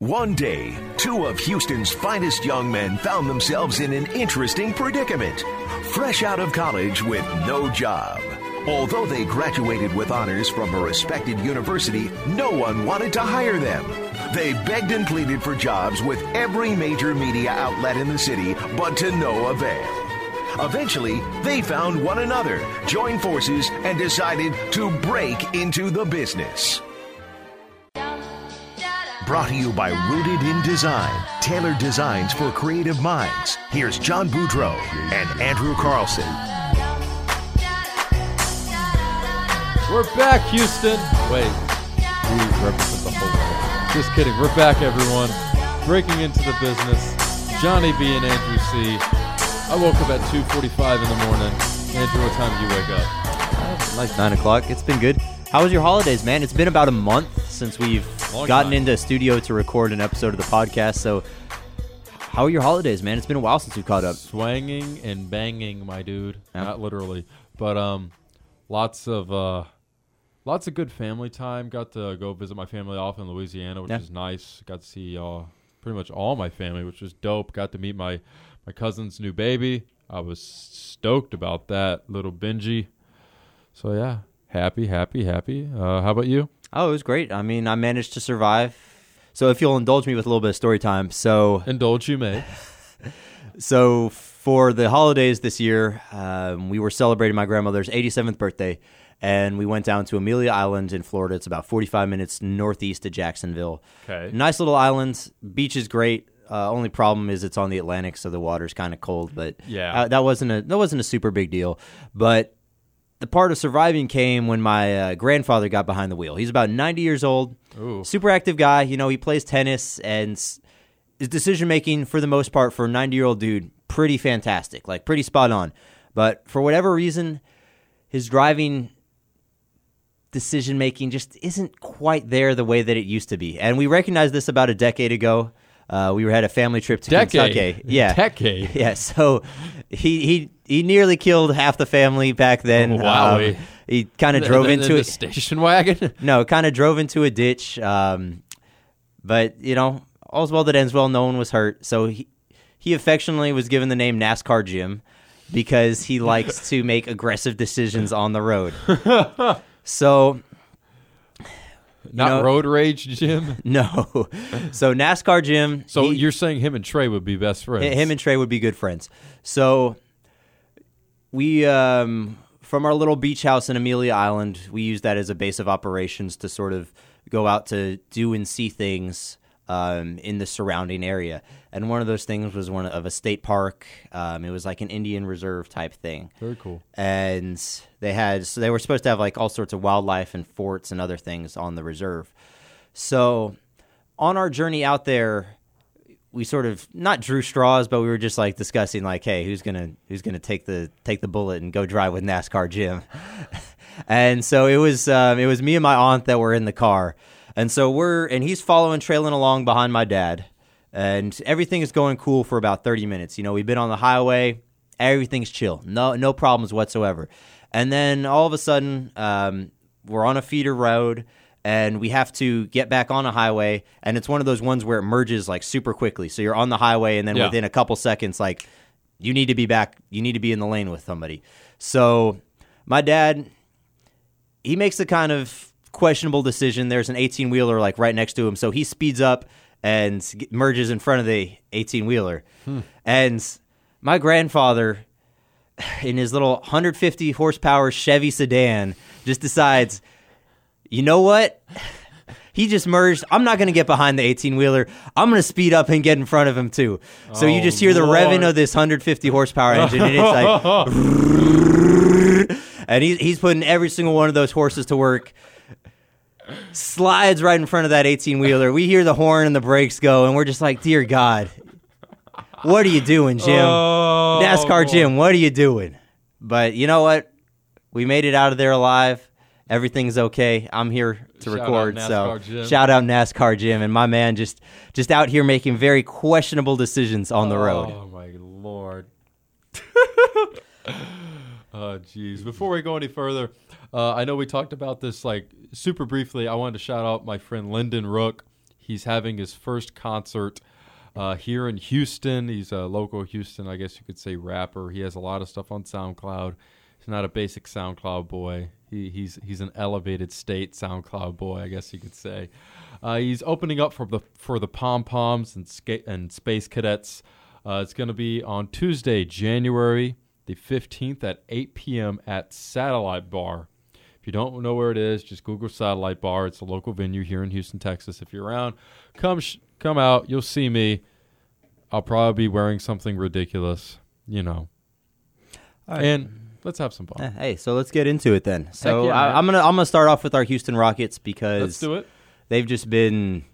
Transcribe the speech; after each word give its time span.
One 0.00 0.36
day, 0.36 0.76
two 0.96 1.26
of 1.26 1.40
Houston's 1.40 1.90
finest 1.90 2.44
young 2.44 2.70
men 2.70 2.98
found 2.98 3.28
themselves 3.28 3.80
in 3.80 3.92
an 3.92 4.06
interesting 4.12 4.72
predicament. 4.72 5.42
Fresh 5.86 6.22
out 6.22 6.38
of 6.38 6.52
college 6.52 7.02
with 7.02 7.24
no 7.48 7.68
job. 7.68 8.20
Although 8.68 9.06
they 9.06 9.24
graduated 9.24 9.92
with 9.96 10.12
honors 10.12 10.48
from 10.48 10.72
a 10.72 10.80
respected 10.80 11.40
university, 11.40 12.12
no 12.28 12.48
one 12.48 12.86
wanted 12.86 13.12
to 13.14 13.20
hire 13.22 13.58
them. 13.58 13.84
They 14.32 14.52
begged 14.52 14.92
and 14.92 15.04
pleaded 15.04 15.42
for 15.42 15.56
jobs 15.56 16.00
with 16.00 16.22
every 16.28 16.76
major 16.76 17.12
media 17.12 17.50
outlet 17.50 17.96
in 17.96 18.06
the 18.06 18.20
city, 18.20 18.54
but 18.76 18.96
to 18.98 19.10
no 19.10 19.48
avail. 19.48 20.64
Eventually, 20.64 21.20
they 21.42 21.60
found 21.60 22.04
one 22.04 22.20
another, 22.20 22.64
joined 22.86 23.20
forces, 23.20 23.68
and 23.82 23.98
decided 23.98 24.54
to 24.74 24.92
break 25.00 25.56
into 25.56 25.90
the 25.90 26.04
business. 26.04 26.82
Brought 29.28 29.50
to 29.50 29.54
you 29.54 29.74
by 29.74 29.90
Rooted 30.08 30.40
in 30.40 30.62
Design, 30.62 31.22
tailored 31.42 31.76
designs 31.76 32.32
for 32.32 32.50
creative 32.50 33.02
minds. 33.02 33.58
Here's 33.68 33.98
John 33.98 34.30
Boudreau 34.30 34.72
and 35.12 35.38
Andrew 35.38 35.74
Carlson. 35.74 36.24
We're 39.92 40.08
back, 40.16 40.40
Houston. 40.48 40.96
Wait, 41.30 41.44
we 41.44 42.40
represent 42.64 43.04
the 43.04 43.12
whole 43.12 43.28
world. 43.28 43.92
Just 43.92 44.10
kidding. 44.14 44.32
We're 44.40 44.48
back, 44.56 44.80
everyone. 44.80 45.28
Breaking 45.84 46.20
into 46.20 46.38
the 46.38 46.56
business. 46.58 47.14
Johnny 47.60 47.92
B 47.98 48.16
and 48.16 48.24
Andrew 48.24 48.56
C. 48.72 48.96
I 49.68 49.76
woke 49.78 49.96
up 49.96 50.08
at 50.08 50.22
2:45 50.30 51.02
in 51.02 51.08
the 51.10 51.26
morning. 51.26 51.52
Andrew, 52.00 52.22
what 52.22 52.32
time 52.32 52.50
did 52.56 52.62
you 52.62 52.80
wake 52.80 52.88
up? 52.98 53.06
Uh, 53.60 53.96
like 53.98 54.16
nine 54.16 54.32
o'clock. 54.32 54.70
It's 54.70 54.82
been 54.82 54.98
good. 54.98 55.18
How 55.52 55.62
was 55.62 55.70
your 55.70 55.82
holidays, 55.82 56.24
man? 56.24 56.42
It's 56.42 56.54
been 56.54 56.68
about 56.68 56.88
a 56.88 56.92
month 56.92 57.28
since 57.46 57.78
we've 57.78 58.06
Long 58.32 58.46
gotten 58.46 58.70
time. 58.72 58.78
into 58.78 58.92
a 58.92 58.96
studio 58.96 59.40
to 59.40 59.54
record 59.54 59.92
an 59.92 60.00
episode 60.00 60.34
of 60.34 60.36
the 60.36 60.44
podcast. 60.44 60.96
So, 60.96 61.22
how 62.18 62.44
are 62.44 62.50
your 62.50 62.60
holidays, 62.62 63.02
man? 63.02 63.16
It's 63.16 63.26
been 63.26 63.36
a 63.38 63.40
while 63.40 63.58
since 63.58 63.74
we 63.76 63.82
caught 63.82 64.04
up. 64.04 64.16
Swanging 64.16 65.00
and 65.02 65.30
banging, 65.30 65.84
my 65.86 66.02
dude. 66.02 66.36
Yeah. 66.54 66.64
Not 66.64 66.80
literally, 66.80 67.26
but 67.56 67.76
um, 67.78 68.10
lots 68.68 69.08
of 69.08 69.32
uh, 69.32 69.64
lots 70.44 70.66
of 70.66 70.74
good 70.74 70.92
family 70.92 71.30
time. 71.30 71.68
Got 71.70 71.92
to 71.92 72.16
go 72.16 72.34
visit 72.34 72.54
my 72.54 72.66
family 72.66 72.98
off 72.98 73.18
in 73.18 73.24
Louisiana, 73.28 73.80
which 73.82 73.90
Yeah. 73.90 73.98
is 74.00 74.10
nice. 74.10 74.62
Got 74.66 74.82
to 74.82 74.86
see 74.86 75.16
uh, 75.16 75.40
pretty 75.80 75.96
much 75.96 76.10
all 76.10 76.36
my 76.36 76.50
family, 76.50 76.84
which 76.84 77.00
was 77.00 77.14
dope. 77.14 77.52
Got 77.52 77.72
to 77.72 77.78
meet 77.78 77.96
my 77.96 78.20
my 78.66 78.72
cousin's 78.72 79.18
new 79.18 79.32
baby. 79.32 79.84
I 80.10 80.20
was 80.20 80.40
stoked 80.40 81.32
about 81.34 81.68
that 81.68 82.08
little 82.08 82.32
Benji. 82.32 82.88
So 83.72 83.92
yeah, 83.94 84.18
happy, 84.48 84.86
happy, 84.86 85.24
happy. 85.24 85.68
Uh, 85.74 86.02
how 86.02 86.10
about 86.10 86.26
you? 86.26 86.48
Oh, 86.72 86.88
it 86.88 86.92
was 86.92 87.02
great. 87.02 87.32
I 87.32 87.42
mean, 87.42 87.66
I 87.66 87.74
managed 87.74 88.12
to 88.14 88.20
survive. 88.20 88.76
So, 89.32 89.50
if 89.50 89.60
you'll 89.60 89.76
indulge 89.76 90.06
me 90.06 90.14
with 90.14 90.26
a 90.26 90.28
little 90.28 90.40
bit 90.40 90.50
of 90.50 90.56
story 90.56 90.78
time, 90.78 91.10
so 91.10 91.62
Indulge 91.66 92.08
you 92.08 92.18
may. 92.18 92.44
So 93.58 94.10
for 94.10 94.72
the 94.72 94.88
holidays 94.88 95.40
this 95.40 95.58
year, 95.58 96.00
um, 96.12 96.68
we 96.68 96.78
were 96.78 96.90
celebrating 96.90 97.34
my 97.34 97.44
grandmother's 97.44 97.88
87th 97.88 98.38
birthday, 98.38 98.78
and 99.20 99.58
we 99.58 99.66
went 99.66 99.84
down 99.84 100.04
to 100.06 100.16
Amelia 100.16 100.52
Island 100.52 100.92
in 100.92 101.02
Florida. 101.02 101.34
It's 101.34 101.48
about 101.48 101.66
45 101.66 102.08
minutes 102.08 102.40
northeast 102.40 103.04
of 103.04 103.10
Jacksonville. 103.12 103.82
Okay. 104.08 104.30
Nice 104.32 104.60
little 104.60 104.76
island. 104.76 105.32
Beach 105.54 105.74
is 105.74 105.88
great. 105.88 106.28
Uh, 106.48 106.70
only 106.70 106.88
problem 106.88 107.28
is 107.30 107.42
it's 107.42 107.58
on 107.58 107.68
the 107.68 107.78
Atlantic, 107.78 108.16
so 108.16 108.30
the 108.30 108.38
water's 108.40 108.74
kind 108.74 108.94
of 108.94 109.00
cold. 109.00 109.32
But 109.34 109.56
Yeah. 109.66 110.02
uh, 110.02 110.08
that 110.08 110.22
wasn't 110.22 110.52
a 110.52 110.62
that 110.62 110.78
wasn't 110.78 111.00
a 111.00 111.04
super 111.04 111.30
big 111.32 111.50
deal. 111.50 111.80
But 112.14 112.54
the 113.20 113.26
part 113.26 113.50
of 113.52 113.58
surviving 113.58 114.06
came 114.08 114.46
when 114.46 114.60
my 114.60 114.98
uh, 114.98 115.14
grandfather 115.14 115.68
got 115.68 115.86
behind 115.86 116.12
the 116.12 116.16
wheel. 116.16 116.36
He's 116.36 116.50
about 116.50 116.70
90 116.70 117.02
years 117.02 117.24
old, 117.24 117.56
Ooh. 117.78 118.04
super 118.04 118.30
active 118.30 118.56
guy. 118.56 118.82
You 118.82 118.96
know, 118.96 119.08
he 119.08 119.16
plays 119.16 119.42
tennis 119.44 119.98
and 120.00 120.32
s- 120.32 120.60
his 121.18 121.28
decision 121.28 121.66
making 121.68 122.04
for 122.04 122.20
the 122.20 122.26
most 122.28 122.52
part 122.52 122.72
for 122.72 122.84
a 122.84 122.88
90 122.88 123.16
year 123.16 123.24
old 123.24 123.40
dude 123.40 123.70
pretty 123.88 124.18
fantastic, 124.18 124.86
like 124.86 125.04
pretty 125.04 125.22
spot 125.22 125.50
on. 125.50 125.72
But 126.14 126.42
for 126.48 126.62
whatever 126.62 126.92
reason, 126.92 127.40
his 128.08 128.28
driving 128.28 128.90
decision 130.30 130.78
making 130.78 131.10
just 131.10 131.36
isn't 131.42 131.80
quite 131.80 132.28
there 132.28 132.54
the 132.54 132.64
way 132.64 132.82
that 132.82 132.96
it 132.96 133.04
used 133.06 133.30
to 133.30 133.36
be. 133.36 133.58
And 133.58 133.78
we 133.78 133.86
recognized 133.86 134.34
this 134.34 134.48
about 134.48 134.70
a 134.70 134.74
decade 134.74 135.10
ago. 135.12 135.52
Uh, 135.90 136.12
we 136.14 136.22
had 136.24 136.44
a 136.44 136.48
family 136.50 136.82
trip 136.82 137.00
to 137.00 137.10
Decade. 137.10 137.52
Kentucky. 137.54 137.82
Yeah, 137.86 138.14
Decade. 138.14 138.70
Yeah, 138.74 138.92
so 138.94 139.42
he 139.88 140.26
he 140.26 140.50
he 140.68 140.82
nearly 140.82 141.16
killed 141.16 141.54
half 141.54 141.76
the 141.78 141.86
family 141.86 142.32
back 142.32 142.62
then. 142.62 142.92
Oh, 142.92 142.98
Wowie. 142.98 143.56
Um, 143.56 143.62
he 143.88 144.04
kind 144.18 144.36
of 144.36 144.44
drove 144.44 144.64
The- 144.66 144.76
the- 144.76 144.82
into 144.82 144.94
the 144.94 145.00
it. 145.00 145.06
station 145.06 145.60
wagon. 145.60 146.12
No, 146.20 146.44
kind 146.44 146.66
of 146.66 146.72
drove 146.74 146.98
into 146.98 147.24
a 147.24 147.30
ditch. 147.30 147.78
Um, 147.78 148.42
but 149.24 149.60
you 149.60 149.74
know, 149.74 150.02
all's 150.28 150.52
well 150.52 150.64
that 150.64 150.76
ends 150.76 150.92
well. 150.94 151.08
No 151.08 151.24
one 151.24 151.38
was 151.38 151.50
hurt, 151.50 151.84
so 151.84 152.06
he 152.06 152.28
he 152.78 152.94
affectionately 152.94 153.52
was 153.52 153.68
given 153.68 153.88
the 153.88 153.96
name 153.96 154.20
NASCAR 154.20 154.64
Jim 154.64 155.02
because 155.52 156.04
he 156.04 156.20
likes 156.20 156.68
to 156.68 156.84
make 156.84 157.06
aggressive 157.06 157.56
decisions 157.56 158.12
on 158.12 158.32
the 158.32 158.42
road. 158.42 158.74
so 159.84 160.40
Not 162.12 162.28
know- 162.28 162.42
road 162.42 162.66
rage, 162.66 163.06
Jim. 163.18 163.56
no, 163.64 164.28
so 164.72 164.94
NASCAR 164.94 165.42
Jim. 165.42 165.84
So 165.86 166.10
he- 166.10 166.16
you're 166.16 166.32
saying 166.32 166.60
him 166.60 166.74
and 166.74 166.84
Trey 166.84 167.08
would 167.08 167.24
be 167.24 167.36
best 167.36 167.64
friends? 167.64 167.94
him 167.94 168.10
and 168.10 168.20
Trey 168.20 168.36
would 168.36 168.48
be 168.48 168.60
good 168.60 168.76
friends. 168.76 169.08
So 169.42 169.96
we 171.32 171.66
um, 171.66 172.38
from 172.62 172.84
our 172.84 172.94
little 172.94 173.16
beach 173.16 173.42
house 173.42 173.68
in 173.68 173.76
Amelia 173.76 174.12
Island, 174.12 174.60
we 174.70 174.82
use 174.82 175.02
that 175.02 175.16
as 175.16 175.30
a 175.30 175.34
base 175.34 175.58
of 175.58 175.68
operations 175.68 176.36
to 176.38 176.48
sort 176.48 176.72
of 176.72 176.92
go 177.30 177.46
out 177.46 177.66
to 177.66 177.98
do 178.10 178.34
and 178.34 178.46
see 178.46 178.68
things 178.68 179.38
um, 179.68 180.18
in 180.18 180.38
the 180.38 180.46
surrounding 180.46 181.04
area. 181.04 181.42
And 181.72 181.90
one 181.90 182.00
of 182.00 182.06
those 182.06 182.24
things 182.24 182.54
was 182.54 182.70
one 182.70 182.86
of 182.86 183.04
a 183.04 183.10
state 183.10 183.42
park. 183.42 183.86
Um, 184.12 184.44
it 184.44 184.50
was 184.50 184.64
like 184.64 184.80
an 184.80 184.88
Indian 184.88 185.26
reserve 185.26 185.68
type 185.68 185.92
thing 185.92 186.30
very 186.40 186.56
cool. 186.56 186.82
and 186.94 187.62
they 188.00 188.14
had 188.14 188.46
so 188.46 188.60
they 188.60 188.70
were 188.70 188.78
supposed 188.78 189.02
to 189.02 189.10
have 189.10 189.18
like 189.18 189.36
all 189.36 189.50
sorts 189.50 189.72
of 189.72 189.82
wildlife 189.82 190.34
and 190.34 190.46
forts 190.46 190.90
and 190.90 191.00
other 191.00 191.18
things 191.18 191.56
on 191.56 191.74
the 191.74 191.84
reserve. 191.84 192.32
So 192.94 193.56
on 194.18 194.36
our 194.36 194.50
journey 194.50 194.84
out 194.84 195.04
there, 195.04 195.57
we 196.32 196.44
sort 196.44 196.66
of 196.66 196.86
not 196.92 197.20
drew 197.20 197.42
straws, 197.42 197.88
but 197.88 198.00
we 198.00 198.08
were 198.08 198.18
just 198.18 198.38
like 198.38 198.56
discussing 198.56 199.02
like, 199.02 199.24
hey, 199.24 199.44
who's 199.44 199.62
gonna 199.62 199.90
who's 200.08 200.22
gonna 200.22 200.38
take 200.38 200.66
the 200.66 200.90
take 201.04 201.20
the 201.20 201.28
bullet 201.28 201.62
and 201.62 201.72
go 201.72 201.86
drive 201.86 202.12
with 202.12 202.24
NASCAR 202.24 202.68
Jim? 202.68 203.02
and 204.08 204.44
so 204.44 204.66
it 204.66 204.76
was 204.76 205.08
um, 205.08 205.38
it 205.38 205.46
was 205.46 205.62
me 205.62 205.76
and 205.76 205.82
my 205.82 205.94
aunt 205.94 206.26
that 206.26 206.38
were 206.38 206.52
in 206.52 206.64
the 206.64 206.72
car, 206.72 207.16
and 207.56 207.70
so 207.70 207.90
we're 207.90 208.26
and 208.26 208.44
he's 208.44 208.60
following 208.60 209.00
trailing 209.00 209.32
along 209.32 209.64
behind 209.64 209.92
my 209.92 210.04
dad, 210.04 210.44
and 210.92 211.40
everything 211.46 211.82
is 211.82 211.92
going 211.92 212.16
cool 212.18 212.44
for 212.44 212.58
about 212.58 212.84
thirty 212.84 213.06
minutes. 213.06 213.38
You 213.38 213.44
know, 213.44 213.52
we've 213.52 213.66
been 213.66 213.78
on 213.78 213.88
the 213.88 213.96
highway, 213.96 214.60
everything's 215.00 215.50
chill, 215.50 215.82
no 215.86 216.14
no 216.14 216.32
problems 216.34 216.72
whatsoever, 216.74 217.28
and 217.72 217.90
then 217.90 218.26
all 218.26 218.46
of 218.46 218.52
a 218.52 218.58
sudden 218.58 219.12
um, 219.16 219.70
we're 220.04 220.26
on 220.26 220.36
a 220.36 220.42
feeder 220.42 220.74
road 220.74 221.24
and 221.68 222.00
we 222.00 222.08
have 222.08 222.32
to 222.32 222.66
get 222.68 222.88
back 222.88 223.10
on 223.10 223.26
a 223.26 223.30
highway 223.30 223.84
and 224.02 224.16
it's 224.16 224.26
one 224.26 224.40
of 224.40 224.46
those 224.46 224.62
ones 224.62 224.86
where 224.86 225.00
it 225.00 225.02
merges 225.02 225.50
like 225.50 225.62
super 225.62 225.92
quickly. 225.92 226.30
So 226.30 226.40
you're 226.40 226.54
on 226.54 226.70
the 226.70 226.78
highway 226.78 227.18
and 227.18 227.28
then 227.28 227.36
Yeah. 227.36 227.44
within 227.44 227.62
a 227.62 227.68
couple 227.68 227.94
seconds 227.94 228.40
like 228.40 228.66
you 229.18 229.34
need 229.34 229.46
to 229.46 229.54
be 229.54 229.66
back 229.66 229.98
you 230.08 230.22
need 230.22 230.32
to 230.32 230.38
be 230.38 230.50
in 230.50 230.60
the 230.60 230.66
lane 230.66 230.88
with 230.88 231.04
somebody. 231.04 231.42
So 231.76 232.40
my 232.86 233.02
dad 233.02 233.50
he 234.64 234.76
makes 234.76 234.96
the 234.96 235.04
kind 235.04 235.30
of 235.30 235.70
questionable 235.92 236.42
decision. 236.42 236.88
There's 236.88 237.10
an 237.10 237.16
18 237.16 237.50
wheeler 237.50 237.78
like 237.80 237.98
right 237.98 238.14
next 238.14 238.32
to 238.34 238.48
him. 238.48 238.56
So 238.56 238.70
he 238.70 238.82
speeds 238.82 239.20
up 239.20 239.44
and 239.82 240.26
merges 240.50 240.88
in 240.88 240.98
front 240.98 241.20
of 241.20 241.26
the 241.26 241.54
18 241.74 242.06
wheeler 242.06 242.44
hmm. 242.64 242.80
and 243.04 243.46
my 244.00 244.16
grandfather 244.16 245.00
in 246.02 246.16
his 246.16 246.32
little 246.32 246.60
150 246.60 247.32
horsepower 247.32 247.90
Chevy 247.90 248.30
sedan 248.30 248.94
just 249.26 249.42
decides 249.42 250.00
you 250.90 251.02
know 251.02 251.20
what? 251.22 251.62
He 252.52 252.66
just 252.66 252.88
merged. 252.88 253.22
I'm 253.30 253.44
not 253.44 253.58
going 253.58 253.68
to 253.68 253.72
get 253.72 253.86
behind 253.86 254.18
the 254.18 254.24
18 254.24 254.56
wheeler. 254.56 254.88
I'm 255.16 255.30
going 255.30 255.38
to 255.38 255.42
speed 255.44 255.72
up 255.72 255.88
and 255.90 256.02
get 256.02 256.18
in 256.18 256.26
front 256.26 256.48
of 256.48 256.58
him 256.58 256.70
too. 256.70 256.98
So 257.32 257.46
you 257.46 257.60
Oh, 257.60 257.62
just 257.62 257.78
hear 257.78 257.94
the 257.94 258.04
Lord. 258.04 258.18
revving 258.18 258.48
of 258.48 258.56
this 258.56 258.74
150 258.74 259.28
horsepower 259.28 259.74
engine, 259.74 260.02
and 260.02 260.16
it's 260.16 260.32
like, 262.48 262.58
and 262.88 263.04
he's 263.04 263.18
he's 263.18 263.38
putting 263.38 263.62
every 263.62 263.90
single 263.90 264.14
one 264.14 264.28
of 264.28 264.34
those 264.34 264.50
horses 264.50 264.86
to 264.86 264.96
work. 264.96 265.32
Slides 266.72 267.42
right 267.42 267.60
in 267.60 267.66
front 267.66 267.84
of 267.84 267.90
that 267.90 268.06
18 268.06 268.38
wheeler. 268.38 268.72
We 268.72 268.86
hear 268.86 269.04
the 269.04 269.12
horn 269.14 269.46
and 269.46 269.54
the 269.54 269.60
brakes 269.60 270.00
go, 270.00 270.24
and 270.26 270.34
we're 270.34 270.46
just 270.46 270.60
like, 270.62 270.80
dear 270.80 271.04
God, 271.04 271.50
what 272.62 272.86
are 272.86 272.88
you 272.88 273.02
doing, 273.02 273.36
Jim? 273.38 273.64
Oh, 273.66 274.40
NASCAR 274.42 274.90
Jim, 274.90 275.16
what 275.16 275.32
are 275.32 275.36
you 275.38 275.50
doing? 275.50 275.96
But 276.40 276.72
you 276.74 276.86
know 276.86 277.02
what? 277.02 277.30
We 277.92 278.06
made 278.06 278.24
it 278.24 278.34
out 278.34 278.52
of 278.52 278.58
there 278.58 278.70
alive. 278.70 279.28
Everything's 279.70 280.16
okay. 280.16 280.68
I'm 280.72 280.90
here 280.90 281.26
to 281.40 281.50
Shout 281.50 281.60
record. 281.60 281.98
So 282.00 282.38
Jim. 282.38 282.66
shout 282.66 282.88
out 282.88 283.02
NASCAR 283.04 283.58
Jim 283.58 283.82
and 283.82 283.92
my 283.92 284.06
man 284.06 284.34
just 284.34 284.60
just 284.94 285.10
out 285.10 285.28
here 285.28 285.44
making 285.44 285.76
very 285.76 286.02
questionable 286.02 286.76
decisions 286.76 287.30
on 287.30 287.50
the 287.50 287.58
road. 287.58 287.90
Oh 287.90 288.08
my 288.08 288.30
lord. 288.38 289.06
oh 291.74 291.98
jeez. 291.98 292.42
Before 292.42 292.70
we 292.70 292.80
go 292.80 292.96
any 292.96 293.08
further, 293.08 293.50
uh, 293.92 294.14
I 294.14 294.24
know 294.24 294.36
we 294.36 294.46
talked 294.46 294.72
about 294.72 295.00
this 295.00 295.24
like 295.24 295.50
super 295.72 296.06
briefly. 296.06 296.48
I 296.48 296.54
wanted 296.54 296.72
to 296.74 296.78
shout 296.78 297.04
out 297.04 297.26
my 297.26 297.36
friend 297.36 297.70
Lyndon 297.70 298.06
Rook. 298.06 298.44
He's 298.78 299.04
having 299.04 299.36
his 299.36 299.52
first 299.52 299.94
concert 299.94 300.62
uh, 301.14 301.34
here 301.36 301.68
in 301.68 301.76
Houston. 301.76 302.48
He's 302.48 302.72
a 302.72 302.86
local 302.86 303.22
Houston, 303.22 303.68
I 303.68 303.76
guess 303.76 303.96
you 303.96 304.02
could 304.06 304.18
say, 304.18 304.36
rapper. 304.36 304.88
He 304.88 305.00
has 305.00 305.14
a 305.14 305.20
lot 305.20 305.42
of 305.42 305.48
stuff 305.48 305.70
on 305.70 305.82
SoundCloud. 305.84 306.54
He's 306.98 307.08
not 307.08 307.24
a 307.24 307.28
basic 307.28 307.64
SoundCloud 307.64 308.28
boy. 308.28 308.70
He, 308.90 309.10
he's 309.10 309.38
he's 309.44 309.60
an 309.60 309.70
elevated 309.74 310.32
state 310.32 310.72
SoundCloud 310.72 311.36
boy, 311.36 311.60
I 311.60 311.68
guess 311.68 311.92
you 311.92 312.00
could 312.00 312.14
say. 312.14 312.50
Uh, 313.02 313.16
he's 313.16 313.42
opening 313.44 313.80
up 313.80 313.92
for 313.92 314.06
the 314.06 314.20
for 314.34 314.58
the 314.58 314.68
pom 314.68 315.04
poms 315.04 315.56
and 315.56 315.68
skate 315.68 316.06
and 316.06 316.32
space 316.32 316.68
cadets. 316.68 317.22
Uh, 317.66 317.80
it's 317.82 317.92
going 317.92 318.08
to 318.08 318.14
be 318.14 318.42
on 318.42 318.68
Tuesday, 318.68 319.24
January 319.24 320.16
the 320.48 320.54
15th 320.54 321.22
at 321.24 321.42
8 321.50 321.74
p.m. 321.74 322.20
at 322.26 322.54
Satellite 322.54 323.28
Bar. 323.28 323.68
If 323.94 324.26
you 324.26 324.32
don't 324.32 324.62
know 324.62 324.74
where 324.74 324.90
it 324.90 324.96
is, 324.96 325.22
just 325.22 325.44
Google 325.44 325.68
Satellite 325.68 326.22
Bar. 326.22 326.46
It's 326.46 326.62
a 326.62 326.64
local 326.64 326.94
venue 326.94 327.22
here 327.22 327.42
in 327.42 327.50
Houston, 327.50 327.78
Texas. 327.78 328.22
If 328.22 328.32
you're 328.32 328.44
around, 328.44 328.74
come 329.14 329.40
sh- 329.40 329.58
come 329.78 329.98
out. 329.98 330.30
You'll 330.30 330.40
see 330.40 330.70
me. 330.70 331.02
I'll 331.92 332.00
probably 332.00 332.44
be 332.44 332.48
wearing 332.48 332.78
something 332.78 333.18
ridiculous, 333.18 333.98
you 334.26 334.42
know. 334.42 334.70
And 335.86 336.47
let's 336.68 336.78
have 336.78 336.92
some 336.92 337.06
fun. 337.06 337.22
Eh, 337.24 337.30
Hey, 337.38 337.56
so 337.56 337.74
let's 337.74 337.90
get 337.90 338.06
into 338.06 338.34
it 338.34 338.44
then. 338.44 338.68
So 338.72 339.06
yeah, 339.06 339.12
I, 339.20 339.38
I'm 339.38 339.46
gonna 339.46 339.58
I'm 339.58 339.74
gonna 339.74 339.86
start 339.86 340.08
off 340.08 340.22
with 340.22 340.34
our 340.34 340.44
Houston 340.44 340.76
Rockets 340.76 341.18
because 341.18 341.62
Let's 341.62 341.80
do 341.80 341.94
it. 341.94 342.06
they've 342.48 342.66
just 342.66 342.88
been 342.90 343.44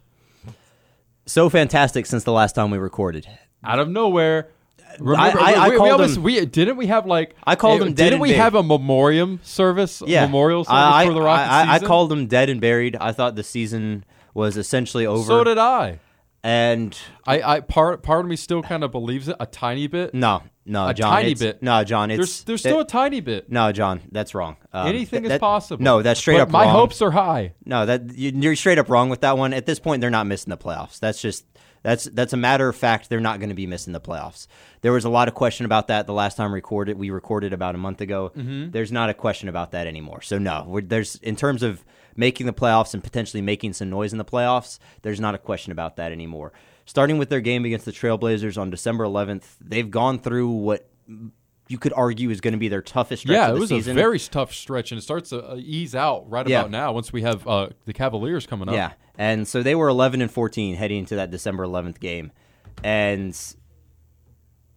so 1.26 1.48
fantastic 1.48 2.06
since 2.06 2.24
the 2.24 2.32
last 2.32 2.54
time 2.54 2.70
we 2.70 2.78
recorded. 2.78 3.26
Out 3.62 3.78
of 3.78 3.88
nowhere. 3.88 4.48
Remember, 5.00 5.40
I- 5.40 5.52
I 5.54 5.68
we, 5.68 5.70
we 5.72 5.76
called 5.78 5.90
almost, 5.92 6.14
them- 6.14 6.22
we 6.22 6.44
didn't 6.46 6.76
we 6.76 6.86
have 6.88 7.06
like 7.06 7.34
I 7.44 7.56
called 7.56 7.80
eh, 7.80 7.84
them 7.84 7.94
dead 7.94 8.04
Didn't 8.10 8.20
we 8.20 8.32
have 8.32 8.54
a 8.54 8.62
memoriam 8.62 9.40
service? 9.42 10.02
Yeah, 10.06 10.26
memorial 10.26 10.64
service 10.64 10.76
I, 10.78 11.06
for 11.06 11.12
the 11.14 11.20
Rockets 11.22 11.82
I, 11.82 11.86
called 11.86 12.10
them 12.10 12.26
dead 12.26 12.48
and 12.50 12.60
buried. 12.60 12.96
I 13.00 13.12
thought 13.12 13.34
the 13.34 13.42
season 13.42 14.04
was 14.34 14.56
essentially 14.56 15.06
over. 15.06 15.24
So 15.24 15.44
did 15.44 15.58
I. 15.58 15.98
and 16.44 16.96
I, 17.26 17.42
I 17.56 17.60
part 17.60 18.02
part 18.02 18.20
of 18.20 18.26
me 18.26 18.36
still 18.36 18.62
kind 18.62 18.84
of 18.84 18.90
believes 18.92 19.28
it 19.28 19.36
a 19.40 19.46
tiny 19.46 19.86
bit. 19.88 20.14
no, 20.14 20.42
no, 20.66 20.88
A 20.88 20.94
John, 20.94 21.10
tiny 21.12 21.32
it's- 21.32 21.40
bit. 21.40 21.62
No, 21.62 21.84
John, 21.84 22.10
it's 22.10 22.18
There's 22.18 22.44
there's 22.44 22.60
still 22.60 22.80
a 22.80 22.86
tiny 22.86 23.20
bit. 23.20 23.50
no, 23.50 23.70
John, 23.72 24.00
that's 24.12 24.34
wrong. 24.34 24.56
Um, 24.72 24.86
Anything 24.88 25.24
that- 25.24 25.32
is 25.34 25.38
possible. 25.38 25.82
No, 25.82 26.02
that's 26.02 26.20
straight 26.20 26.36
But 26.36 26.42
up. 26.42 26.50
My 26.50 26.64
wrong. 26.64 26.72
hopes 26.72 27.02
are 27.02 27.10
high. 27.10 27.52
No, 27.64 27.84
that 27.86 28.16
you- 28.16 28.32
you're 28.34 28.56
straight 28.56 28.78
up 28.78 28.88
wrong 28.88 29.08
with 29.10 29.20
that 29.22 29.36
one. 29.38 29.52
At 29.52 29.66
this 29.66 29.78
point, 29.78 30.00
they're 30.00 30.10
not 30.10 30.26
missing 30.26 30.50
the 30.50 30.56
playoffs. 30.56 30.98
That's 30.98 31.20
just 31.20 31.44
that's 31.82 32.04
that's 32.04 32.32
a 32.32 32.36
matter 32.38 32.66
of 32.68 32.76
fact. 32.76 33.10
They're 33.10 33.20
not 33.20 33.40
going 33.40 33.50
to 33.50 33.54
be 33.54 33.66
missing 33.66 33.92
the 33.92 34.00
playoffs. 34.00 34.46
There 34.80 34.92
was 34.92 35.04
a 35.04 35.10
lot 35.10 35.28
of 35.28 35.34
question 35.34 35.66
about 35.66 35.88
that 35.88 36.06
the 36.06 36.14
last 36.14 36.36
time 36.36 36.52
recorded. 36.54 36.96
We 36.98 37.10
recorded 37.10 37.52
about 37.52 37.74
a 37.74 37.78
month 37.78 38.00
ago. 38.00 38.32
Mm-hmm. 38.34 38.70
There's 38.70 38.90
not 38.90 39.10
a 39.10 39.14
question 39.14 39.48
about 39.50 39.72
that 39.72 39.86
anymore. 39.86 40.22
So 40.22 40.38
no, 40.38 40.80
there's 40.82 41.16
in 41.16 41.36
terms 41.36 41.62
of 41.62 41.84
making 42.16 42.46
the 42.46 42.52
playoffs 42.54 42.94
and 42.94 43.02
potentially 43.04 43.42
making 43.42 43.72
some 43.74 43.90
noise 43.90 44.12
in 44.12 44.18
the 44.18 44.24
playoffs. 44.24 44.78
There's 45.02 45.20
not 45.20 45.34
a 45.34 45.38
question 45.38 45.72
about 45.72 45.96
that 45.96 46.10
anymore. 46.12 46.52
Starting 46.86 47.16
with 47.18 47.28
their 47.30 47.40
game 47.40 47.64
against 47.64 47.84
the 47.86 47.92
Trailblazers 47.92 48.58
on 48.58 48.70
December 48.70 49.04
11th, 49.04 49.44
they've 49.60 49.90
gone 49.90 50.18
through 50.18 50.48
what 50.50 50.88
you 51.68 51.78
could 51.78 51.94
argue 51.94 52.28
is 52.28 52.42
going 52.42 52.52
to 52.52 52.58
be 52.58 52.68
their 52.68 52.82
toughest 52.82 53.22
stretch 53.22 53.34
Yeah, 53.34 53.50
it 53.54 53.58
was 53.58 53.70
season. 53.70 53.92
a 53.96 54.00
very 54.00 54.18
tough 54.18 54.52
stretch, 54.52 54.92
and 54.92 54.98
it 54.98 55.02
starts 55.02 55.30
to 55.30 55.42
uh, 55.52 55.56
ease 55.58 55.94
out 55.94 56.28
right 56.30 56.46
Yeah. 56.46 56.60
about 56.60 56.70
now. 56.70 56.92
Once 56.92 57.10
we 57.10 57.22
have 57.22 57.46
uh, 57.48 57.68
the 57.86 57.94
Cavaliers 57.94 58.46
coming 58.46 58.68
up. 58.68 58.74
Yeah, 58.74 58.92
and 59.16 59.48
so 59.48 59.62
they 59.62 59.74
were 59.74 59.88
11 59.88 60.20
and 60.20 60.30
14 60.30 60.74
heading 60.76 60.98
into 60.98 61.16
that 61.16 61.30
December 61.30 61.64
11th 61.66 62.00
game, 62.00 62.32
and 62.82 63.34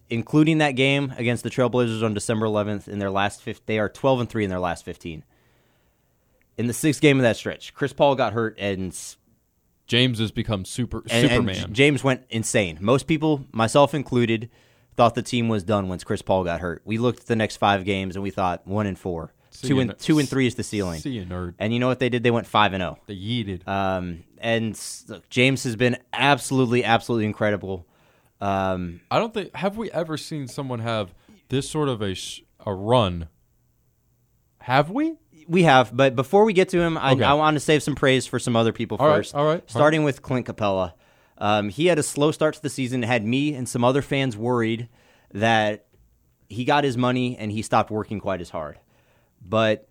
including 0.09 0.59
that 0.59 0.71
game 0.71 1.13
against 1.17 1.43
the 1.43 1.49
Trailblazers 1.49 2.03
on 2.03 2.13
December 2.13 2.45
11th 2.45 2.87
in 2.87 2.99
their 2.99 3.11
last 3.11 3.41
fif- 3.41 3.65
they 3.65 3.79
are 3.79 3.89
12 3.89 4.21
and 4.21 4.29
three 4.29 4.45
in 4.45 4.49
their 4.49 4.59
last 4.59 4.85
15. 4.85 5.23
In 6.57 6.67
the 6.67 6.73
sixth 6.73 7.01
game 7.01 7.17
of 7.17 7.23
that 7.23 7.35
stretch, 7.35 7.73
Chris 7.73 7.91
Paul 7.93 8.15
got 8.15 8.31
hurt 8.33 8.55
and 8.57 8.97
James 9.87 10.19
has 10.19 10.31
become 10.31 10.65
super 10.65 10.99
and, 11.09 11.11
and 11.11 11.29
Superman. 11.29 11.55
J- 11.55 11.71
James 11.71 12.03
went 12.03 12.23
insane. 12.29 12.77
Most 12.81 13.07
people, 13.07 13.45
myself 13.51 13.93
included, 13.93 14.49
thought 14.95 15.15
the 15.15 15.21
team 15.21 15.47
was 15.47 15.63
done 15.63 15.87
once 15.87 16.03
Chris 16.03 16.21
Paul 16.21 16.43
got 16.43 16.59
hurt. 16.59 16.81
We 16.85 16.97
looked 16.97 17.21
at 17.21 17.25
the 17.27 17.35
next 17.35 17.57
five 17.57 17.85
games 17.85 18.15
and 18.15 18.23
we 18.23 18.31
thought 18.31 18.67
one 18.67 18.85
and 18.85 18.97
four, 18.99 19.33
See 19.51 19.67
two 19.67 19.79
and 19.79 19.97
two 19.97 20.19
and 20.19 20.27
three 20.27 20.47
is 20.47 20.55
the 20.55 20.63
ceiling. 20.63 20.99
See 20.99 21.11
you, 21.11 21.25
nerd. 21.25 21.55
And 21.57 21.73
you 21.73 21.79
know 21.79 21.87
what 21.87 21.99
they 21.99 22.09
did? 22.09 22.23
They 22.23 22.31
went 22.31 22.47
five 22.47 22.73
and 22.73 22.83
oh. 22.83 22.85
zero. 22.85 22.99
They 23.07 23.15
yeeted. 23.15 23.67
Um, 23.67 24.23
and 24.39 24.79
look, 25.07 25.29
James 25.29 25.63
has 25.63 25.75
been 25.75 25.97
absolutely, 26.13 26.83
absolutely 26.83 27.25
incredible. 27.25 27.87
Um, 28.39 29.01
I 29.09 29.17
don't 29.17 29.33
think 29.33 29.55
have 29.55 29.77
we 29.77 29.89
ever 29.91 30.15
seen 30.17 30.47
someone 30.47 30.79
have 30.79 31.13
this 31.49 31.69
sort 31.69 31.89
of 31.89 32.01
a 32.01 32.13
sh- 32.13 32.41
a 32.65 32.73
run. 32.73 33.29
Have 34.61 34.89
we? 34.89 35.15
We 35.47 35.63
have, 35.63 35.95
but 35.95 36.15
before 36.15 36.43
we 36.45 36.53
get 36.53 36.69
to 36.69 36.79
him, 36.81 36.97
I, 36.97 37.13
Okay. 37.13 37.23
I 37.23 37.33
want 37.33 37.55
to 37.55 37.59
save 37.59 37.81
some 37.83 37.95
praise 37.95 38.27
for 38.27 38.37
some 38.39 38.55
other 38.55 38.73
people 38.73 38.97
All 38.99 39.07
right, 39.07 39.15
first. 39.17 39.33
all 39.35 39.43
right, 39.43 39.47
all 39.47 39.53
right. 39.55 39.69
Starting 39.69 40.03
with 40.03 40.21
Clint 40.21 40.45
Capela. 40.45 40.93
Um, 41.37 41.69
he 41.69 41.85
had 41.85 41.99
a 41.99 42.03
slow 42.03 42.31
start 42.31 42.55
to 42.55 42.61
the 42.61 42.69
season, 42.69 43.03
had 43.03 43.25
me 43.25 43.53
and 43.53 43.69
some 43.69 43.83
other 43.83 44.01
fans 44.01 44.35
worried 44.35 44.89
that 45.33 45.85
he 46.49 46.65
got 46.65 46.83
his 46.83 46.97
money 46.97 47.37
and 47.37 47.51
he 47.51 47.61
stopped 47.61 47.91
working 47.91 48.19
quite 48.19 48.41
as 48.41 48.49
hard. 48.49 48.79
But 49.45 49.87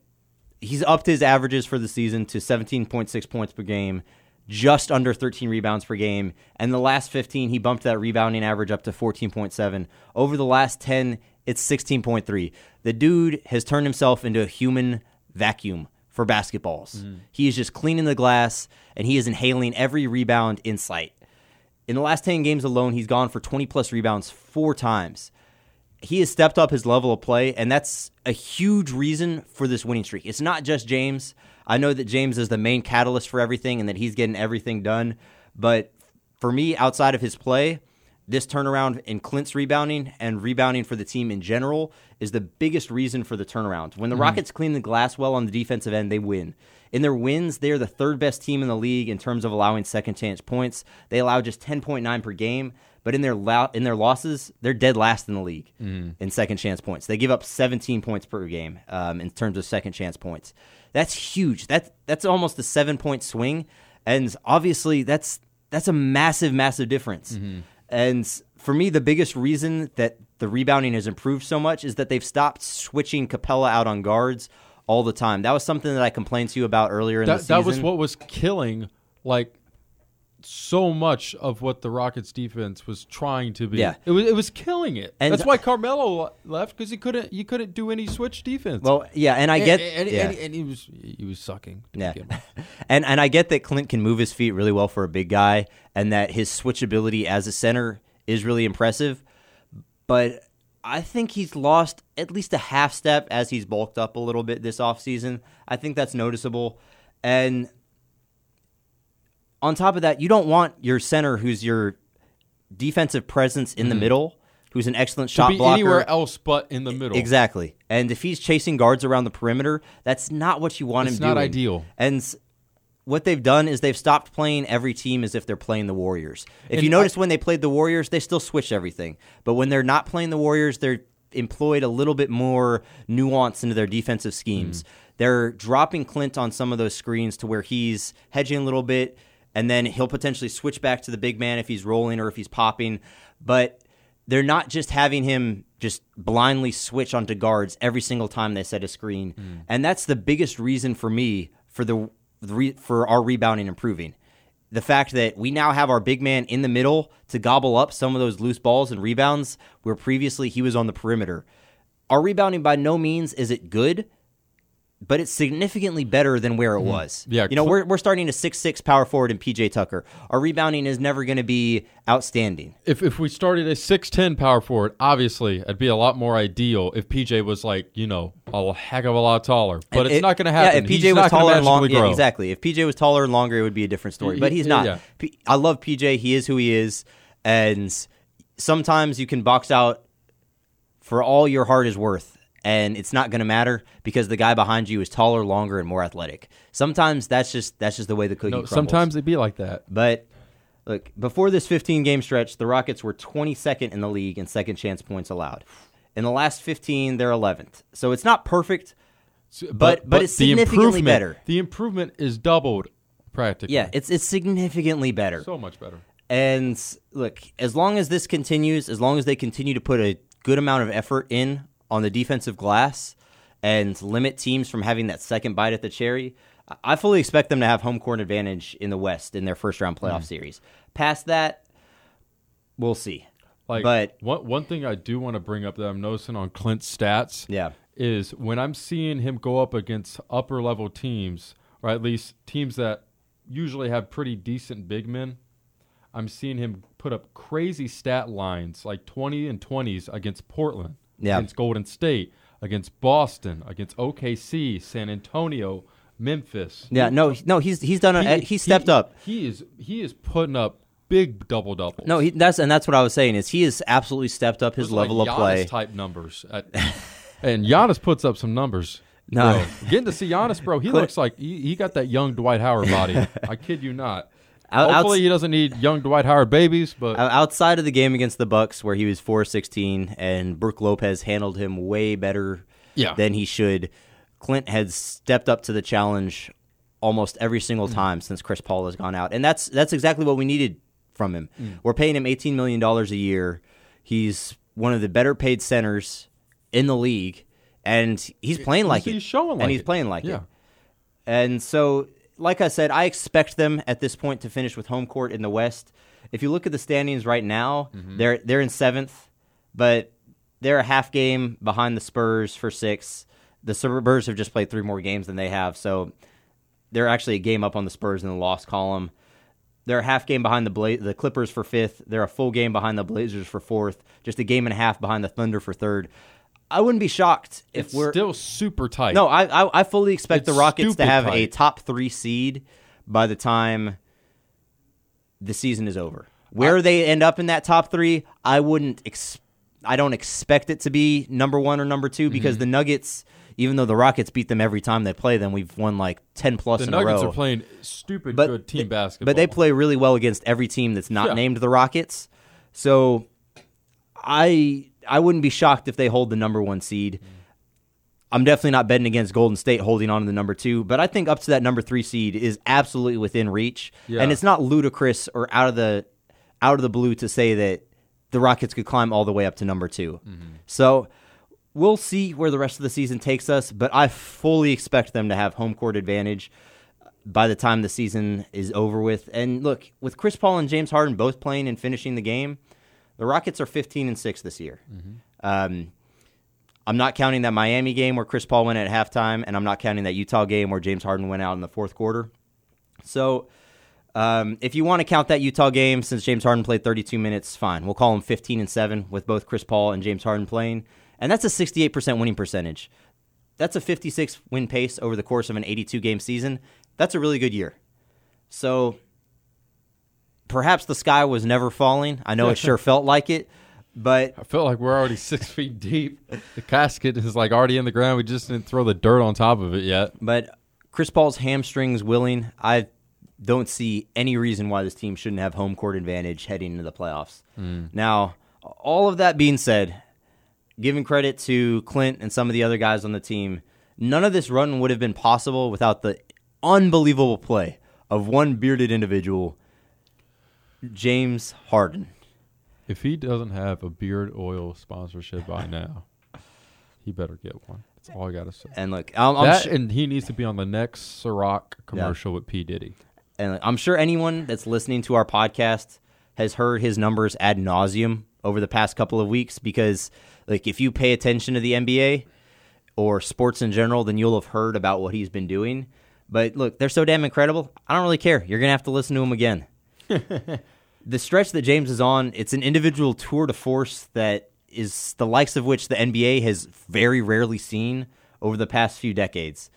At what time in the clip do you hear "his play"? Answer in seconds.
37.21-37.81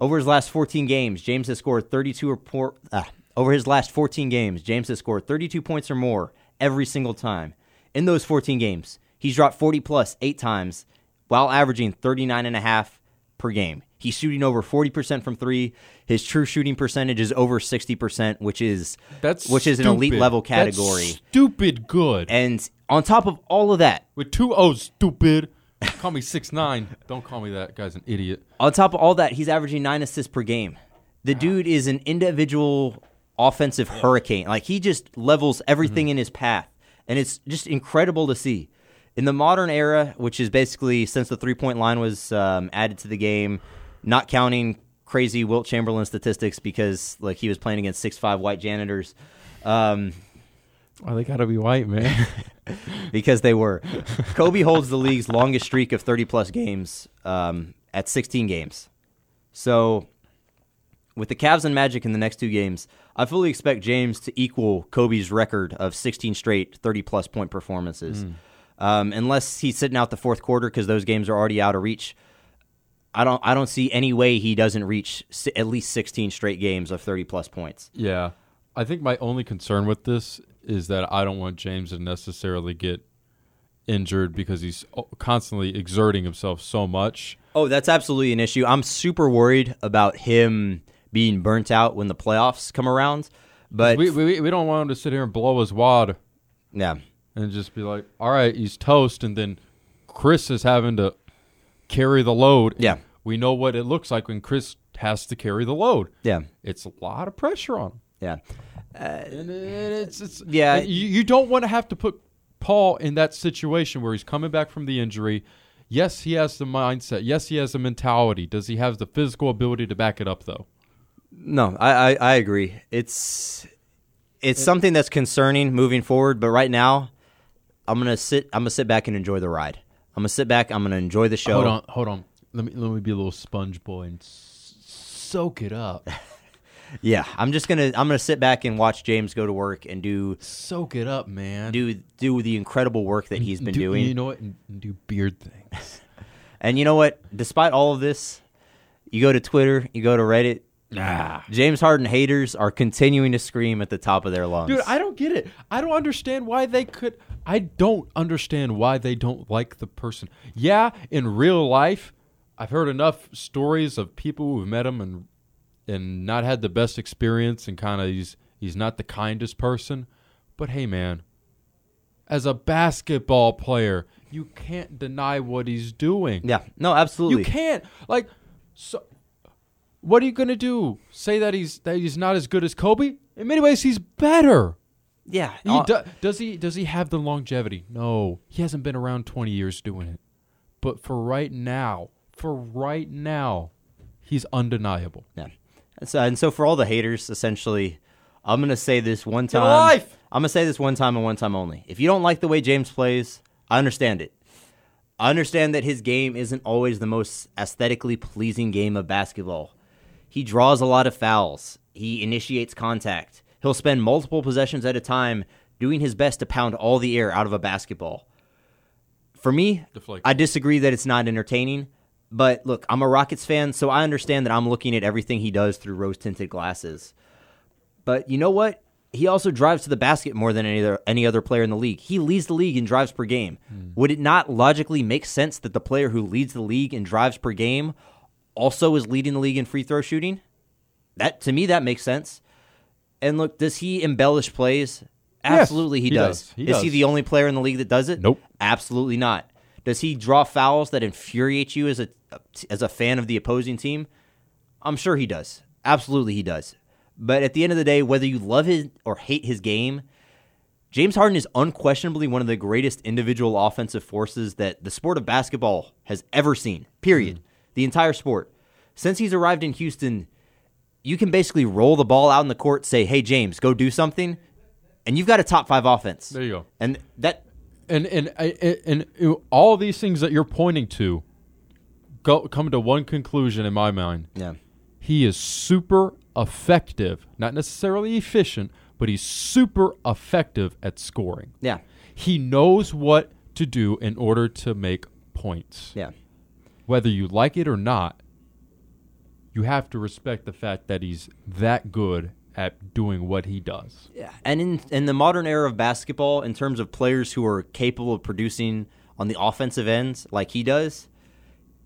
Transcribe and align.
Over 0.00 0.16
his 0.16 0.26
last 0.26 0.50
14 0.50 0.86
games, 0.86 1.22
James 1.22 1.46
has 1.46 1.58
scored 1.58 1.90
32 1.90 2.30
or 2.30 2.36
por- 2.36 2.74
uh, 2.90 3.04
over 3.36 3.52
his 3.52 3.66
last 3.66 3.90
14 3.90 4.28
games, 4.28 4.62
James 4.62 4.88
has 4.88 4.98
scored 4.98 5.26
32 5.26 5.60
points 5.60 5.90
or 5.90 5.94
more 5.94 6.32
every 6.60 6.86
single 6.86 7.14
time. 7.14 7.54
In 7.94 8.04
those 8.04 8.24
14 8.24 8.58
games, 8.58 8.98
he's 9.18 9.36
dropped 9.36 9.58
40 9.58 9.80
plus 9.80 10.16
8 10.20 10.38
times 10.38 10.86
while 11.28 11.50
averaging 11.50 11.92
39 11.92 12.46
and 12.46 12.56
a 12.56 12.60
half 12.60 13.00
per 13.38 13.50
game. 13.50 13.82
He's 14.04 14.16
shooting 14.18 14.42
over 14.42 14.62
40% 14.62 15.22
from 15.24 15.34
3. 15.34 15.72
His 16.04 16.22
true 16.22 16.44
shooting 16.44 16.76
percentage 16.76 17.18
is 17.20 17.32
over 17.36 17.58
60%, 17.58 18.38
which 18.40 18.60
is 18.60 18.96
That's 19.22 19.48
which 19.48 19.66
is 19.66 19.80
an 19.80 19.86
elite 19.86 20.12
level 20.12 20.42
That's 20.42 20.76
category. 20.76 21.02
stupid 21.30 21.86
good. 21.88 22.30
And 22.30 22.68
on 22.88 23.02
top 23.02 23.26
of 23.26 23.40
all 23.48 23.72
of 23.72 23.78
that, 23.78 24.06
with 24.14 24.30
two 24.30 24.54
O's, 24.54 24.82
stupid. 24.82 25.48
call 25.80 26.10
me 26.10 26.20
six 26.20 26.52
nine. 26.52 26.86
Don't 27.06 27.24
call 27.24 27.40
me 27.40 27.50
that. 27.52 27.74
Guy's 27.74 27.94
an 27.94 28.02
idiot. 28.06 28.42
On 28.60 28.70
top 28.72 28.92
of 28.92 29.00
all 29.00 29.14
that, 29.14 29.32
he's 29.32 29.48
averaging 29.48 29.82
nine 29.82 30.02
assists 30.02 30.30
per 30.30 30.42
game. 30.42 30.78
The 31.24 31.34
dude 31.34 31.66
is 31.66 31.86
an 31.86 32.00
individual 32.04 33.02
offensive 33.38 33.88
hurricane. 33.88 34.46
Like 34.46 34.64
he 34.64 34.80
just 34.80 35.16
levels 35.16 35.62
everything 35.66 36.08
in 36.08 36.18
his 36.18 36.28
path, 36.28 36.68
and 37.08 37.18
it's 37.18 37.38
just 37.48 37.66
incredible 37.66 38.26
to 38.26 38.34
see. 38.34 38.68
In 39.16 39.24
the 39.26 39.32
modern 39.32 39.70
era, 39.70 40.12
which 40.16 40.40
is 40.40 40.50
basically 40.50 41.06
since 41.06 41.28
the 41.28 41.36
three 41.36 41.54
point 41.54 41.78
line 41.78 42.00
was 42.00 42.32
um, 42.32 42.68
added 42.72 42.98
to 42.98 43.08
the 43.08 43.16
game, 43.16 43.60
not 44.04 44.28
counting 44.28 44.78
crazy 45.04 45.44
Wilt 45.44 45.66
Chamberlain 45.66 46.04
statistics 46.06 46.58
because 46.58 47.16
like 47.20 47.36
he 47.38 47.48
was 47.48 47.58
playing 47.58 47.78
against 47.80 48.00
six 48.00 48.18
five 48.18 48.40
white 48.40 48.60
janitors. 48.60 49.14
Um, 49.64 50.12
Oh, 51.06 51.14
they 51.14 51.24
gotta 51.24 51.46
be 51.46 51.58
white, 51.58 51.88
man. 51.88 52.26
because 53.12 53.40
they 53.40 53.54
were. 53.54 53.82
Kobe 54.34 54.62
holds 54.62 54.88
the 54.88 54.96
league's 54.96 55.28
longest 55.28 55.66
streak 55.66 55.92
of 55.92 56.02
30 56.02 56.24
plus 56.24 56.50
games 56.50 57.08
um, 57.24 57.74
at 57.92 58.08
16 58.08 58.46
games. 58.46 58.88
So, 59.52 60.08
with 61.16 61.28
the 61.28 61.34
Cavs 61.34 61.64
and 61.64 61.74
Magic 61.74 62.04
in 62.04 62.12
the 62.12 62.18
next 62.18 62.36
two 62.36 62.48
games, 62.48 62.86
I 63.16 63.24
fully 63.24 63.50
expect 63.50 63.82
James 63.82 64.20
to 64.20 64.40
equal 64.40 64.84
Kobe's 64.90 65.30
record 65.30 65.74
of 65.74 65.94
16 65.94 66.34
straight 66.34 66.76
30 66.76 67.02
plus 67.02 67.26
point 67.26 67.50
performances. 67.50 68.24
Um, 68.78 69.12
unless 69.12 69.60
he's 69.60 69.78
sitting 69.78 69.96
out 69.96 70.10
the 70.10 70.16
fourth 70.16 70.42
quarter 70.42 70.68
because 70.68 70.86
those 70.88 71.04
games 71.04 71.28
are 71.28 71.36
already 71.36 71.60
out 71.60 71.74
of 71.76 71.82
reach. 71.82 72.16
I 73.14 73.24
don't. 73.24 73.40
I 73.44 73.54
don't 73.54 73.68
see 73.68 73.90
any 73.92 74.12
way 74.12 74.38
he 74.38 74.54
doesn't 74.54 74.84
reach 74.84 75.24
at 75.54 75.66
least 75.66 75.90
16 75.90 76.30
straight 76.30 76.60
games 76.60 76.90
of 76.90 77.00
30 77.00 77.24
plus 77.24 77.48
points. 77.48 77.90
yeah, 77.94 78.30
I 78.76 78.84
think 78.84 79.02
my 79.02 79.16
only 79.18 79.44
concern 79.44 79.86
with 79.86 80.04
this 80.04 80.40
is 80.62 80.88
that 80.88 81.12
I 81.12 81.24
don't 81.24 81.38
want 81.38 81.56
James 81.56 81.90
to 81.90 81.98
necessarily 81.98 82.74
get 82.74 83.04
injured 83.86 84.34
because 84.34 84.62
he's 84.62 84.84
constantly 85.18 85.76
exerting 85.76 86.24
himself 86.24 86.60
so 86.60 86.86
much. 86.86 87.38
Oh, 87.54 87.68
that's 87.68 87.88
absolutely 87.88 88.32
an 88.32 88.40
issue. 88.40 88.64
I'm 88.66 88.82
super 88.82 89.28
worried 89.28 89.74
about 89.82 90.16
him 90.16 90.82
being 91.12 91.42
burnt 91.42 91.70
out 91.70 91.94
when 91.94 92.08
the 92.08 92.14
playoffs 92.14 92.72
come 92.72 92.88
around. 92.88 93.28
But 93.70 93.98
we, 93.98 94.10
we 94.10 94.40
we 94.40 94.50
don't 94.50 94.66
want 94.66 94.82
him 94.82 94.88
to 94.88 94.96
sit 94.96 95.12
here 95.12 95.22
and 95.22 95.32
blow 95.32 95.60
his 95.60 95.72
wad 95.72 96.16
yeah, 96.72 96.96
and 97.36 97.52
just 97.52 97.74
be 97.74 97.82
like, 97.82 98.04
"All 98.18 98.30
right, 98.30 98.54
he's 98.54 98.76
toast," 98.76 99.22
and 99.22 99.36
then 99.36 99.58
Chris 100.08 100.50
is 100.50 100.62
having 100.64 100.96
to 100.96 101.14
carry 101.88 102.22
the 102.22 102.34
load. 102.34 102.74
Yeah. 102.78 102.98
we 103.24 103.36
know 103.36 103.52
what 103.54 103.74
it 103.76 103.84
looks 103.84 104.10
like 104.10 104.28
when 104.28 104.40
Chris 104.40 104.76
has 104.98 105.26
to 105.26 105.36
carry 105.36 105.64
the 105.64 105.74
load. 105.74 106.08
yeah, 106.22 106.40
It's 106.62 106.84
a 106.84 106.92
lot 107.00 107.26
of 107.28 107.36
pressure 107.36 107.78
on 107.78 107.92
him. 107.92 108.00
yeah. 108.20 108.36
Uh, 108.94 108.98
and 109.26 109.50
it's, 109.50 110.20
it's 110.20 110.42
Yeah. 110.46 110.76
You, 110.76 111.06
you 111.08 111.24
don't 111.24 111.48
want 111.48 111.64
to 111.64 111.68
have 111.68 111.88
to 111.88 111.96
put 111.96 112.20
Paul 112.60 112.96
in 112.96 113.14
that 113.16 113.34
situation 113.34 114.02
where 114.02 114.12
he's 114.12 114.22
coming 114.24 114.50
back 114.52 114.70
from 114.70 114.86
the 114.86 115.00
injury. 115.00 115.44
Yes, 115.88 116.20
he 116.20 116.34
has 116.34 116.58
the 116.58 116.64
mindset. 116.64 117.20
Yes, 117.24 117.48
he 117.48 117.56
has 117.56 117.72
the 117.72 117.78
mentality. 117.78 118.46
Does 118.46 118.68
he 118.68 118.76
have 118.76 118.98
the 118.98 119.06
physical 119.06 119.50
ability 119.50 119.86
to 119.88 119.94
back 119.96 120.20
it 120.20 120.28
up 120.28 120.44
though? 120.44 120.66
No, 121.32 121.76
I, 121.80 121.90
I, 122.12 122.16
I 122.20 122.34
agree. 122.36 122.82
It's 122.92 123.66
it's 124.40 124.62
something 124.62 124.92
that's 124.92 125.08
concerning 125.08 125.74
moving 125.74 126.00
forward. 126.02 126.38
But 126.40 126.50
right 126.50 126.70
now, 126.70 127.10
I'm 127.88 127.98
gonna 127.98 128.16
sit. 128.16 128.48
I'm 128.52 128.60
gonna 128.62 128.70
sit 128.70 128.86
back 128.86 129.08
and 129.08 129.16
enjoy 129.16 129.40
the 129.40 129.48
ride. 129.48 129.80
I'm 130.16 130.22
gonna 130.22 130.28
sit 130.28 130.48
back. 130.48 130.70
I'm 130.70 130.82
gonna 130.82 130.96
enjoy 130.96 131.28
the 131.28 131.36
show. 131.36 131.54
Hold 131.54 131.66
on, 131.66 131.82
hold 131.88 132.08
on. 132.08 132.24
Let 132.52 132.64
me 132.64 132.72
let 132.74 132.90
me 132.90 133.00
be 133.00 133.10
a 133.10 133.16
little 133.16 133.32
sponge 133.32 133.82
boy 133.82 134.02
and 134.02 134.20
s- 134.20 134.74
soak 134.84 135.62
it 135.62 135.72
up. 135.72 136.08
Yeah, 137.02 137.24
I'm 137.36 137.50
just 137.50 137.66
gonna 137.66 137.86
I'm 137.86 138.06
gonna 138.06 138.20
sit 138.20 138.38
back 138.38 138.64
and 138.64 138.78
watch 138.78 139.02
James 139.02 139.34
go 139.34 139.44
to 139.44 139.52
work 139.52 139.84
and 139.84 140.00
do 140.00 140.36
soak 140.38 140.94
it 140.94 141.08
up, 141.08 141.26
man. 141.26 141.72
do 141.72 141.94
do 142.18 142.40
the 142.40 142.56
incredible 142.56 143.04
work 143.04 143.26
that 143.30 143.42
he's 143.42 143.60
been 143.60 143.74
Do- 143.74 143.80
doing. 143.80 144.04
You 144.06 144.14
know 144.14 144.26
what? 144.26 144.38
And, 144.38 144.54
and 144.68 144.80
do 144.80 144.92
beard 145.08 145.40
things. 145.40 146.00
And 146.60 146.78
you 146.78 146.84
know 146.84 146.94
what? 146.94 147.20
Despite 147.36 147.72
all 147.72 147.92
of 147.94 148.00
this, 148.00 148.40
you 149.10 149.20
go 149.20 149.32
to 149.32 149.40
Twitter, 149.40 149.88
you 149.92 150.02
go 150.02 150.16
to 150.16 150.22
Reddit. 150.22 150.60
nah. 150.90 151.42
James 151.50 151.80
Harden 151.80 152.06
haters 152.06 152.54
are 152.54 152.70
continuing 152.70 153.32
to 153.32 153.38
scream 153.40 153.82
at 153.82 153.90
the 153.90 153.98
top 153.98 154.24
of 154.24 154.32
their 154.32 154.46
lungs. 154.46 154.68
Dude, 154.70 154.80
I 154.86 154.96
don't 154.98 155.16
get 155.16 155.32
it. 155.32 155.48
I 155.70 155.80
don't 155.82 155.90
understand 155.92 156.46
why 156.46 156.64
they 156.66 156.84
could. 156.84 157.18
I 157.46 157.58
don't 157.58 158.08
understand 158.16 158.76
why 158.76 158.98
they 158.98 159.14
don't 159.14 159.50
like 159.50 159.78
the 159.78 159.86
person. 159.86 160.28
Yeah, 160.54 160.90
in 161.10 161.28
real 161.28 161.68
life, 161.68 162.12
I've 162.56 162.70
heard 162.70 162.88
enough 162.88 163.28
stories 163.32 163.98
of 163.98 164.16
people 164.16 164.54
who've 164.54 164.68
met 164.68 164.86
him 164.86 165.00
and 165.00 165.26
and 165.86 166.24
not 166.24 166.44
had 166.44 166.62
the 166.62 166.68
best 166.70 166.98
experience, 166.98 167.68
and 167.68 167.76
kind 167.76 168.00
of 168.00 168.08
he's 168.08 168.36
he's 168.58 168.76
not 168.76 168.96
the 168.96 169.02
kindest 169.02 169.58
person. 169.58 170.06
But 170.56 170.70
hey, 170.70 170.86
man, 170.86 171.22
as 172.28 172.46
a 172.46 172.54
basketball 172.54 173.52
player, 173.52 174.06
you 174.30 174.46
can't 174.54 174.98
deny 174.98 175.40
what 175.40 175.68
he's 175.68 175.92
doing. 175.92 176.42
yeah, 176.44 176.62
no, 176.78 176.94
absolutely. 176.94 177.40
You 177.40 177.44
can't 177.44 177.84
like 178.08 178.28
so. 178.72 179.04
What 180.00 180.22
are 180.22 180.26
you 180.26 180.32
gonna 180.32 180.56
do? 180.56 180.98
Say 181.10 181.38
that 181.38 181.54
he's 181.54 181.78
that 181.80 181.96
he's 181.96 182.16
not 182.16 182.36
as 182.36 182.46
good 182.46 182.64
as 182.64 182.74
Kobe? 182.74 183.16
In 183.36 183.46
many 183.46 183.60
ways, 183.60 183.82
he's 183.82 183.98
better. 183.98 184.76
Yeah, 185.26 185.52
He 185.64 185.80
do, 185.86 185.98
does 186.20 186.38
he 186.38 186.56
does 186.56 186.74
he 186.74 186.84
have 186.84 187.08
the 187.10 187.18
longevity? 187.18 187.84
No, 187.88 188.40
he 188.46 188.62
hasn't 188.62 188.82
been 188.82 188.96
around 188.96 189.24
twenty 189.26 189.52
years 189.52 189.80
doing 189.80 190.08
it. 190.08 190.20
But 190.80 191.00
for 191.00 191.18
right 191.20 191.50
now, 191.50 192.10
for 192.32 192.54
right 192.54 193.10
now, 193.10 193.70
he's 194.20 194.44
undeniable. 194.52 195.24
yeah. 195.36 195.46
And 195.98 196.08
so, 196.08 196.20
and 196.20 196.38
so 196.38 196.50
for 196.50 196.66
all 196.66 196.76
the 196.76 196.84
haters, 196.86 197.30
essentially, 197.30 198.00
I'm 198.44 198.60
gonna 198.60 198.76
say 198.76 199.00
this 199.00 199.24
one 199.24 199.46
time. 199.46 199.62
life! 199.62 200.18
I'm 200.30 200.40
gonna 200.40 200.48
say 200.50 200.64
this 200.64 200.78
one 200.78 200.94
time 200.94 201.16
and 201.16 201.24
one 201.24 201.36
time 201.36 201.54
only. 201.56 201.84
If 201.86 202.00
you 202.00 202.06
don't 202.06 202.22
like 202.22 202.40
the 202.40 202.48
way 202.48 202.60
James 202.60 202.90
plays, 202.90 203.40
I 203.70 203.78
understand 203.78 204.20
it. 204.20 204.32
I 205.18 205.30
understand 205.30 205.74
that 205.74 205.84
his 205.84 206.02
game 206.02 206.34
isn't 206.36 206.62
always 206.64 206.98
the 206.98 207.06
most 207.06 207.48
aesthetically 207.56 208.16
pleasing 208.16 208.72
game 208.72 208.96
of 208.96 209.06
basketball. 209.06 209.72
He 210.28 210.42
draws 210.42 210.80
a 210.80 210.86
lot 210.86 211.06
of 211.06 211.16
fouls. 211.16 211.78
He 211.94 212.22
initiates 212.22 212.74
contact. 212.74 213.40
He'll 213.64 213.72
spend 213.72 214.02
multiple 214.02 214.42
possessions 214.42 214.84
at 214.84 214.94
a 214.94 215.00
time 215.00 215.46
doing 215.80 216.00
his 216.00 216.14
best 216.14 216.40
to 216.40 216.46
pound 216.46 216.74
all 216.74 216.98
the 216.98 217.16
air 217.18 217.32
out 217.32 217.46
of 217.46 217.54
a 217.54 217.58
basketball. 217.58 218.28
For 219.40 219.50
me, 219.50 219.86
Deflect. 219.94 220.20
I 220.22 220.34
disagree 220.34 220.80
that 220.80 220.92
it's 220.92 221.06
not 221.06 221.26
entertaining. 221.26 221.86
But 222.30 222.66
look, 222.66 222.84
I'm 222.90 223.00
a 223.00 223.08
Rockets 223.08 223.46
fan, 223.46 223.72
so 223.72 223.88
I 223.88 224.04
understand 224.04 224.44
that 224.44 224.52
I'm 224.52 224.68
looking 224.68 224.94
at 224.94 225.02
everything 225.02 225.40
he 225.40 225.50
does 225.50 225.78
through 225.78 225.94
rose 225.94 226.18
tinted 226.18 226.50
glasses. 226.50 227.14
But 228.04 228.28
you 228.28 228.36
know 228.36 228.50
what? 228.50 228.82
He 229.14 229.26
also 229.26 229.50
drives 229.50 229.84
to 229.84 229.88
the 229.88 229.96
basket 229.96 230.34
more 230.34 230.52
than 230.52 230.66
any 230.66 230.80
other 230.80 230.98
any 231.06 231.24
other 231.24 231.40
player 231.40 231.62
in 231.62 231.70
the 231.70 231.76
league. 231.76 232.00
He 232.00 232.18
leads 232.18 232.48
the 232.48 232.52
league 232.52 232.76
in 232.76 232.84
drives 232.84 233.12
per 233.12 233.24
game. 233.24 233.56
Hmm. 233.70 233.92
Would 233.94 234.10
it 234.10 234.18
not 234.18 234.50
logically 234.50 235.02
make 235.02 235.24
sense 235.24 235.58
that 235.60 235.72
the 235.72 235.80
player 235.80 236.10
who 236.10 236.20
leads 236.20 236.52
the 236.52 236.60
league 236.60 236.92
in 236.92 237.02
drives 237.02 237.38
per 237.38 237.52
game 237.52 237.94
also 238.54 238.94
is 238.94 239.06
leading 239.06 239.32
the 239.32 239.38
league 239.38 239.56
in 239.56 239.64
free 239.64 239.84
throw 239.84 240.02
shooting? 240.02 240.42
That 241.16 241.40
to 241.42 241.52
me 241.52 241.64
that 241.64 241.82
makes 241.82 242.02
sense. 242.02 242.42
And 243.20 243.38
look, 243.38 243.58
does 243.58 243.76
he 243.76 244.02
embellish 244.02 244.52
plays? 244.52 245.04
Absolutely 245.42 246.00
he, 246.00 246.08
he 246.08 246.14
does. 246.14 246.42
does. 246.42 246.52
He 246.56 246.70
is 246.70 246.82
he 246.82 246.88
the 246.88 247.04
only 247.04 247.22
player 247.22 247.46
in 247.46 247.54
the 247.54 247.60
league 247.60 247.78
that 247.78 247.88
does 247.88 248.08
it? 248.08 248.20
Nope. 248.20 248.40
Absolutely 248.60 249.16
not. 249.16 249.50
Does 249.84 250.00
he 250.00 250.14
draw 250.14 250.44
fouls 250.44 250.90
that 250.90 251.02
infuriate 251.02 251.76
you 251.76 251.88
as 251.88 252.00
a 252.00 252.08
as 252.70 252.82
a 252.82 252.88
fan 252.88 253.18
of 253.18 253.26
the 253.26 253.36
opposing 253.36 253.76
team? 253.76 254.06
I'm 254.82 254.96
sure 254.96 255.16
he 255.16 255.26
does. 255.26 255.62
Absolutely 255.84 256.34
he 256.34 256.42
does. 256.42 256.76
But 257.16 257.42
at 257.42 257.52
the 257.52 257.62
end 257.62 257.72
of 257.72 257.76
the 257.76 257.84
day, 257.84 258.02
whether 258.02 258.26
you 258.26 258.38
love 258.38 258.66
his 258.66 258.88
or 259.04 259.16
hate 259.16 259.44
his 259.44 259.60
game, 259.60 260.02
James 260.90 261.14
Harden 261.14 261.36
is 261.36 261.46
unquestionably 261.54 262.26
one 262.26 262.40
of 262.40 262.46
the 262.46 262.56
greatest 262.56 263.00
individual 263.02 263.58
offensive 263.58 264.02
forces 264.02 264.54
that 264.54 264.82
the 264.82 264.90
sport 264.90 265.18
of 265.18 265.26
basketball 265.26 265.92
has 266.04 266.24
ever 266.32 266.54
seen. 266.54 266.86
Period. 267.00 267.36
Mm-hmm. 267.36 267.46
The 267.74 267.84
entire 267.84 268.12
sport. 268.12 268.50
Since 268.94 269.18
he's 269.18 269.34
arrived 269.34 269.64
in 269.64 269.72
Houston, 269.72 270.28
you 271.04 271.16
can 271.16 271.30
basically 271.30 271.64
roll 271.64 271.94
the 271.94 272.04
ball 272.04 272.30
out 272.30 272.40
in 272.40 272.48
the 272.48 272.54
court, 272.56 272.84
say, 272.84 273.04
"Hey 273.04 273.22
James, 273.22 273.60
go 273.60 273.72
do 273.74 273.90
something," 273.90 274.36
and 275.06 275.16
you've 275.16 275.26
got 275.28 275.38
a 275.38 275.44
top 275.44 275.68
five 275.68 275.84
offense. 275.84 276.30
There 276.30 276.42
you 276.42 276.50
go. 276.50 276.66
And 276.80 276.98
that 277.18 277.44
and 277.88 278.06
and 278.06 278.32
I- 278.38 278.56
and, 278.86 279.06
and 279.18 279.36
all 279.50 279.76
these 279.76 279.98
things 279.98 280.20
that 280.20 280.32
you're 280.32 280.42
pointing 280.44 280.86
to 280.88 281.22
go 282.22 282.40
come 282.48 282.70
to 282.70 282.80
one 282.80 283.04
conclusion 283.04 283.64
in 283.66 283.72
my 283.74 283.90
mind. 283.90 284.28
yeah. 284.34 284.54
He 284.98 285.26
is 285.26 285.36
super 285.36 286.14
effective, 286.34 287.26
not 287.36 287.52
necessarily 287.52 288.16
efficient, 288.16 288.70
but 288.96 289.10
he's 289.10 289.20
super 289.20 289.94
effective 290.06 290.76
at 290.82 290.98
scoring. 290.98 291.52
Yeah. 291.60 291.78
He 292.14 292.38
knows 292.38 292.94
what 292.94 293.30
to 293.56 293.66
do 293.66 293.98
in 293.98 294.16
order 294.16 294.48
to 294.48 294.72
make 294.74 295.04
points. 295.34 295.92
Yeah. 295.94 296.12
Whether 296.86 297.10
you 297.10 297.28
like 297.28 297.58
it 297.58 297.68
or 297.68 297.76
not, 297.76 298.20
you 299.54 299.62
have 299.62 299.88
to 299.90 299.98
respect 299.98 300.44
the 300.44 300.52
fact 300.52 300.88
that 300.88 301.02
he's 301.02 301.30
that 301.46 301.92
good 301.92 302.32
at 302.56 302.92
doing 302.92 303.26
what 303.26 303.46
he 303.46 303.60
does. 303.60 304.10
Yeah, 304.14 304.30
and 304.44 304.60
in 304.60 304.80
in 304.90 305.06
the 305.06 305.14
modern 305.14 305.46
era 305.46 305.68
of 305.68 305.76
basketball, 305.76 306.42
in 306.42 306.54
terms 306.54 306.80
of 306.80 306.92
players 306.92 307.32
who 307.32 307.46
are 307.46 307.62
capable 307.62 308.12
of 308.12 308.22
producing 308.22 308.86
on 309.18 309.28
the 309.28 309.36
offensive 309.38 309.88
end 309.88 310.26
like 310.30 310.50
he 310.50 310.62
does, 310.62 311.08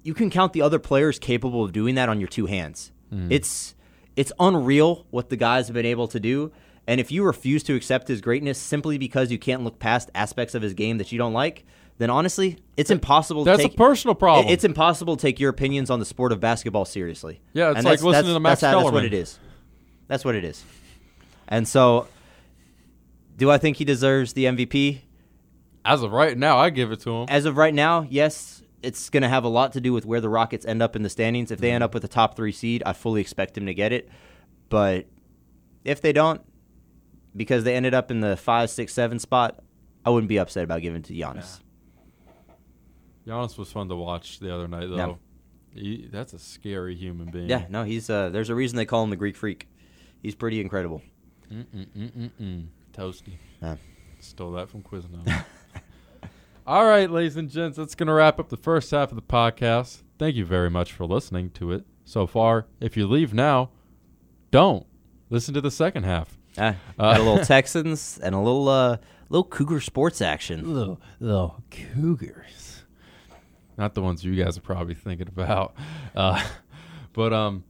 you 0.02 0.14
can 0.14 0.30
count 0.30 0.52
the 0.52 0.62
other 0.62 0.78
players 0.78 1.18
capable 1.18 1.64
of 1.64 1.72
doing 1.72 1.94
that 1.94 2.08
on 2.08 2.18
your 2.18 2.28
two 2.28 2.46
hands. 2.46 2.92
Mm. 3.12 3.28
It's 3.30 3.74
it's 4.16 4.32
unreal 4.40 5.06
what 5.10 5.28
the 5.28 5.36
guys 5.36 5.68
have 5.68 5.74
been 5.74 5.86
able 5.86 6.08
to 6.08 6.18
do. 6.18 6.52
And 6.86 7.00
if 7.00 7.12
you 7.12 7.22
refuse 7.22 7.62
to 7.64 7.74
accept 7.74 8.08
his 8.08 8.22
greatness 8.22 8.58
simply 8.58 8.96
because 8.96 9.30
you 9.30 9.38
can't 9.38 9.62
look 9.62 9.78
past 9.78 10.10
aspects 10.14 10.54
of 10.54 10.62
his 10.62 10.72
game 10.72 10.96
that 10.98 11.12
you 11.12 11.18
don't 11.18 11.34
like, 11.34 11.66
then 11.98 12.10
honestly, 12.10 12.58
it's 12.76 12.90
impossible. 12.90 13.44
That's 13.44 13.62
to 13.62 13.68
a 13.68 13.72
personal 13.72 14.14
problem. 14.14 14.48
It's 14.48 14.64
impossible 14.64 15.16
to 15.16 15.20
take 15.20 15.40
your 15.40 15.50
opinions 15.50 15.90
on 15.90 15.98
the 15.98 16.04
sport 16.04 16.30
of 16.30 16.38
basketball 16.40 16.84
seriously. 16.84 17.40
Yeah, 17.52 17.70
it's 17.70 17.78
And 17.78 17.84
like 17.84 18.00
listening 18.02 18.34
to 18.34 18.40
Max 18.40 18.60
that's, 18.60 18.74
That's 18.76 18.92
what 18.92 19.04
it 19.04 19.12
is. 19.12 19.38
That's 20.06 20.24
what 20.24 20.36
it 20.36 20.44
is. 20.44 20.64
And 21.48 21.66
so, 21.66 22.06
do 23.36 23.50
I 23.50 23.58
think 23.58 23.78
he 23.78 23.84
deserves 23.84 24.32
the 24.32 24.44
MVP? 24.44 25.00
As 25.84 26.02
of 26.02 26.12
right 26.12 26.36
now, 26.36 26.58
I 26.58 26.70
give 26.70 26.92
it 26.92 27.00
to 27.00 27.10
him. 27.10 27.26
As 27.28 27.44
of 27.44 27.56
right 27.56 27.74
now, 27.74 28.06
yes. 28.08 28.62
It's 28.80 29.10
going 29.10 29.24
to 29.24 29.28
have 29.28 29.42
a 29.42 29.48
lot 29.48 29.72
to 29.72 29.80
do 29.80 29.92
with 29.92 30.06
where 30.06 30.20
the 30.20 30.28
Rockets 30.28 30.64
end 30.64 30.82
up 30.82 30.94
in 30.94 31.02
the 31.02 31.10
standings. 31.10 31.50
If 31.50 31.58
they 31.58 31.72
end 31.72 31.82
up 31.82 31.94
with 31.94 32.04
a 32.04 32.08
top 32.08 32.36
three 32.36 32.52
seed, 32.52 32.84
I 32.86 32.92
fully 32.92 33.20
expect 33.20 33.58
him 33.58 33.66
to 33.66 33.74
get 33.74 33.92
it. 33.92 34.08
But 34.68 35.06
if 35.84 36.00
they 36.00 36.12
don't, 36.12 36.40
because 37.34 37.64
they 37.64 37.74
ended 37.74 37.92
up 37.92 38.12
in 38.12 38.20
the 38.20 38.36
five, 38.36 38.70
six, 38.70 38.94
seven 38.94 39.18
spot, 39.18 39.64
I 40.04 40.10
wouldn't 40.10 40.28
be 40.28 40.38
upset 40.38 40.62
about 40.62 40.80
giving 40.80 41.00
it 41.00 41.06
to 41.06 41.12
Giannis. 41.12 41.58
Giannis 43.28 43.58
was 43.58 43.70
fun 43.70 43.88
to 43.90 43.96
watch 43.96 44.38
the 44.38 44.54
other 44.54 44.66
night, 44.66 44.88
though. 44.88 45.18
He, 45.74 46.08
that's 46.10 46.32
a 46.32 46.38
scary 46.38 46.94
human 46.96 47.30
being. 47.30 47.48
Yeah, 47.48 47.66
no, 47.68 47.84
he's. 47.84 48.08
Uh, 48.08 48.30
there's 48.30 48.48
a 48.48 48.54
reason 48.54 48.76
they 48.76 48.86
call 48.86 49.04
him 49.04 49.10
the 49.10 49.16
Greek 49.16 49.36
Freak. 49.36 49.68
He's 50.22 50.34
pretty 50.34 50.60
incredible. 50.60 51.02
Mm-mm-mm-mm. 51.52 52.66
Toasty. 52.96 53.34
Yeah. 53.62 53.76
Stole 54.18 54.52
that 54.52 54.68
from 54.68 54.82
Quiznos. 54.82 55.44
All 56.66 56.86
right, 56.86 57.10
ladies 57.10 57.36
and 57.36 57.48
gents, 57.48 57.76
that's 57.76 57.94
going 57.94 58.08
to 58.08 58.12
wrap 58.12 58.40
up 58.40 58.48
the 58.48 58.56
first 58.56 58.90
half 58.90 59.10
of 59.10 59.16
the 59.16 59.22
podcast. 59.22 60.02
Thank 60.18 60.34
you 60.34 60.44
very 60.44 60.70
much 60.70 60.92
for 60.92 61.06
listening 61.06 61.50
to 61.50 61.72
it 61.72 61.84
so 62.04 62.26
far. 62.26 62.66
If 62.80 62.96
you 62.96 63.06
leave 63.06 63.32
now, 63.32 63.70
don't 64.50 64.86
listen 65.30 65.54
to 65.54 65.60
the 65.60 65.70
second 65.70 66.04
half. 66.04 66.36
Uh, 66.56 66.72
got 66.98 67.20
a 67.20 67.22
little 67.22 67.44
Texans 67.44 68.18
and 68.22 68.34
a 68.34 68.38
little 68.38 68.68
uh, 68.68 68.96
little 69.28 69.44
Cougar 69.44 69.80
sports 69.80 70.20
action. 70.20 70.74
Little, 70.74 71.00
little 71.20 71.62
cougars. 71.70 72.67
Not 73.78 73.94
the 73.94 74.02
ones 74.02 74.24
you 74.24 74.34
guys 74.34 74.58
are 74.58 74.62
probably 74.62 74.94
thinking 74.94 75.28
about. 75.28 75.74
Uh, 76.16 76.42
but 77.12 77.32
um, 77.32 77.62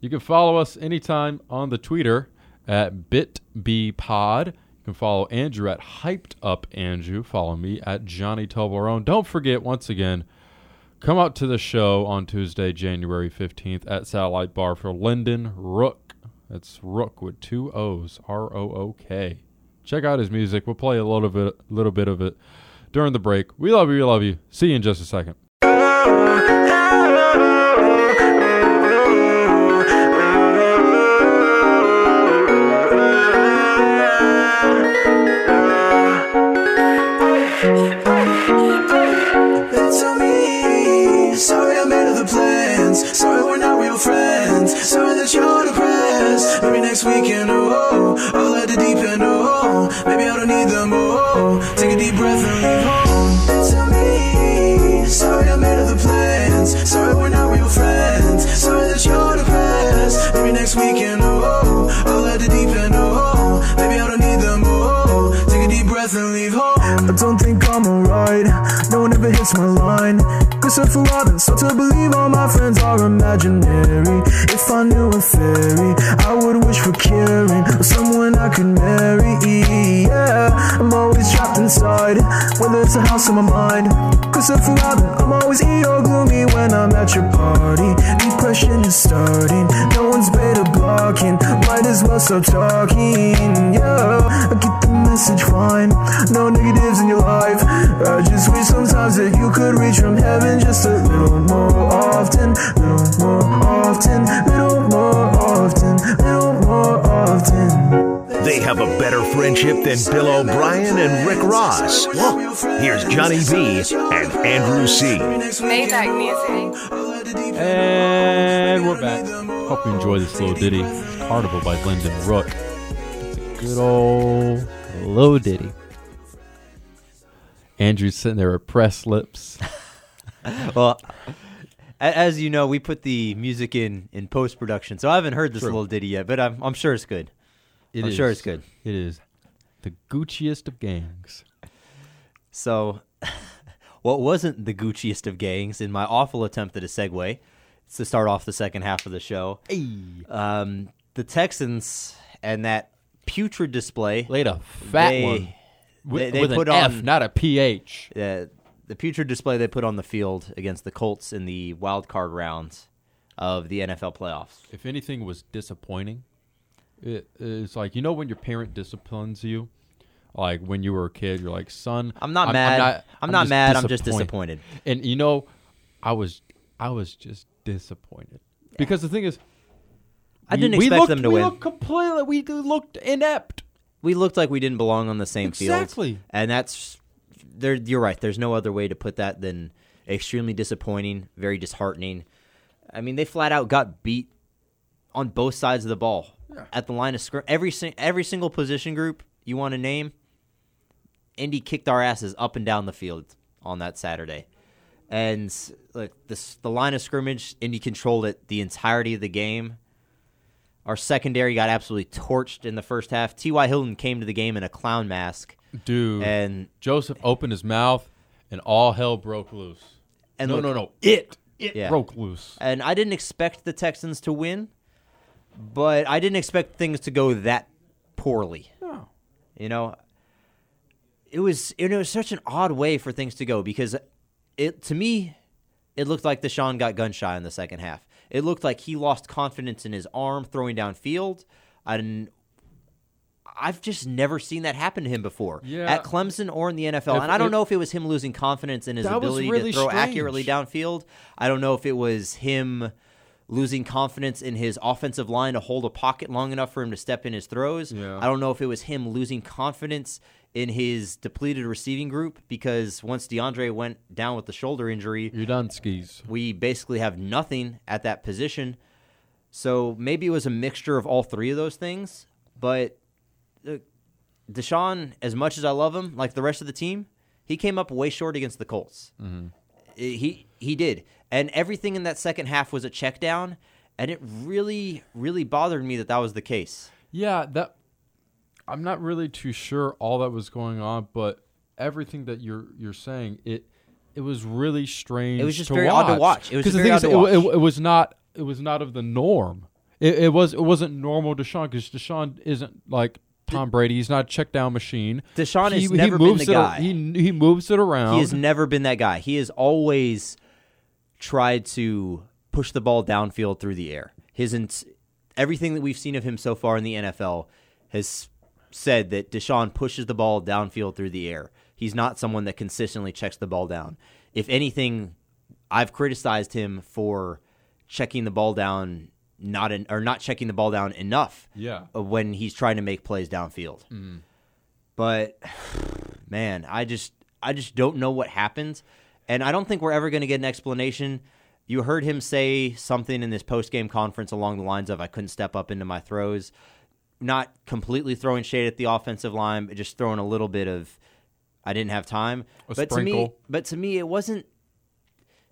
you 0.00 0.08
can 0.08 0.20
follow 0.20 0.56
us 0.56 0.78
anytime 0.78 1.40
on 1.50 1.68
the 1.68 1.76
Twitter 1.76 2.30
at 2.66 3.10
bitbpod. 3.10 4.46
You 4.46 4.84
can 4.84 4.94
follow 4.94 5.26
Andrew 5.26 5.68
at 5.68 5.80
Hyped 5.80 6.34
Up 6.42 6.66
Andrew. 6.72 7.22
Follow 7.22 7.56
me 7.56 7.80
at 7.82 8.06
Johnny 8.06 8.46
Toblerone. 8.46 9.04
Don't 9.04 9.26
forget, 9.26 9.62
once 9.62 9.90
again, 9.90 10.24
come 11.00 11.18
out 11.18 11.36
to 11.36 11.46
the 11.46 11.58
show 11.58 12.06
on 12.06 12.24
Tuesday, 12.24 12.72
January 12.72 13.28
15th 13.28 13.82
at 13.86 14.06
Satellite 14.06 14.54
Bar 14.54 14.76
for 14.76 14.92
Lyndon 14.92 15.52
Rook. 15.56 16.14
That's 16.48 16.80
Rook 16.82 17.20
with 17.20 17.38
two 17.40 17.70
O's, 17.72 18.18
R 18.26 18.56
O 18.56 18.70
O 18.72 18.96
K. 18.98 19.40
Check 19.84 20.04
out 20.04 20.20
his 20.20 20.30
music. 20.30 20.66
We'll 20.66 20.74
play 20.74 20.96
a 20.96 21.04
little 21.04 21.28
bit, 21.28 21.54
little 21.68 21.92
bit 21.92 22.08
of 22.08 22.22
it 22.22 22.36
during 22.92 23.12
the 23.12 23.18
break. 23.18 23.58
We 23.58 23.72
love 23.72 23.90
you. 23.90 23.96
We 23.96 24.04
love 24.04 24.22
you. 24.22 24.38
See 24.48 24.68
you 24.68 24.76
in 24.76 24.82
just 24.82 25.02
a 25.02 25.04
second. 25.04 25.34
Sorry 41.40 41.78
I 41.78 41.84
made 41.84 42.06
other 42.06 42.26
plans. 42.26 43.18
Sorry 43.18 43.42
we're 43.42 43.56
not 43.56 43.80
real 43.80 43.98
friends. 43.98 44.70
Sorry 44.88 45.14
that 45.14 45.34
you're 45.34 45.64
depressed. 45.64 46.62
Maybe 46.62 46.80
next 46.80 47.04
weekend, 47.04 47.50
oh, 47.50 47.68
oh 47.72 48.30
I'll 48.34 48.50
let 48.50 48.68
the 48.68 48.76
deep 48.76 48.98
end, 48.98 49.22
oh, 49.22 49.60
oh. 49.62 50.04
Maybe 50.06 50.24
I 50.24 50.36
don't 50.36 50.48
need 50.48 50.68
them, 50.68 50.92
oh. 50.92 51.32
oh. 51.34 51.74
Take 51.76 51.92
a 51.92 51.98
deep 51.98 52.14
breath 52.14 52.59
Sorry 55.10 55.48
I 55.48 55.56
made 55.56 55.78
other 55.78 55.96
plans. 55.98 56.88
Sorry 56.88 57.14
we're 57.16 57.30
not 57.30 57.52
real 57.52 57.68
friends. 57.68 58.48
Sorry 58.62 58.88
that 58.88 59.04
you're 59.04 59.36
depressed. 59.36 60.34
Maybe 60.34 60.52
next 60.52 60.76
weekend, 60.76 61.20
oh, 61.22 61.42
oh, 61.42 62.02
I'll 62.06 62.22
let 62.22 62.38
the 62.40 62.46
deep 62.46 62.68
end, 62.68 62.94
oh. 62.94 63.18
oh. 63.18 63.74
Maybe 63.76 64.00
I 64.00 64.06
don't 64.06 64.20
need 64.20 64.40
them, 64.40 64.62
oh, 64.64 65.04
oh. 65.08 65.44
Take 65.50 65.66
a 65.66 65.68
deep 65.68 65.86
breath 65.88 66.14
and 66.14 66.32
leave 66.32 66.54
home. 66.54 66.78
I 66.78 67.12
don't 67.16 67.38
think 67.38 67.68
I'm 67.68 67.86
alright. 67.86 68.46
No 68.90 69.00
one 69.00 69.12
ever 69.12 69.30
hits 69.30 69.52
my 69.58 69.66
line. 69.66 70.20
Christopher 70.70 71.02
Robin, 71.02 71.36
so 71.36 71.56
to 71.56 71.74
believe 71.74 72.14
all 72.14 72.28
my 72.28 72.46
friends 72.46 72.78
are 72.78 73.04
imaginary. 73.04 74.22
If 74.54 74.70
I 74.70 74.84
knew 74.84 75.08
a 75.08 75.20
fairy, 75.20 75.96
I 76.22 76.32
would 76.32 76.64
wish 76.64 76.78
for 76.78 76.92
caring 76.92 77.66
or 77.74 77.82
someone 77.82 78.38
I 78.38 78.48
could 78.54 78.78
marry. 78.78 79.34
Yeah, 80.06 80.50
I'm 80.78 80.94
always 80.94 81.28
trapped 81.32 81.58
inside, 81.58 82.18
whether 82.60 82.82
it's 82.82 82.94
a 82.94 83.00
house 83.00 83.28
in 83.28 83.34
my 83.34 83.42
mind. 83.42 83.90
Christopher 84.32 84.74
Robin, 84.74 85.06
I'm 85.18 85.32
always 85.32 85.60
emo 85.60 86.02
gloomy 86.02 86.44
when 86.54 86.72
I'm 86.72 86.92
at 86.92 87.16
your 87.16 87.28
party. 87.32 87.90
Depression 88.22 88.84
is 88.84 88.94
starting, 88.94 89.66
no 89.98 90.08
one's 90.08 90.30
better 90.30 90.62
blocking. 90.70 91.34
Might 91.66 91.84
as 91.84 92.04
well 92.04 92.20
stop 92.20 92.44
talking. 92.44 93.74
Yeah, 93.74 94.22
I 94.22 94.54
get 94.54 94.82
the 94.82 94.88
message 95.02 95.42
fine. 95.42 95.88
No 96.30 96.48
negatives 96.48 97.00
in 97.00 97.08
your 97.08 97.18
life. 97.18 97.58
I 97.66 98.22
just 98.22 98.52
wish 98.52 98.66
sometimes 98.66 99.16
that 99.16 99.34
you 99.36 99.50
could 99.50 99.74
reach 99.74 99.98
from 99.98 100.16
heaven 100.16 100.59
just 100.60 100.86
a 100.86 101.02
little 101.02 101.40
more 101.40 101.92
often, 101.92 102.54
little 102.76 103.18
more 103.18 103.64
often, 103.64 104.24
little 104.46 104.80
more 104.88 105.24
often, 105.36 105.96
little 106.18 106.52
more 106.52 107.06
often. 107.06 108.26
They 108.44 108.60
have 108.60 108.78
a 108.78 108.86
better 108.98 109.22
friendship 109.24 109.84
than 109.84 109.98
Bill 110.12 110.26
O'Brien 110.26 110.98
and 110.98 111.26
Rick 111.26 111.42
Ross. 111.42 112.06
Here's 112.80 113.04
Johnny 113.04 113.38
B 113.38 113.82
and 113.92 114.32
Andrew 114.46 114.86
C. 114.86 115.18
Maybach 115.18 116.16
music. 116.16 117.56
And 117.56 118.86
we're 118.86 119.00
back. 119.00 119.26
Hope 119.68 119.84
you 119.86 119.92
enjoy 119.92 120.18
this 120.18 120.38
little 120.40 120.54
ditty. 120.54 120.82
Carnival 121.18 121.60
by 121.60 121.82
Lyndon 121.84 122.26
Rook. 122.26 122.48
It's 122.48 123.36
a 123.36 123.60
good 123.60 123.78
old 123.78 124.66
low 125.02 125.38
ditty. 125.38 125.72
Andrew's 127.78 128.16
sitting 128.16 128.36
there 128.36 128.52
with 128.52 128.66
pressed 128.66 129.06
lips. 129.06 129.58
Well, 130.74 131.00
as 132.00 132.40
you 132.40 132.48
know, 132.50 132.66
we 132.66 132.78
put 132.78 133.02
the 133.02 133.34
music 133.34 133.74
in 133.74 134.08
in 134.12 134.28
post 134.28 134.58
production, 134.58 134.98
so 134.98 135.10
I 135.10 135.16
haven't 135.16 135.34
heard 135.34 135.52
this 135.52 135.60
True. 135.62 135.70
little 135.70 135.86
ditty 135.86 136.06
yet, 136.08 136.26
but 136.26 136.40
I'm 136.40 136.62
I'm 136.62 136.74
sure 136.74 136.94
it's 136.94 137.04
good. 137.04 137.30
It 137.92 138.04
I'm 138.04 138.12
sure 138.12 138.30
it's 138.30 138.40
good. 138.42 138.62
It 138.84 138.94
is 138.94 139.20
the 139.82 139.92
Gucciest 140.08 140.68
of 140.68 140.78
gangs. 140.78 141.44
So, 142.50 143.00
what 144.02 144.20
wasn't 144.20 144.64
the 144.64 144.74
Gucciest 144.74 145.26
of 145.26 145.38
gangs 145.38 145.80
in 145.80 145.92
my 145.92 146.04
awful 146.04 146.44
attempt 146.44 146.76
at 146.76 146.84
a 146.84 146.86
segue? 146.86 147.38
It's 147.86 147.96
to 147.96 148.04
start 148.04 148.28
off 148.28 148.44
the 148.44 148.52
second 148.52 148.82
half 148.82 149.04
of 149.06 149.12
the 149.12 149.20
show. 149.20 149.58
Um, 150.28 150.90
the 151.14 151.24
Texans 151.24 152.14
and 152.42 152.64
that 152.64 152.92
putrid 153.26 153.72
display. 153.72 154.26
Laid 154.28 154.46
a 154.46 154.60
fat 154.60 155.10
They- 155.10 155.22
one. 155.24 155.48
With, 156.04 156.22
they- 156.22 156.30
they 156.30 156.40
with 156.40 156.54
put 156.54 156.68
an 156.68 156.74
F, 156.76 157.02
not 157.02 157.22
a 157.22 157.28
PH. 157.28 158.12
uh, 158.16 158.44
the 158.90 158.96
putrid 158.96 159.28
display 159.28 159.56
they 159.56 159.68
put 159.68 159.84
on 159.84 159.94
the 159.94 160.02
field 160.02 160.52
against 160.56 160.82
the 160.82 160.90
Colts 160.90 161.32
in 161.32 161.44
the 161.44 161.74
wild 161.74 162.08
card 162.08 162.32
rounds 162.32 162.88
of 163.38 163.68
the 163.68 163.78
NFL 163.80 164.16
playoffs. 164.16 164.62
If 164.72 164.84
anything 164.84 165.24
was 165.24 165.42
disappointing, 165.52 166.24
It 167.00 167.28
is 167.38 167.76
like 167.76 167.94
you 167.94 168.02
know 168.02 168.12
when 168.12 168.28
your 168.28 168.36
parent 168.36 168.74
disciplines 168.74 169.44
you, 169.44 169.68
like 170.34 170.60
when 170.60 170.82
you 170.82 170.92
were 170.92 171.04
a 171.06 171.10
kid, 171.10 171.40
you're 171.40 171.52
like, 171.52 171.70
son, 171.70 172.12
I'm 172.20 172.32
not 172.32 172.52
mad. 172.52 173.04
I'm 173.22 173.30
not 173.30 173.48
mad, 173.48 173.76
I'm 173.76 173.86
just 173.88 174.04
disappointed. 174.04 174.58
And 174.84 175.06
you 175.06 175.14
know, 175.16 175.46
I 176.02 176.12
was 176.12 176.42
I 176.80 176.90
was 176.90 177.14
just 177.14 177.46
disappointed 177.64 178.40
because 178.76 179.02
the 179.02 179.08
thing 179.08 179.22
is, 179.24 179.38
I 180.48 180.56
we- 180.56 180.60
didn't 180.62 180.78
we 180.78 180.86
expect 180.86 180.98
looked- 181.00 181.08
them 181.10 181.22
to 181.22 181.28
we 181.30 181.34
win. 181.36 181.44
Looked 181.44 181.60
completely, 181.60 182.22
we 182.24 182.42
looked 182.42 182.96
inept. 182.98 183.62
we 184.02 184.14
looked 184.14 184.36
like 184.36 184.50
we 184.50 184.58
didn't 184.60 184.78
belong 184.78 185.08
on 185.08 185.18
the 185.18 185.26
same 185.26 185.52
field. 185.52 185.80
Exactly. 185.82 186.18
And 186.30 186.50
that's 186.50 186.99
there 187.44 187.74
you're 187.74 188.00
right. 188.00 188.20
There's 188.20 188.38
no 188.38 188.54
other 188.54 188.72
way 188.72 188.88
to 188.88 188.94
put 188.94 189.16
that 189.16 189.40
than 189.40 189.72
extremely 190.08 190.52
disappointing, 190.52 191.28
very 191.36 191.58
disheartening. 191.58 192.24
I 192.92 193.00
mean, 193.00 193.16
they 193.16 193.24
flat 193.24 193.52
out 193.52 193.68
got 193.68 194.02
beat 194.02 194.30
on 195.14 195.28
both 195.28 195.54
sides 195.54 195.84
of 195.84 195.88
the 195.88 195.96
ball 195.96 196.36
at 196.72 196.86
the 196.86 196.92
line 196.92 197.14
of 197.14 197.20
scrimmage. 197.20 197.46
Every 197.48 197.72
every 197.96 198.24
single 198.24 198.50
position 198.50 198.94
group 198.94 199.22
you 199.44 199.56
want 199.56 199.72
to 199.72 199.78
name, 199.78 200.12
Indy 201.36 201.60
kicked 201.60 201.88
our 201.88 202.02
asses 202.02 202.34
up 202.38 202.56
and 202.56 202.66
down 202.66 202.86
the 202.86 202.92
field 202.92 203.36
on 203.62 203.78
that 203.78 203.98
Saturday. 203.98 204.46
And 205.08 205.54
like 205.92 206.12
this, 206.28 206.54
the 206.56 206.70
line 206.70 206.94
of 206.94 207.02
scrimmage, 207.02 207.56
Indy 207.60 207.78
controlled 207.78 208.26
it 208.26 208.46
the 208.48 208.60
entirety 208.60 209.14
of 209.14 209.20
the 209.20 209.28
game. 209.28 209.78
Our 210.86 210.96
secondary 210.96 211.54
got 211.54 211.68
absolutely 211.68 212.06
torched 212.06 212.64
in 212.64 212.74
the 212.74 212.82
first 212.82 213.10
half. 213.10 213.36
T.Y. 213.36 213.66
Hilton 213.66 213.96
came 213.96 214.20
to 214.20 214.26
the 214.26 214.32
game 214.32 214.56
in 214.56 214.62
a 214.62 214.68
clown 214.68 215.08
mask, 215.08 215.56
Dude, 215.84 216.22
and 216.24 216.68
Joseph 216.80 217.18
opened 217.22 217.52
his 217.52 217.62
mouth 217.64 218.08
and 218.50 218.60
all 218.62 218.92
hell 218.92 219.16
broke 219.16 219.52
loose. 219.52 219.82
And 220.38 220.48
no, 220.48 220.56
look- 220.56 220.64
no, 220.64 220.72
no, 220.72 220.92
it 221.02 221.36
it 221.58 221.76
Yeah. 221.76 221.88
broke 221.88 222.16
loose. 222.16 222.56
and 222.60 222.82
I 222.82 222.94
didn't 222.94 223.12
expect 223.12 223.64
the 223.64 223.72
Texans 223.72 224.20
to 224.22 224.32
win, 224.32 224.68
but 225.74 226.08
I 226.08 226.18
didn't 226.20 226.36
expect 226.36 226.76
things 226.76 227.00
to 227.00 227.10
go 227.10 227.34
that 227.34 227.68
poorly. 228.16 228.72
No. 228.80 229.08
You 229.58 229.68
know, 229.68 229.94
it 231.30 231.40
was 231.40 231.72
it 231.78 231.90
was 231.90 232.08
such 232.08 232.32
an 232.32 232.40
odd 232.46 232.72
way 232.72 232.98
for 232.98 233.12
things 233.12 233.34
to 233.36 233.44
go 233.44 233.62
because 233.62 233.94
it 234.56 234.82
to 234.82 234.94
me 234.94 235.36
it 235.96 236.08
looked 236.08 236.24
like 236.24 236.40
Deshaun 236.42 236.78
got 236.78 236.94
gun 236.96 237.12
shy 237.12 237.36
in 237.36 237.42
the 237.42 237.50
second 237.50 237.80
half. 237.80 238.04
It 238.30 238.42
looked 238.44 238.64
like 238.64 238.80
he 238.80 238.96
lost 238.96 239.28
confidence 239.28 239.84
in 239.84 239.92
his 239.92 240.06
arm 240.14 240.44
throwing 240.44 240.76
downfield. 240.76 241.44
I 241.84 241.96
didn't. 241.96 242.30
I've 243.58 243.80
just 243.80 244.06
never 244.06 244.38
seen 244.38 244.62
that 244.62 244.74
happen 244.74 245.04
to 245.04 245.10
him 245.10 245.22
before 245.22 245.60
Yeah. 245.64 245.90
at 245.90 246.04
Clemson 246.04 246.54
or 246.54 246.68
in 246.70 246.76
the 246.76 246.84
NFL. 246.86 247.16
If- 247.16 247.22
and 247.22 247.32
I 247.32 247.38
don't 247.38 247.46
if- 247.48 247.52
know 247.52 247.62
if 247.62 247.72
it 247.72 247.76
was 247.76 247.92
him 247.92 248.06
losing 248.06 248.32
confidence 248.32 248.86
in 248.88 248.96
his 248.96 249.06
ability 249.06 249.48
really 249.50 249.72
to 249.72 249.78
throw 249.78 249.88
strange. 249.88 250.08
accurately 250.10 250.44
downfield. 250.44 251.04
I 251.38 251.48
don't 251.48 251.60
know 251.60 251.74
if 251.74 251.86
it 251.86 251.92
was 251.92 252.34
him 252.34 252.92
losing 253.48 253.82
confidence 253.82 254.42
in 254.42 254.54
his 254.54 254.78
offensive 254.80 255.28
line 255.28 255.54
to 255.54 255.60
hold 255.60 255.84
a 255.84 255.90
pocket 255.90 256.30
long 256.30 256.52
enough 256.52 256.72
for 256.72 256.82
him 256.82 256.90
to 256.92 256.96
step 256.96 257.26
in 257.26 257.32
his 257.32 257.46
throws. 257.46 257.90
Yeah. 257.92 258.18
I 258.18 258.26
don't 258.26 258.38
know 258.40 258.50
if 258.52 258.60
it 258.60 258.66
was 258.66 258.82
him 258.82 259.08
losing 259.08 259.40
confidence 259.42 260.20
in 260.54 260.68
his 260.68 261.16
depleted 261.16 261.64
receiving 261.66 262.08
group 262.08 262.38
because 262.48 263.02
once 263.02 263.26
DeAndre 263.26 263.72
went 263.72 263.98
down 264.14 264.36
with 264.36 264.46
the 264.46 264.52
shoulder 264.52 264.88
injury, 264.88 265.30
You're 265.34 265.46
done, 265.46 265.70
skis. 265.70 266.22
we 266.28 266.52
basically 266.52 266.98
have 267.00 267.18
nothing 267.18 267.78
at 267.88 268.02
that 268.04 268.22
position. 268.22 268.76
So 269.50 269.96
maybe 269.98 270.26
it 270.26 270.30
was 270.30 270.46
a 270.46 270.50
mixture 270.50 270.96
of 270.96 271.06
all 271.06 271.22
three 271.24 271.50
of 271.50 271.56
those 271.56 271.76
things. 271.76 272.26
But 272.58 272.98
uh, 273.66 273.76
Deshaun, 274.50 275.12
as 275.22 275.34
much 275.34 275.58
as 275.58 275.64
I 275.64 275.70
love 275.70 275.94
him, 275.94 276.16
like 276.16 276.34
the 276.34 276.42
rest 276.42 276.60
of 276.60 276.66
the 276.66 276.72
team, 276.72 277.06
he 277.44 277.56
came 277.56 277.78
up 277.78 277.90
way 277.90 278.10
short 278.10 278.36
against 278.36 278.58
the 278.58 278.64
Colts. 278.64 279.12
Mm-hmm. 279.20 279.46
He 279.96 280.46
he 280.58 280.74
did, 280.76 281.04
and 281.30 281.50
everything 281.50 281.94
in 281.96 282.04
that 282.04 282.18
second 282.18 282.46
half 282.46 282.72
was 282.72 282.84
a 282.84 282.90
check 282.90 283.20
down, 283.20 283.56
and 283.98 284.10
it 284.10 284.18
really 284.22 285.02
really 285.14 285.44
bothered 285.44 285.84
me 285.84 285.96
that 285.96 286.08
that 286.08 286.18
was 286.18 286.32
the 286.32 286.40
case. 286.40 286.90
Yeah, 287.10 287.46
that 287.52 287.76
I'm 288.66 288.82
not 288.82 289.00
really 289.02 289.28
too 289.28 289.52
sure 289.52 289.96
all 289.98 290.18
that 290.20 290.30
was 290.30 290.48
going 290.48 290.80
on, 290.80 291.08
but 291.12 291.40
everything 291.76 292.24
that 292.26 292.40
you're 292.40 292.66
you're 292.78 292.92
saying 292.92 293.40
it 293.44 293.66
it 294.14 294.20
was 294.22 294.44
really 294.44 294.86
strange. 294.86 295.40
It 295.40 295.44
was 295.44 295.56
just 295.56 295.68
to 295.68 295.74
very 295.74 295.86
watch. 295.88 296.06
odd 296.06 296.14
to 296.14 296.20
watch. 296.20 296.52
It 296.52 296.56
was 296.56 296.64
'Cause 296.66 296.72
just 296.72 296.82
the 296.82 296.88
very 296.88 297.00
thing 297.00 297.14
odd 297.14 297.26
is, 297.28 297.30
to 297.30 297.34
it, 297.34 297.42
watch. 297.44 297.52
it, 297.52 297.56
it 297.56 297.60
was 297.60 297.80
not 297.80 298.14
it 298.34 298.42
was 298.42 298.60
not 298.60 298.80
of 298.82 298.92
the 298.94 299.02
norm. 299.02 299.66
It, 299.98 300.18
it 300.18 300.32
was 300.32 300.54
it 300.54 300.62
wasn't 300.62 300.94
normal 300.96 301.34
Deshaun 301.36 301.70
because 301.70 301.90
Deshaun 301.90 302.38
isn't 302.46 302.82
like 302.88 303.18
Tom 303.50 303.70
Brady. 303.70 303.96
He's 303.96 304.10
not 304.10 304.24
a 304.24 304.28
check 304.28 304.52
down 304.52 304.72
machine. 304.72 305.22
Deshaun 305.36 305.72
he, 305.72 305.82
has 305.82 305.90
never 305.90 306.18
been 306.18 306.28
moves 306.28 306.46
the 306.46 306.52
it, 306.52 306.54
guy. 306.54 306.80
He 306.80 307.12
he 307.12 307.32
moves 307.32 307.70
it 307.70 307.78
around. 307.78 308.14
He 308.14 308.20
has 308.20 308.32
never 308.32 308.66
been 308.66 308.82
that 308.84 308.96
guy. 308.96 309.18
He 309.18 309.36
has 309.36 309.50
always 309.50 310.36
tried 311.18 311.66
to 311.66 312.24
push 312.52 312.72
the 312.72 312.80
ball 312.80 313.04
downfield 313.04 313.60
through 313.60 313.74
the 313.74 313.92
air. 313.92 314.12
His 314.32 314.54
ent- 314.54 314.84
everything 315.36 315.74
that 315.74 315.80
we've 315.80 315.98
seen 315.98 316.14
of 316.14 316.24
him 316.24 316.36
so 316.38 316.54
far 316.54 316.76
in 316.76 316.84
the 316.84 316.94
NFL 316.94 317.46
has 317.90 318.28
said 318.70 319.10
that 319.10 319.30
Deshaun 319.30 319.72
pushes 319.72 320.06
the 320.06 320.14
ball 320.14 320.42
downfield 320.42 320.96
through 320.96 321.10
the 321.10 321.28
air. 321.28 321.50
He's 321.74 321.94
not 321.94 322.18
someone 322.18 322.44
that 322.44 322.56
consistently 322.56 323.12
checks 323.12 323.36
the 323.36 323.46
ball 323.46 323.66
down. 323.66 323.96
If 324.34 324.48
anything, 324.48 325.14
I've 325.70 325.92
criticized 325.92 326.52
him 326.52 326.80
for 326.82 327.40
checking 327.88 328.24
the 328.24 328.30
ball 328.30 328.54
down 328.54 329.08
not 329.40 329.72
in, 329.72 329.86
or 329.88 330.00
not 330.00 330.20
checking 330.20 330.46
the 330.46 330.52
ball 330.52 330.70
down 330.70 330.92
enough 330.92 331.48
Yeah. 331.54 331.86
when 331.94 332.32
he's 332.34 332.54
trying 332.54 332.76
to 332.76 332.82
make 332.82 333.04
plays 333.04 333.28
downfield. 333.28 333.80
Mm-hmm. 333.90 334.16
But 334.96 335.38
man, 336.28 336.66
I 336.68 336.84
just 336.84 337.12
I 337.42 337.52
just 337.52 337.74
don't 337.74 337.96
know 337.96 338.10
what 338.10 338.28
happened, 338.28 338.82
and 339.28 339.42
I 339.42 339.50
don't 339.52 339.66
think 339.66 339.80
we're 339.82 339.92
ever 339.92 340.10
going 340.10 340.20
to 340.20 340.26
get 340.26 340.40
an 340.40 340.44
explanation. 340.44 341.20
You 341.66 341.82
heard 341.84 342.04
him 342.04 342.20
say 342.20 342.72
something 342.74 343.22
in 343.22 343.30
this 343.30 343.42
post 343.42 343.70
game 343.72 343.88
conference 343.88 344.32
along 344.32 344.58
the 344.58 344.64
lines 344.64 344.90
of 344.90 345.00
"I 345.00 345.06
couldn't 345.06 345.28
step 345.28 345.56
up 345.56 345.70
into 345.70 345.84
my 345.84 346.00
throws," 346.00 346.52
not 347.20 347.54
completely 347.64 348.14
throwing 348.14 348.42
shade 348.42 348.66
at 348.66 348.76
the 348.76 348.84
offensive 348.84 349.32
line, 349.32 349.66
but 349.66 349.76
just 349.76 349.96
throwing 349.96 350.18
a 350.18 350.26
little 350.26 350.48
bit 350.48 350.68
of 350.68 350.98
"I 351.64 351.72
didn't 351.72 351.92
have 351.92 352.04
time." 352.06 352.44
A 352.68 352.74
but 352.74 352.90
to 352.90 353.00
me, 353.02 353.32
but 353.48 353.64
to 353.66 353.76
me, 353.76 353.96
it 353.98 354.06
wasn't. 354.08 354.46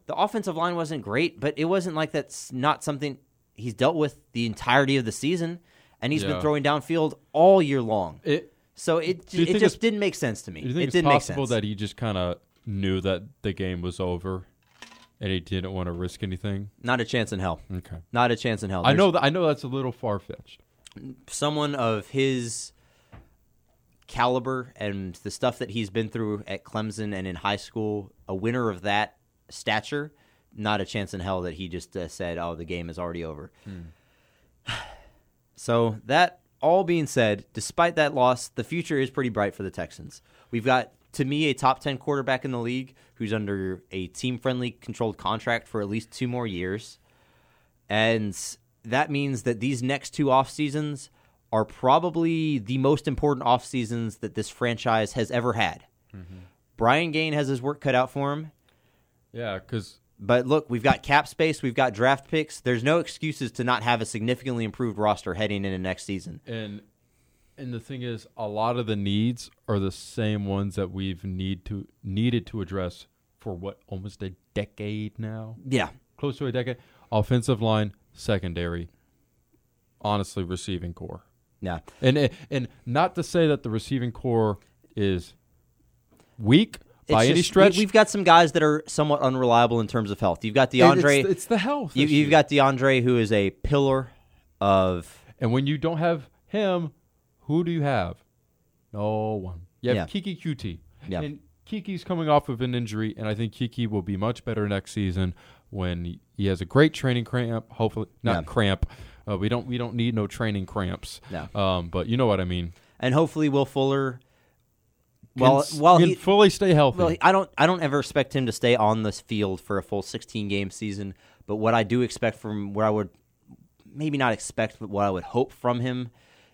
The 0.07 0.15
offensive 0.15 0.57
line 0.57 0.75
wasn't 0.75 1.03
great, 1.03 1.39
but 1.39 1.55
it 1.59 1.67
wasn't 1.67 1.95
like 1.95 2.13
that's 2.13 2.51
not 2.53 2.83
something 2.83 3.19
he's 3.59 3.75
dealt 3.75 3.97
with 3.97 4.19
the 4.33 4.47
entirety 4.47 4.97
of 4.97 5.05
the 5.05 5.13
season, 5.13 5.59
and 6.01 6.13
he's 6.13 6.23
Yeah. 6.23 6.33
been 6.33 6.41
throwing 6.41 6.63
downfield 6.63 7.19
all 7.33 7.61
year 7.61 7.83
long. 7.83 8.21
It, 8.25 8.53
So 8.75 8.99
it 8.99 9.35
it 9.35 9.59
just 9.59 9.81
didn't 9.81 9.99
make 9.99 10.15
sense 10.15 10.43
to 10.43 10.51
me. 10.51 10.61
do 10.63 10.69
you 10.69 10.73
think 10.75 10.83
it 10.85 10.87
it's 10.87 10.93
didn't 10.93 11.11
possible 11.11 11.43
make 11.43 11.49
sense. 11.49 11.57
that 11.57 11.65
he 11.65 11.75
just 11.75 11.97
kind 11.97 12.17
of 12.17 12.39
knew 12.65 13.01
that 13.01 13.25
the 13.43 13.53
game 13.53 13.83
was 13.83 13.99
over, 13.99 14.47
and 15.21 15.31
he 15.33 15.41
didn't 15.41 15.73
want 15.73 15.87
to 15.89 15.93
risk 15.93 16.23
anything? 16.23 16.71
Not 16.83 17.01
a 17.01 17.05
chance 17.05 17.33
in 17.33 17.41
hell. 17.41 17.61
Okay. 17.75 17.97
Not 18.13 18.31
a 18.31 18.37
chance 18.37 18.63
in 18.63 18.71
hell. 18.71 18.83
I 18.87 18.93
know 18.93 19.11
that 19.11 19.23
I 19.25 19.31
know 19.31 19.47
that's 19.47 19.65
a 19.65 19.69
little 19.69 19.93
far 19.93 20.19
fetched. 20.21 20.61
someone 21.29 21.75
of 21.75 22.09
his 22.11 22.73
caliber 24.07 24.73
and 24.77 25.15
the 25.17 25.31
stuff 25.31 25.59
that 25.59 25.71
he's 25.71 25.91
been 25.91 26.09
through 26.09 26.43
at 26.47 26.65
Clemson 26.65 27.15
and 27.15 27.27
in 27.27 27.37
high 27.37 27.57
school, 27.57 28.13
a 28.27 28.35
winner 28.35 28.71
of 28.71 28.83
that 28.83 29.17
stature, 29.51 30.13
not 30.55 30.81
a 30.81 30.85
chance 30.85 31.15
in 31.15 31.21
hell 31.21 31.43
that 31.43 31.55
he 31.55 31.69
just 31.69 31.97
uh, 31.97 32.09
said, 32.09 32.39
"Oh, 32.39 32.55
the 32.55 32.65
game 32.65 32.91
is 32.91 32.99
already 32.99 33.25
over." 33.25 33.51
So 35.61 35.99
that 36.07 36.39
all 36.61 36.85
being 36.85 37.09
said, 37.09 37.45
despite 37.53 37.97
that 37.97 38.15
loss, 38.15 38.47
the 38.47 38.63
future 38.63 38.99
is 38.99 39.11
pretty 39.11 39.29
bright 39.29 39.57
for 39.57 39.65
the 39.65 39.73
Texans. 39.73 40.23
We've 40.53 40.65
got 40.65 40.93
to 41.13 41.25
me 41.25 41.47
a 41.47 41.53
top 41.55 41.81
10 41.81 41.99
quarterback 41.99 42.45
in 42.45 42.53
the 42.53 42.61
league 42.61 42.95
who's 43.15 43.33
under 43.33 43.83
a 43.91 44.07
team-friendly 44.07 44.73
controlled 44.73 45.17
contract 45.19 45.67
for 45.67 45.81
at 45.81 45.89
least 45.89 46.13
two 46.13 46.29
more 46.29 46.47
years. 46.47 47.01
And 47.89 48.39
that 48.85 49.11
means 49.11 49.43
that 49.43 49.59
these 49.59 49.83
next 49.83 50.11
two 50.11 50.31
off 50.31 50.49
seasons 50.49 51.11
are 51.53 51.65
probably 51.65 52.59
the 52.59 52.79
most 52.79 53.09
important 53.09 53.45
off 53.45 53.65
seasons 53.65 54.19
that 54.19 54.35
this 54.37 54.49
franchise 54.49 55.15
has 55.15 55.31
ever 55.33 55.55
had. 55.55 55.85
Brian 56.77 57.11
Gaine 57.11 57.33
has 57.33 57.49
his 57.49 57.61
work 57.61 57.81
cut 57.81 57.95
out 57.97 58.11
for 58.11 58.33
him. 58.33 58.53
Yeah, 59.33 59.59
because 59.59 59.99
But 60.21 60.47
look, 60.47 60.69
we've 60.69 60.83
got 60.83 61.03
cap 61.03 61.29
space, 61.29 61.63
we've 61.63 61.75
got 61.75 61.95
draft 61.95 62.29
picks. 62.29 62.61
There's 62.61 62.83
no 62.83 62.99
excuses 62.99 63.53
to 63.53 63.65
not 63.65 63.83
have 63.85 64.01
a 64.01 64.05
significantly 64.05 64.65
improved 64.65 64.99
roster 64.99 65.35
heading 65.35 65.65
into 65.65 65.79
next 65.79 66.05
season. 66.05 66.41
and 66.47 66.83
and 67.57 67.75
the 67.75 67.81
thing 67.81 68.03
is, 68.03 68.25
a 68.37 68.47
lot 68.47 68.77
of 68.77 68.87
the 68.87 68.95
needs 68.95 69.51
are 69.67 69.81
the 69.81 69.91
same 69.91 70.45
ones 70.47 70.77
that 70.77 70.93
we've 70.93 71.25
need 71.25 71.65
to 71.65 71.89
needed 72.05 72.47
to 72.47 72.61
address 72.61 73.07
for 73.41 73.55
what 73.55 73.81
almost 73.89 74.23
a 74.23 74.35
decade 74.55 75.19
now, 75.19 75.57
Yeah. 75.69 75.91
close 76.17 76.39
to 76.39 76.47
a 76.47 76.53
decade. 76.53 76.77
Offensive 77.11 77.61
line, 77.63 77.93
secondary, 78.13 78.91
honestly, 80.01 80.45
receiving 80.45 80.93
corps, 80.95 81.25
Yeah. 81.61 81.81
and 82.01 82.31
and 82.51 82.69
not 82.87 83.15
to 83.17 83.23
say 83.23 83.47
that 83.49 83.63
the 83.65 83.71
receiving 83.71 84.13
corps 84.13 84.59
is 84.97 85.35
weak 86.39 86.79
by 87.09 87.25
It's 87.25 87.31
any 87.31 87.43
stretch. 87.43 87.77
We, 87.77 87.83
have 87.83 87.93
got 87.93 88.09
some 88.11 88.25
guys 88.25 88.53
that 88.53 88.63
are 88.63 88.83
somewhat 88.87 89.21
unreliable 89.21 89.81
in 89.81 89.87
terms 89.87 90.11
of 90.11 90.21
health. 90.21 90.45
You've 90.45 90.55
got 90.55 90.71
DeAndre. 90.71 91.21
It's, 91.21 91.29
it's 91.31 91.45
the 91.47 91.59
health. 91.59 91.97
You, 91.97 92.07
you've 92.07 92.31
got 92.31 92.49
DeAndre, 92.49 93.03
who 93.03 93.19
is 93.19 93.33
a 93.33 93.51
pillar 93.51 94.11
of. 94.61 95.25
And 95.41 95.53
when 95.53 95.67
you 95.67 95.79
don't 95.79 95.99
have 95.99 96.29
him, 96.47 96.93
who 97.43 97.65
do 97.65 97.71
you 97.71 97.83
have? 97.83 98.17
No 98.93 99.33
one. 99.35 99.63
You 99.81 99.91
have 99.95 100.09
Yeah. 100.13 100.21
Keke 100.21 100.41
Coutee. 100.41 100.79
Yeah. 101.09 101.21
And 101.23 101.41
Keke's 101.69 102.03
coming 102.05 102.29
off 102.29 102.49
of 102.49 102.61
an 102.61 102.75
injury, 102.75 103.15
and 103.17 103.29
I 103.29 103.35
think 103.35 103.53
Keke 103.53 103.87
will 103.89 104.03
be 104.03 104.17
much 104.17 104.45
better 104.45 104.67
next 104.69 104.93
season 104.93 105.35
when 105.71 106.19
he 106.35 106.47
has 106.47 106.61
a 106.61 106.65
great 106.65 106.95
training 106.95 107.25
cramp. 107.25 107.71
Hopefully, 107.73 108.07
not 108.23 108.37
Yeah. 108.37 108.43
cramp, 108.43 108.87
Uh, 109.31 109.37
we 109.37 109.51
don't 109.51 109.67
we 109.67 109.77
don't 109.77 109.95
need 109.95 110.15
no 110.15 110.27
training 110.27 110.65
cramps. 110.65 111.21
No. 111.31 111.49
Um, 111.61 111.89
but 111.89 112.07
you 112.07 112.17
know 112.17 112.27
what 112.27 112.41
I 112.41 112.45
mean. 112.45 112.73
and 112.99 113.13
hopefully 113.13 113.51
Will 113.51 113.67
Fuller. 113.67 114.21
Can 115.39 115.43
Well, 115.49 115.61
s- 115.61 115.75
while 115.75 115.99
can 115.99 116.09
he, 116.11 116.15
fully 116.15 116.51
stay 116.51 116.75
healthy. 116.75 116.99
Well, 116.99 117.17
I 117.21 117.33
don't. 117.33 117.51
I 117.57 117.67
don't 117.67 117.83
ever 117.83 117.99
expect 118.01 118.35
him 118.35 118.47
to 118.47 118.53
stay 118.53 118.77
on 118.77 119.03
this 119.03 119.21
field 119.21 119.61
for 119.61 119.79
a 119.79 119.83
full 119.83 120.03
16 120.03 120.49
game 120.49 120.71
season. 120.71 121.15
But 121.47 121.57
what 121.57 121.75
I 121.75 121.83
do 121.83 122.03
expect 122.03 122.39
from 122.39 122.75
where 122.75 122.85
I 122.85 122.91
would 122.91 123.09
maybe 123.91 124.19
not 124.19 124.33
expect, 124.33 124.77
but 124.79 124.91
what 124.91 125.05
I 125.07 125.11
would 125.11 125.23
hope 125.25 125.53
from 125.53 125.81
him 125.81 126.11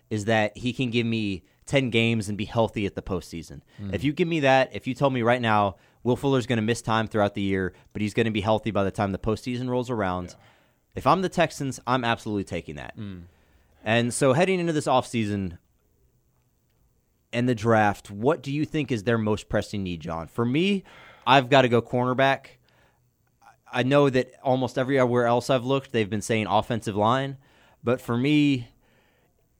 is 0.09 0.25
that 0.25 0.57
he 0.57 0.71
can 0.71 0.89
give 0.89 1.05
me 1.05 1.43
10 1.65 1.89
games 1.89 2.29
and 2.29 2.37
be 2.37 2.45
healthy 2.45 2.85
at 2.85 2.95
the 2.95 3.01
postseason. 3.01 3.61
Hmm. 3.77 3.93
If 3.93 4.03
you 4.03 4.13
give 4.13 4.27
me 4.27 4.41
that, 4.41 4.69
if 4.73 4.87
you 4.87 4.93
tell 4.93 5.09
me 5.09 5.21
right 5.21 5.41
now 5.41 5.75
Will 6.03 6.15
Fuller's 6.15 6.45
going 6.45 6.57
to 6.57 6.61
miss 6.63 6.81
time 6.81 7.07
throughout 7.07 7.33
the 7.33 7.41
year, 7.41 7.73
but 7.91 8.01
he's 8.01 8.13
going 8.13 8.25
to 8.25 8.31
be 8.31 8.41
healthy 8.41 8.71
by 8.71 8.83
the 8.83 8.91
time 8.91 9.11
the 9.11 9.17
postseason 9.17 9.67
rolls 9.67 9.89
around, 9.89 10.35
if 10.95 11.07
I'm 11.07 11.21
the 11.23 11.29
Texans, 11.29 11.79
I'm 11.87 12.03
absolutely 12.05 12.43
taking 12.43 12.75
that. 12.75 12.93
Hmm. 12.95 13.17
And 13.83 14.13
so 14.13 14.33
heading 14.33 14.59
into 14.59 14.73
this 14.73 14.85
offseason, 14.85 15.57
and 17.35 17.49
the 17.49 17.53
draft, 17.53 18.09
what 18.09 18.41
do 18.41 18.51
you 18.51 18.65
think 18.65 18.91
is 18.91 19.03
their 19.03 19.17
most 19.17 19.49
pressing 19.49 19.83
need, 19.83 19.99
John? 19.99 20.27
For 20.27 20.45
me, 20.45 20.83
I've 21.27 21.49
got 21.49 21.63
to 21.63 21.69
go 21.69 21.81
cornerback. 21.81 22.47
I 23.71 23.83
know 23.83 24.09
that 24.09 24.31
almost 24.41 24.77
everywhere 24.77 25.27
else 25.27 25.49
I've 25.49 25.65
looked, 25.65 25.91
they've 25.91 26.09
been 26.09 26.21
saying 26.21 26.47
offensive 26.47 26.95
line. 26.95 27.37
But 27.83 27.99
for 27.99 28.17
me, 28.17 28.69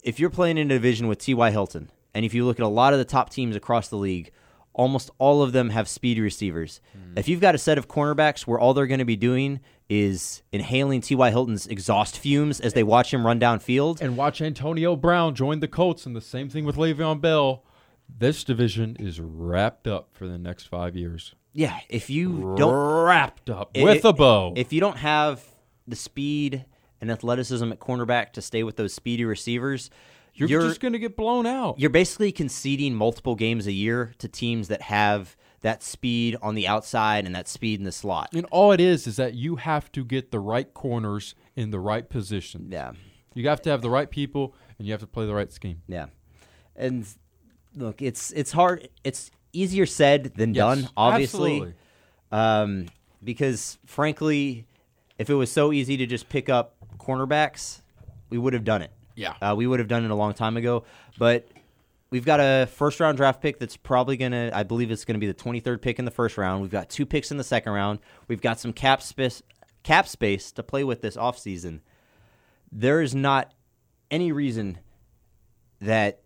if 0.04 0.22
you're 0.22 0.30
playing 0.30 0.58
in 0.58 0.72
a 0.72 0.76
division 0.76 1.08
with 1.08 1.20
T.Y. 1.20 1.52
Hilton, 1.52 1.92
and 2.14 2.24
if 2.24 2.34
you 2.34 2.46
look 2.46 2.60
at 2.60 2.66
a 2.66 2.70
lot 2.70 2.94
of 2.94 3.00
the 3.00 3.06
top 3.06 3.30
teams 3.30 3.58
across 3.58 3.90
the 3.90 3.98
league, 3.98 4.32
almost 4.72 5.12
all 5.18 5.42
of 5.42 5.52
them 5.52 5.72
have 5.72 5.90
speedy 5.90 6.22
receivers. 6.22 6.80
Mm. 6.98 7.20
If 7.20 7.28
you've 7.28 7.42
got 7.42 7.56
a 7.56 7.58
set 7.58 7.78
of 7.78 7.90
cornerbacks 7.90 8.48
where 8.48 8.58
all 8.58 8.74
they're 8.74 8.88
going 8.88 9.00
to 9.00 9.06
be 9.06 9.18
doing 9.18 9.60
is 9.90 10.44
inhaling 10.54 11.02
T.Y. 11.02 11.30
Hilton's 11.30 11.68
exhaust 11.68 12.18
fumes 12.18 12.62
as 12.62 12.72
they 12.72 12.84
watch 12.84 13.14
him 13.14 13.26
run 13.26 13.38
downfield, 13.38 14.00
and 14.00 14.16
watch 14.16 14.42
Antonio 14.42 14.96
Brown 14.96 15.36
join 15.36 15.60
the 15.60 15.68
Colts, 15.68 16.06
and 16.06 16.16
the 16.16 16.22
same 16.22 16.48
thing 16.48 16.64
with 16.64 16.78
Le'Veon 16.78 17.20
Bell. 17.20 17.65
This 18.08 18.44
division 18.44 18.96
is 19.00 19.20
wrapped 19.20 19.88
up 19.88 20.10
for 20.14 20.28
the 20.28 20.38
next 20.38 20.68
five 20.68 20.96
years. 20.96 21.34
yeah, 21.54 21.80
if 21.90 22.10
you 22.10 22.56
don't 22.58 22.74
wrapped 23.06 23.50
up 23.50 23.72
I- 23.76 23.84
with 23.84 24.06
a 24.06 24.14
bow. 24.14 24.54
If 24.56 24.72
you 24.74 24.80
don't 24.80 24.98
have 24.98 25.44
the 25.88 25.96
speed 25.96 26.66
and 27.02 27.12
athleticism 27.12 27.72
at 27.72 27.80
cornerback 27.80 28.32
to 28.34 28.42
stay 28.42 28.64
with 28.64 28.76
those 28.78 28.94
speedy 28.94 29.26
receivers, 29.26 29.90
you're, 30.34 30.50
you're 30.50 30.62
just 30.62 30.80
going 30.82 30.94
to 30.94 31.00
get 31.00 31.16
blown 31.16 31.46
out. 31.46 31.80
you're 31.80 31.90
basically 31.90 32.32
conceding 32.32 32.94
multiple 32.94 33.36
games 33.36 33.68
a 33.68 33.72
year 33.72 34.14
to 34.18 34.28
teams 34.28 34.68
that 34.68 34.82
have 34.84 35.36
that 35.62 35.82
speed 35.82 36.36
on 36.42 36.56
the 36.56 36.68
outside 36.68 37.26
and 37.26 37.34
that 37.36 37.48
speed 37.48 37.80
in 37.80 37.86
the 37.86 37.92
slot. 37.92 38.30
And 38.34 38.46
all 38.52 38.72
it 38.72 38.80
is 38.82 39.08
is 39.08 39.16
that 39.16 39.34
you 39.34 39.56
have 39.58 39.92
to 39.94 40.04
get 40.06 40.32
the 40.32 40.40
right 40.40 40.72
corners 40.74 41.36
in 41.56 41.72
the 41.72 41.80
right 41.80 42.08
position. 42.10 42.68
Yeah, 42.72 42.92
You 43.34 43.48
have 43.50 43.62
to 43.64 43.70
have 43.72 43.82
the 43.82 43.90
right 43.90 44.10
people, 44.10 44.54
and 44.78 44.86
you 44.88 44.94
have 44.94 45.02
to 45.02 45.08
play 45.08 45.26
the 45.26 45.34
right 45.34 45.52
scheme. 45.52 45.82
yeah. 45.88 46.08
And 46.76 47.08
look, 47.76 48.02
it's 48.02 48.32
it's 48.32 48.52
hard. 48.52 48.90
It's 49.04 49.32
easier 49.54 49.86
said 49.86 50.34
than 50.36 50.54
Yes, 50.54 50.62
done, 50.62 50.90
obviously. 50.98 51.52
absolutely. 51.54 51.74
Um, 52.32 52.88
because 53.24 53.78
frankly, 53.86 54.66
if 55.18 55.30
it 55.30 55.34
was 55.36 55.52
so 55.52 55.72
easy 55.72 55.98
to 55.98 56.06
just 56.06 56.28
pick 56.30 56.50
up 56.50 56.76
cornerbacks, 56.98 57.82
we 58.30 58.38
would 58.38 58.54
have 58.54 58.64
done 58.64 58.82
it. 58.82 58.92
Yeah. 59.16 59.36
uh, 59.42 59.54
we 59.56 59.66
would 59.66 59.80
have 59.80 59.88
done 59.88 60.04
it 60.04 60.12
a 60.12 60.16
long 60.16 60.34
time 60.34 60.58
ago. 60.58 60.84
But 61.18 61.48
we've 62.10 62.26
got 62.26 62.40
a 62.42 62.68
first 62.68 63.00
round 63.00 63.16
draft 63.18 63.42
pick 63.42 63.60
that's 63.60 63.78
probably 63.78 64.18
gonna. 64.18 64.52
I 64.54 64.64
believe 64.64 64.92
it's 64.92 65.06
gonna 65.06 65.20
be 65.20 65.28
the 65.28 65.34
23rd 65.34 65.82
pick 65.82 66.00
in 66.00 66.06
the 66.06 66.12
first 66.12 66.38
round. 66.38 66.62
We've 66.62 66.72
got 66.72 66.90
two 66.90 67.06
picks 67.06 67.32
in 67.32 67.38
the 67.38 67.44
second 67.44 67.72
round. 67.72 68.00
We've 68.28 68.42
got 68.42 68.60
some 68.60 68.74
cap 68.74 69.02
space 69.02 69.42
cap 69.84 70.08
space 70.08 70.52
to 70.54 70.64
play 70.64 70.84
with 70.84 71.02
this 71.02 71.16
offseason. 71.16 71.80
There 72.72 73.02
is 73.02 73.16
not 73.16 73.54
any 74.12 74.32
reason 74.32 74.80
that 75.80 76.20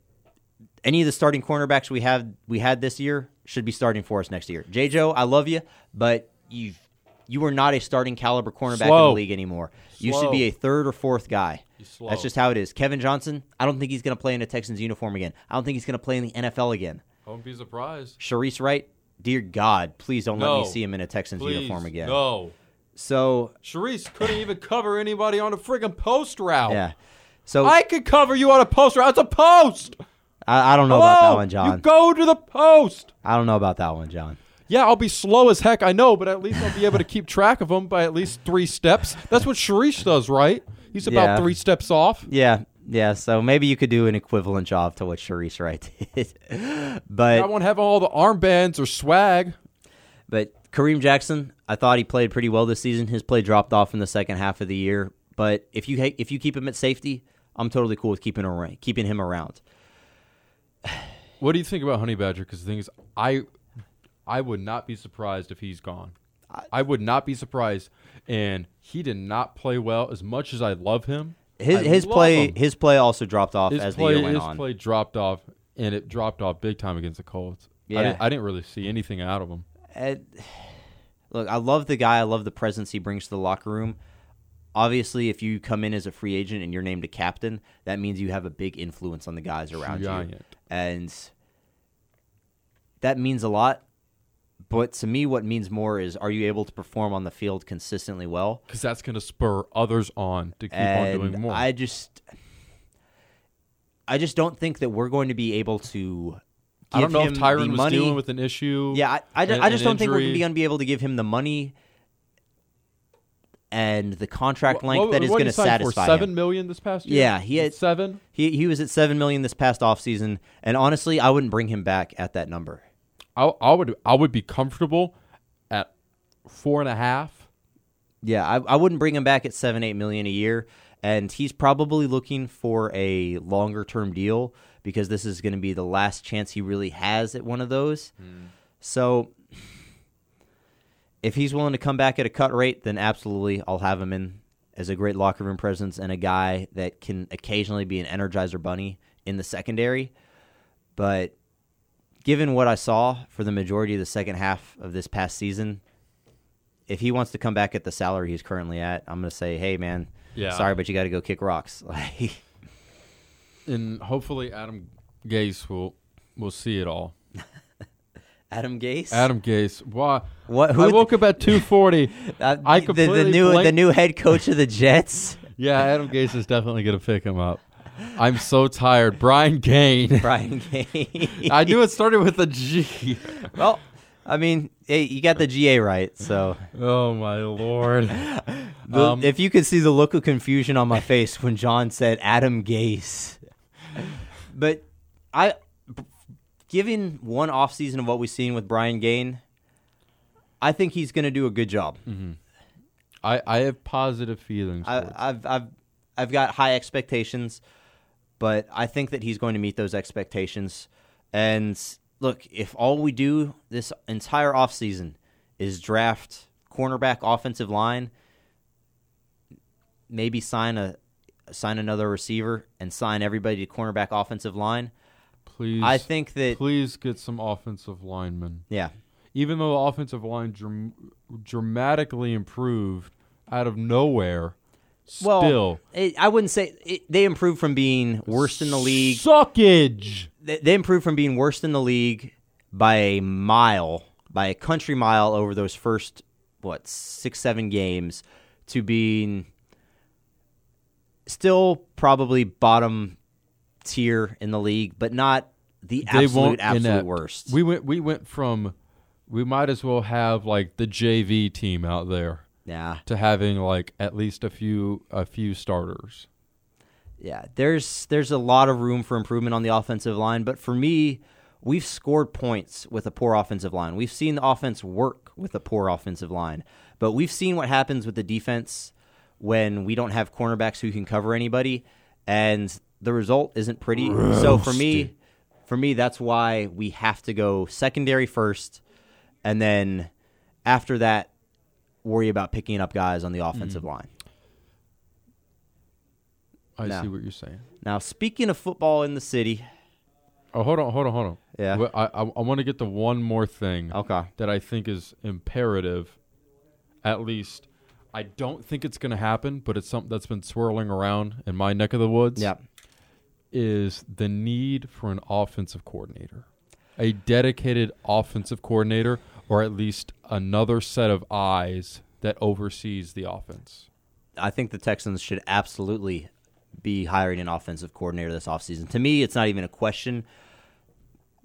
any 0.84 1.02
of 1.02 1.06
the 1.06 1.12
starting 1.12 1.42
cornerbacks 1.42 1.90
we 1.90 2.02
have 2.02 2.28
we 2.48 2.60
had 2.60 2.82
this 2.82 3.00
year 3.00 3.30
should 3.46 3.66
be 3.66 3.72
starting 3.72 4.04
for 4.04 4.20
us 4.20 4.32
next 4.32 4.50
year. 4.50 4.66
J. 4.70 4.90
Joe, 4.90 5.12
I 5.12 5.24
love 5.24 5.48
you, 5.48 5.62
but 5.94 6.30
you 6.50 6.74
you 7.28 7.44
are 7.46 7.52
not 7.52 7.74
a 7.74 7.80
starting 7.80 8.16
caliber 8.16 8.52
cornerback 8.52 8.82
in 8.82 8.88
the 8.90 9.12
league 9.12 9.32
anymore. 9.32 9.72
You 10.00 10.14
should 10.14 10.32
be 10.32 10.44
a 10.44 10.52
third 10.52 10.88
or 10.88 10.92
fourth 10.92 11.30
guy. 11.30 11.64
That's 12.00 12.22
just 12.22 12.36
how 12.36 12.50
it 12.50 12.58
is. 12.58 12.74
Kevin 12.74 13.00
Johnson, 13.00 13.44
I 13.60 13.66
don't 13.66 13.80
think 13.80 13.92
he's 13.92 14.02
going 14.02 14.16
to 14.16 14.22
play 14.22 14.34
in 14.34 14.42
a 14.42 14.46
Texans 14.46 14.82
uniform 14.82 15.16
again. 15.16 15.34
I 15.50 15.56
don't 15.56 15.64
think 15.64 15.76
he's 15.76 15.86
going 15.86 15.94
to 15.94 16.00
play 16.04 16.18
in 16.18 16.26
the 16.26 16.32
NFL 16.32 16.74
again. 16.74 17.02
I 17.26 17.30
won't 17.30 17.44
be 17.44 17.54
surprised. 17.54 18.20
Shareece 18.20 18.60
Wright, 18.60 18.90
dear 19.22 19.42
God, 19.42 19.98
please 19.98 20.26
don't 20.26 20.40
let 20.40 20.60
me 20.60 20.66
see 20.66 20.82
him 20.82 20.94
in 20.94 21.02
a 21.02 21.08
Texans 21.08 21.42
Please, 21.42 21.56
uniform 21.56 21.86
again. 21.86 22.10
No. 22.10 22.52
So 22.96 23.52
Shareece 23.64 24.12
couldn't 24.14 24.38
even 24.38 24.58
cover 24.58 24.98
anybody 24.98 25.40
on 25.40 25.54
a 25.54 25.58
friggin' 25.58 25.96
post 25.96 26.40
route. 26.40 26.72
yeah, 26.72 26.94
so 27.46 27.66
I 27.66 27.84
could 27.84 28.04
cover 28.06 28.36
you 28.36 28.52
on 28.52 28.62
a 28.62 28.66
post 28.66 28.98
route. 28.98 29.10
It's 29.10 29.20
a 29.20 29.26
post. 29.26 29.96
I, 30.50 30.74
I 30.74 30.78
don't 30.78 30.90
know 30.90 30.96
Hello? 31.00 31.08
about 31.12 31.22
that 31.22 31.36
one, 31.36 31.50
John. 31.50 31.72
You 31.72 31.78
go 31.78 32.14
to 32.14 32.26
the 32.26 32.36
post. 32.36 33.14
I 33.24 33.36
don't 33.38 33.46
know 33.46 33.56
about 33.56 33.78
that 33.78 33.94
one, 33.96 34.10
John. 34.10 34.38
Yeah, 34.68 34.86
I'll 34.86 34.96
be 34.96 35.08
slow 35.08 35.50
as 35.50 35.60
heck, 35.62 35.82
I 35.82 35.94
know, 35.94 36.16
but 36.16 36.28
at 36.28 36.42
least 36.42 36.62
I'll 36.62 36.74
be 36.78 36.86
able 36.86 36.98
to 37.00 37.04
keep 37.04 37.26
track 37.26 37.60
of 37.62 37.70
them 37.70 37.88
by 37.88 38.04
at 38.04 38.14
least 38.14 38.42
three 38.46 38.66
steps. 38.68 39.16
That's 39.30 39.46
what 39.46 39.56
Shareece 39.56 40.04
does, 40.04 40.30
right? 40.30 40.64
He's 40.94 41.08
about 41.08 41.24
Yeah. 41.26 41.38
three 41.38 41.54
steps 41.56 41.90
off. 41.90 42.24
Yeah, 42.30 42.64
yeah. 42.88 43.14
So 43.14 43.42
maybe 43.42 43.66
you 43.68 43.76
could 43.76 43.90
do 43.90 44.06
an 44.08 44.14
equivalent 44.16 44.68
job 44.68 44.96
to 44.98 45.06
what 45.06 45.18
Shareece 45.20 45.60
Wright 45.60 45.90
did, 46.16 46.34
but 47.10 47.42
I 47.42 47.46
won't 47.48 47.64
have 47.64 47.80
all 47.80 48.00
the 48.00 48.10
armbands 48.10 48.80
or 48.80 48.86
swag. 48.86 49.54
but 50.28 50.54
Kareem 50.72 51.00
Jackson, 51.00 51.52
I 51.68 51.76
thought 51.76 51.98
he 51.98 52.04
played 52.04 52.30
pretty 52.32 52.50
well 52.50 52.68
this 52.68 52.80
season. 52.82 53.08
His 53.08 53.24
play 53.24 53.42
dropped 53.42 53.74
off 53.74 53.94
in 53.96 54.00
the 54.00 54.08
second 54.08 54.38
half 54.38 54.62
of 54.62 54.68
the 54.68 54.76
year, 54.76 55.12
but 55.36 55.68
if 55.74 55.90
you 55.90 56.00
ha- 56.00 56.16
if 56.20 56.32
you 56.32 56.38
keep 56.38 56.56
him 56.56 56.68
at 56.68 56.76
safety, 56.76 57.24
I'm 57.56 57.72
totally 57.72 57.96
cool 57.96 58.12
with 58.12 58.22
keeping 58.22 58.46
him 58.46 58.52
around, 58.52 58.80
keeping 58.82 59.08
him 59.08 59.20
around. 59.20 59.62
What 61.40 61.54
do 61.54 61.60
you 61.60 61.66
think 61.66 61.84
about 61.84 62.00
Honey 62.00 62.16
Badger? 62.16 62.44
Because 62.44 62.64
the 62.64 62.70
thing 62.70 62.80
is, 62.80 62.90
I, 63.16 63.44
I 64.28 64.42
would 64.42 64.60
not 64.60 64.86
be 64.88 64.96
surprised 64.96 65.52
if 65.52 65.60
he's 65.60 65.80
gone. 65.80 66.12
I, 66.72 66.82
would 66.82 67.00
not 67.00 67.26
be 67.26 67.36
surprised, 67.36 67.90
and 68.28 68.68
he 68.82 69.04
did 69.04 69.18
not 69.18 69.56
play 69.56 69.78
well 69.78 70.10
as 70.12 70.24
much 70.24 70.54
as 70.54 70.62
I 70.62 70.74
love 70.74 71.06
him. 71.06 71.36
His 71.60 71.78
I 71.78 71.84
his 71.84 72.06
play 72.06 72.48
him. 72.48 72.56
his 72.56 72.74
play 72.74 72.98
also 72.98 73.26
dropped 73.26 73.54
off 73.54 73.72
his 73.72 73.82
as 73.82 73.96
play, 73.96 74.14
the 74.14 74.20
year 74.20 74.24
went 74.24 74.36
his 74.38 74.44
on. 74.44 74.56
play 74.58 74.74
dropped 74.74 75.16
off, 75.16 75.42
and 75.78 75.94
it 75.94 76.08
dropped 76.08 76.42
off 76.42 76.60
big 76.60 76.78
time 76.78 76.98
against 76.98 77.18
the 77.18 77.24
Colts. 77.24 77.70
Yeah. 77.88 78.00
I 78.00 78.04
didn't, 78.04 78.22
I 78.22 78.30
didn't 78.30 78.46
really 78.46 78.64
see 78.64 78.88
anything 78.88 79.22
out 79.22 79.42
of 79.42 79.50
him. 79.50 79.66
Look, 81.32 81.48
I 81.48 81.58
love 81.58 81.86
the 81.86 81.98
guy. 81.98 82.18
I 82.18 82.24
love 82.24 82.46
the 82.46 82.52
presence 82.52 82.92
he 82.92 83.00
brings 83.00 83.26
to 83.26 83.32
the 83.32 83.38
locker 83.38 83.70
room. 83.70 83.98
Obviously, 84.74 85.30
if 85.30 85.42
you 85.42 85.60
come 85.60 85.84
in 85.84 85.94
as 85.94 86.08
a 86.08 86.12
free 86.12 86.36
agent 86.36 86.64
and 86.64 86.74
you're 86.74 86.84
named 86.84 87.04
a 87.04 87.08
captain, 87.08 87.60
that 87.86 88.00
means 88.00 88.20
you 88.22 88.32
have 88.32 88.46
a 88.46 88.50
big 88.50 88.80
influence 88.80 89.28
on 89.28 89.36
the 89.36 89.42
guys 89.42 89.74
around 89.74 90.00
you, 90.00 90.06
Giant. 90.06 90.46
And 90.70 91.14
that 93.02 93.18
means 93.18 93.44
a 93.44 93.50
lot. 93.50 93.84
But 94.70 94.94
to 94.94 95.08
me, 95.08 95.26
what 95.26 95.44
means 95.44 95.72
more 95.72 96.00
is 96.00 96.16
are 96.16 96.30
you 96.30 96.48
able 96.48 96.64
to 96.66 96.72
perform 96.72 97.12
on 97.12 97.24
the 97.24 97.32
field 97.32 97.66
consistently 97.66 98.28
well? 98.28 98.62
Because 98.68 98.82
that's 98.82 99.02
going 99.02 99.16
to 99.16 99.22
spur 99.22 99.64
others 99.74 100.12
on 100.16 100.54
to 100.60 100.70
keep 100.70 100.80
on 100.80 101.12
doing 101.14 101.42
more. 101.42 101.52
I 101.52 101.72
just, 101.72 102.22
I 104.08 104.20
just 104.20 104.36
don't 104.36 104.58
think 104.58 104.80
that 104.80 104.90
we're 104.90 105.10
going 105.10 105.30
to 105.30 105.34
be 105.34 105.54
able 105.54 105.80
to. 105.80 106.40
I 106.92 107.02
don't 107.02 107.12
know 107.12 107.26
if 107.26 107.34
Tyrann 107.34 107.70
was 107.70 107.78
money. 107.78 107.98
dealing 107.98 108.16
with 108.16 108.30
an 108.30 108.40
issue. 108.40 108.94
Yeah, 108.96 109.12
I, 109.36 109.46
I, 109.46 109.60
I 109.60 109.70
just 109.70 109.84
don't 109.84 109.98
think 109.98 110.10
we're 110.10 110.20
going 110.20 110.34
to 110.34 110.40
injury. 110.40 110.54
be 110.54 110.64
able 110.64 110.80
to 110.80 110.86
give 110.86 111.02
him 111.02 111.16
the 111.16 111.24
money 111.24 111.74
and 113.72 114.14
the 114.14 114.28
contract 114.28 114.84
length 114.84 115.00
what- 115.02 115.12
that 115.12 115.24
is 115.24 115.30
going 115.30 115.46
to 115.46 115.52
sign 115.52 115.66
for? 115.66 115.70
satisfy 115.92 116.06
Seven 116.08 116.30
him. 116.30 116.36
million 116.36 116.68
this 116.68 116.80
past 116.80 117.06
year. 117.06 117.20
Yeah, 117.22 117.40
he 117.40 117.58
had- 117.58 117.74
seven. 117.74 118.20
He 118.32 118.52
he 118.58 118.68
was 118.68 118.80
at 118.80 118.90
seven 118.90 119.18
million 119.18 119.42
this 119.42 119.54
past 119.54 119.82
offseason, 119.82 120.40
and 120.64 120.76
honestly, 120.78 121.20
I 121.20 121.30
wouldn't 121.30 121.52
bring 121.52 121.68
him 121.68 121.84
back 121.84 122.14
at 122.18 122.34
that 122.34 122.50
number. 122.50 122.84
I, 123.36 123.52
I 123.62 123.74
would 123.74 123.96
I 124.06 124.16
would 124.16 124.32
be 124.32 124.42
comfortable 124.42 125.16
at 125.70 125.92
four 126.48 126.82
and 126.82 126.90
a 126.90 126.96
half. 126.96 127.48
Yeah, 128.22 128.46
I, 128.46 128.58
I 128.74 128.76
wouldn't 128.76 129.00
bring 129.00 129.16
him 129.16 129.24
back 129.24 129.46
at 129.46 129.54
seven 129.54 129.84
eight 129.84 129.94
million 129.94 130.26
a 130.26 130.30
year, 130.32 130.68
and 131.04 131.32
he's 131.32 131.52
probably 131.52 132.08
looking 132.08 132.48
for 132.48 132.92
a 132.94 133.38
longer 133.38 133.86
term 133.86 134.14
deal 134.14 134.54
because 134.84 135.10
this 135.10 135.26
is 135.26 135.42
going 135.42 135.54
to 135.54 135.60
be 135.60 135.74
the 135.74 135.86
last 135.86 136.24
chance 136.26 136.52
he 136.52 136.62
really 136.62 136.90
has 136.90 137.36
at 137.36 137.44
one 137.44 137.62
of 137.62 137.70
those. 137.70 138.12
Hmm. 138.20 138.46
So, 138.82 139.32
if 141.22 141.36
he's 141.36 141.54
willing 141.54 141.74
to 141.74 141.78
come 141.80 141.98
back 141.98 142.20
at 142.20 142.26
a 142.26 142.30
cut 142.30 142.54
rate, 142.54 142.84
then 142.84 142.98
absolutely, 142.98 143.62
I'll 143.68 143.80
have 143.80 144.00
him 144.02 144.14
in 144.14 144.42
as 144.76 144.90
a 144.90 144.96
great 144.96 145.16
locker 145.16 145.44
room 145.44 145.58
presence 145.58 145.98
and 146.00 146.12
a 146.12 146.16
guy 146.16 146.68
that 146.74 147.02
can 147.02 147.28
occasionally 147.32 147.84
be 147.86 148.00
an 148.00 148.06
energizer 148.06 148.62
bunny 148.62 148.98
in 149.26 149.36
the 149.38 149.44
secondary. 149.44 150.14
But 150.96 151.36
given 152.24 152.54
what 152.54 152.68
I 152.68 152.76
saw 152.76 153.26
for 153.30 153.44
the 153.44 153.52
majority 153.52 153.94
of 153.96 154.00
the 154.00 154.06
second 154.06 154.36
half 154.36 154.78
of 154.80 154.94
this 154.94 155.08
past 155.08 155.38
season, 155.38 155.82
if 156.88 157.02
he 157.02 157.12
wants 157.12 157.32
to 157.34 157.38
come 157.38 157.54
back 157.54 157.76
at 157.76 157.84
the 157.84 157.92
salary 157.92 158.32
he's 158.32 158.42
currently 158.42 158.80
at, 158.80 159.04
I'm 159.08 159.20
going 159.22 159.30
to 159.30 159.36
say, 159.36 159.58
hey, 159.58 159.78
man, 159.78 160.08
Yeah. 160.36 160.52
sorry, 160.52 160.76
but 160.76 160.88
you 160.88 160.96
got 160.96 161.04
to 161.04 161.10
go 161.10 161.22
kick 161.22 161.42
rocks. 161.42 161.84
And 163.68 164.02
hopefully 164.02 164.52
Adam 164.52 164.90
Gase 165.28 165.70
will 165.70 165.96
will 166.36 166.50
see 166.50 166.80
it 166.80 166.88
all. 166.88 167.14
Adam 168.52 168.80
Gase. 168.80 169.14
Adam 169.14 169.42
Gase. 169.42 169.86
Why? 169.86 170.22
What- 170.48 170.74
who 170.76 170.84
I 170.84 170.88
woke 170.88 171.14
up 171.14 171.24
at 171.24 171.40
two 171.48 171.60
forty. 171.60 172.12
Uh, 172.40 172.58
I 172.66 172.80
the, 172.80 172.94
the 172.94 173.24
new 173.26 173.52
the 173.64 173.72
new 173.72 173.90
head 173.90 174.16
coach 174.16 174.48
of 174.48 174.58
the 174.58 174.66
Jets. 174.82 175.38
Yeah, 175.58 175.80
Adam 175.80 176.10
Gase 176.10 176.36
is 176.36 176.46
definitely 176.46 176.84
going 176.84 176.98
to 176.98 177.06
pick 177.06 177.24
him 177.24 177.38
up. 177.38 177.60
I'm 178.18 178.38
so 178.38 178.68
tired. 178.68 179.20
Brian 179.20 179.60
Gaine. 179.60 180.20
Brian 180.22 180.62
Gaine. 180.72 181.50
I 181.52 181.66
knew 181.66 181.82
it 181.82 181.92
started 181.92 182.22
with 182.22 182.40
a 182.40 182.46
G. 182.46 183.18
well, 183.58 183.78
I 184.26 184.38
mean, 184.38 184.70
hey, 184.88 185.02
you 185.04 185.22
got 185.22 185.38
the 185.38 185.48
GA 185.48 185.80
right, 185.80 186.18
so 186.18 186.56
Oh 186.80 187.14
my 187.14 187.38
lord. 187.42 188.10
Um, 188.94 189.22
if 189.22 189.38
you 189.38 189.50
could 189.50 189.66
see 189.66 189.80
the 189.80 189.92
look 189.92 190.14
of 190.14 190.24
confusion 190.24 190.78
on 190.78 190.88
my 190.88 191.02
face 191.02 191.44
when 191.44 191.58
John 191.58 191.92
said 191.92 192.20
Adam 192.22 192.64
Gase. 192.64 193.38
But 194.56 194.84
I, 195.34 195.56
given 196.70 197.20
one 197.22 197.50
off 197.50 197.74
season 197.74 198.00
of 198.00 198.08
what 198.08 198.20
we've 198.20 198.30
seen 198.30 198.54
with 198.54 198.68
Brian 198.68 199.00
Gaine, 199.00 199.40
I 200.62 200.72
think 200.72 200.94
he's 200.94 201.12
going 201.12 201.24
to 201.24 201.32
do 201.32 201.46
a 201.46 201.52
good 201.52 201.68
job. 201.68 201.98
Mm-hmm. 202.08 202.32
I, 203.24 203.42
I 203.46 203.58
have 203.60 203.84
positive 203.84 204.40
feelings. 204.40 204.86
I, 204.88 205.12
I've, 205.16 205.46
I've 205.46 205.68
I've 206.18 206.32
got 206.32 206.56
high 206.56 206.76
expectations, 206.76 207.62
but 208.40 208.68
I 208.74 208.88
think 208.88 209.12
that 209.12 209.24
he's 209.24 209.38
going 209.38 209.54
to 209.54 209.60
meet 209.60 209.78
those 209.78 209.94
expectations. 209.94 210.90
And 211.32 211.82
look, 212.20 212.46
if 212.52 212.76
all 212.78 212.98
we 212.98 213.12
do 213.12 213.56
this 213.70 213.94
entire 214.08 214.52
offseason 214.52 215.14
is 215.58 215.80
draft 215.80 216.48
cornerback, 216.72 217.20
offensive 217.22 217.70
line, 217.70 218.12
maybe 220.10 220.42
sign 220.42 220.78
a 220.78 220.96
sign 221.52 221.80
another 221.80 222.10
receiver 222.10 222.68
and 222.80 222.92
sign 222.92 223.22
everybody 223.22 223.66
to 223.66 223.72
cornerback, 223.72 224.10
offensive 224.12 224.56
line, 224.56 224.92
please, 225.60 225.84
I 225.84 225.98
think 225.98 226.34
that 226.34 226.58
please 226.58 226.96
get 226.96 227.20
some 227.20 227.38
offensive 227.40 228.02
linemen. 228.02 228.64
yeah, 228.70 228.90
Even 229.34 229.60
though 229.60 229.74
the 229.74 229.80
offensive 229.90 230.24
line 230.24 230.52
dram- 230.54 230.94
dramatically 231.44 232.34
improved 232.34 233.12
out 233.52 233.68
of 233.68 233.76
nowhere, 233.76 234.56
well, 235.22 235.42
still 235.42 235.80
it, 235.94 236.16
I 236.18 236.30
wouldn't 236.30 236.52
say 236.52 236.76
it, 236.86 237.12
they 237.12 237.26
improved 237.26 237.60
from 237.60 237.74
being 237.74 238.22
worst 238.26 238.62
in 238.62 238.70
the 238.72 238.78
league. 238.80 239.18
Suckage. 239.18 240.28
they, 240.42 240.60
they 240.60 240.74
improved 240.74 241.04
from 241.04 241.16
being 241.16 241.36
worst 241.36 241.66
in 241.66 241.74
the 241.74 241.82
league 241.82 242.34
by 242.72 242.96
a 242.96 243.20
mile, 243.20 244.06
by 244.32 244.48
a 244.48 244.54
country 244.54 244.96
mile 244.96 245.34
over 245.34 245.54
those 245.54 245.76
first 245.76 246.24
what 246.62 246.88
six 246.88 247.38
seven 247.40 247.70
games 247.70 248.24
to 248.68 248.82
being 248.82 249.46
still 251.28 251.78
probably 251.96 252.44
bottom 252.46 253.18
tier 253.90 254.38
in 254.40 254.52
the 254.52 254.60
league, 254.60 254.94
but 254.98 255.12
not 255.14 255.50
the 255.84 256.06
They 256.12 256.20
absolute 256.26 256.60
absolute 256.60 256.86
inept. 256.90 257.06
worst. 257.06 257.52
We 257.52 257.64
went 257.64 257.86
we 257.86 258.00
went 258.00 258.28
from 258.28 258.74
we 259.28 259.44
might 259.44 259.70
as 259.70 259.84
well 259.84 260.02
have 260.02 260.46
like 260.46 260.78
the 260.78 260.88
JV 260.88 261.54
team 261.54 261.86
out 261.86 262.10
there 262.10 262.46
yeah, 262.66 262.98
to 263.06 263.16
having 263.18 263.58
like 263.58 263.94
at 264.00 264.16
least 264.16 264.44
a 264.44 264.50
few 264.50 265.06
a 265.12 265.26
few 265.26 265.54
starters. 265.54 266.28
yeah. 267.20 267.46
There's 267.56 268.06
there's 268.08 268.32
a 268.32 268.38
lot 268.38 268.70
of 268.70 268.80
room 268.80 269.04
for 269.04 269.18
improvement 269.18 269.54
on 269.54 269.64
the 269.64 269.70
offensive 269.70 270.16
line, 270.18 270.44
but 270.44 270.58
for 270.60 270.74
me, 270.76 271.22
we've 271.62 271.86
scored 271.86 272.34
points 272.34 272.88
with 272.90 273.06
a 273.06 273.12
poor 273.12 273.34
offensive 273.34 273.74
line. 273.74 273.96
We've 273.96 274.12
seen 274.12 274.36
the 274.36 274.46
offense 274.46 274.84
work 274.84 275.32
with 275.36 275.54
a 275.56 275.60
poor 275.60 275.88
offensive 275.90 276.32
line, 276.32 276.64
but 277.00 277.12
we've 277.14 277.32
seen 277.32 277.56
what 277.56 277.68
happens 277.70 278.06
with 278.06 278.16
the 278.16 278.24
defense 278.24 278.92
when 279.38 279.86
we 279.86 279.96
don't 279.96 280.12
have 280.12 280.34
cornerbacks 280.36 280.82
who 280.82 280.92
can 280.92 281.06
cover 281.06 281.34
anybody, 281.34 281.86
and 282.28 282.80
the 283.02 283.14
result 283.14 283.52
isn't 283.56 283.80
pretty. 283.80 284.08
So 284.08 284.58
for 284.58 284.74
me, 284.74 285.16
for 285.66 285.78
me, 285.78 285.94
that's 285.94 286.20
why 286.20 286.68
we 286.68 286.90
have 286.92 287.22
to 287.24 287.34
go 287.34 287.66
secondary 287.66 288.26
first, 288.26 288.82
and 289.44 289.62
then 289.62 290.10
after 290.66 290.98
that, 291.00 291.32
worry 292.04 292.30
about 292.30 292.52
picking 292.52 292.82
up 292.82 292.94
guys 292.94 293.24
on 293.24 293.32
the 293.32 293.40
offensive 293.40 293.84
mm-hmm. 293.84 293.92
line. 293.92 294.08
I 296.78 296.88
No. 296.88 297.02
see 297.02 297.08
what 297.08 297.22
you're 297.22 297.32
saying. 297.32 297.60
Now, 297.86 298.00
speaking 298.00 298.50
of 298.50 298.58
football 298.58 299.04
in 299.04 299.14
the 299.14 299.22
city, 299.22 299.66
Oh, 300.54 300.64
hold 300.64 300.80
on, 300.80 300.92
hold 300.92 301.06
on, 301.06 301.14
hold 301.14 301.26
on. 301.28 301.38
Yeah. 301.60 301.88
I 301.94 302.06
I, 302.06 302.22
I 302.22 302.42
want 302.42 302.58
to 302.58 302.64
get 302.64 302.80
to 302.80 302.86
one 302.86 303.22
more 303.22 303.46
thing 303.46 303.94
okay, 303.94 304.24
that 304.38 304.50
I 304.50 304.60
think 304.60 304.88
is 304.88 305.14
imperative. 305.24 306.18
At 307.04 307.22
least, 307.22 307.68
I 308.14 308.24
don't 308.24 308.66
think 308.66 308.84
it's 308.84 308.98
going 308.98 309.12
to 309.12 309.18
happen, 309.18 309.60
but 309.60 309.78
it's 309.78 309.88
something 309.88 310.10
that's 310.10 310.26
been 310.26 310.42
swirling 310.42 310.90
around 310.90 311.44
in 311.46 311.56
my 311.56 311.74
neck 311.74 311.94
of 311.94 312.00
the 312.00 312.10
woods. 312.10 312.42
yeah, 312.42 312.56
is 313.52 314.06
the 314.14 314.30
need 314.30 314.90
for 314.90 315.12
an 315.12 315.20
offensive 315.30 315.84
coordinator, 315.86 316.46
a 316.98 317.14
dedicated 317.14 317.92
offensive 318.06 318.62
coordinator, 318.62 319.20
or 319.48 319.64
at 319.64 319.72
least 319.72 320.14
another 320.30 320.82
set 320.82 321.10
of 321.10 321.24
eyes 321.32 322.02
that 322.22 322.38
oversees 322.42 323.14
the 323.14 323.24
offense. 323.24 323.90
I 324.38 324.50
think 324.50 324.72
the 324.72 324.78
Texans 324.78 325.22
should 325.22 325.42
absolutely 325.48 326.30
be 326.82 327.06
hiring 327.06 327.40
an 327.40 327.48
offensive 327.48 327.94
coordinator 327.94 328.32
this 328.32 328.48
offseason. 328.48 328.90
To 328.90 329.00
me, 329.00 329.24
it's 329.24 329.36
not 329.36 329.48
even 329.48 329.64
a 329.64 329.70
question 329.70 330.24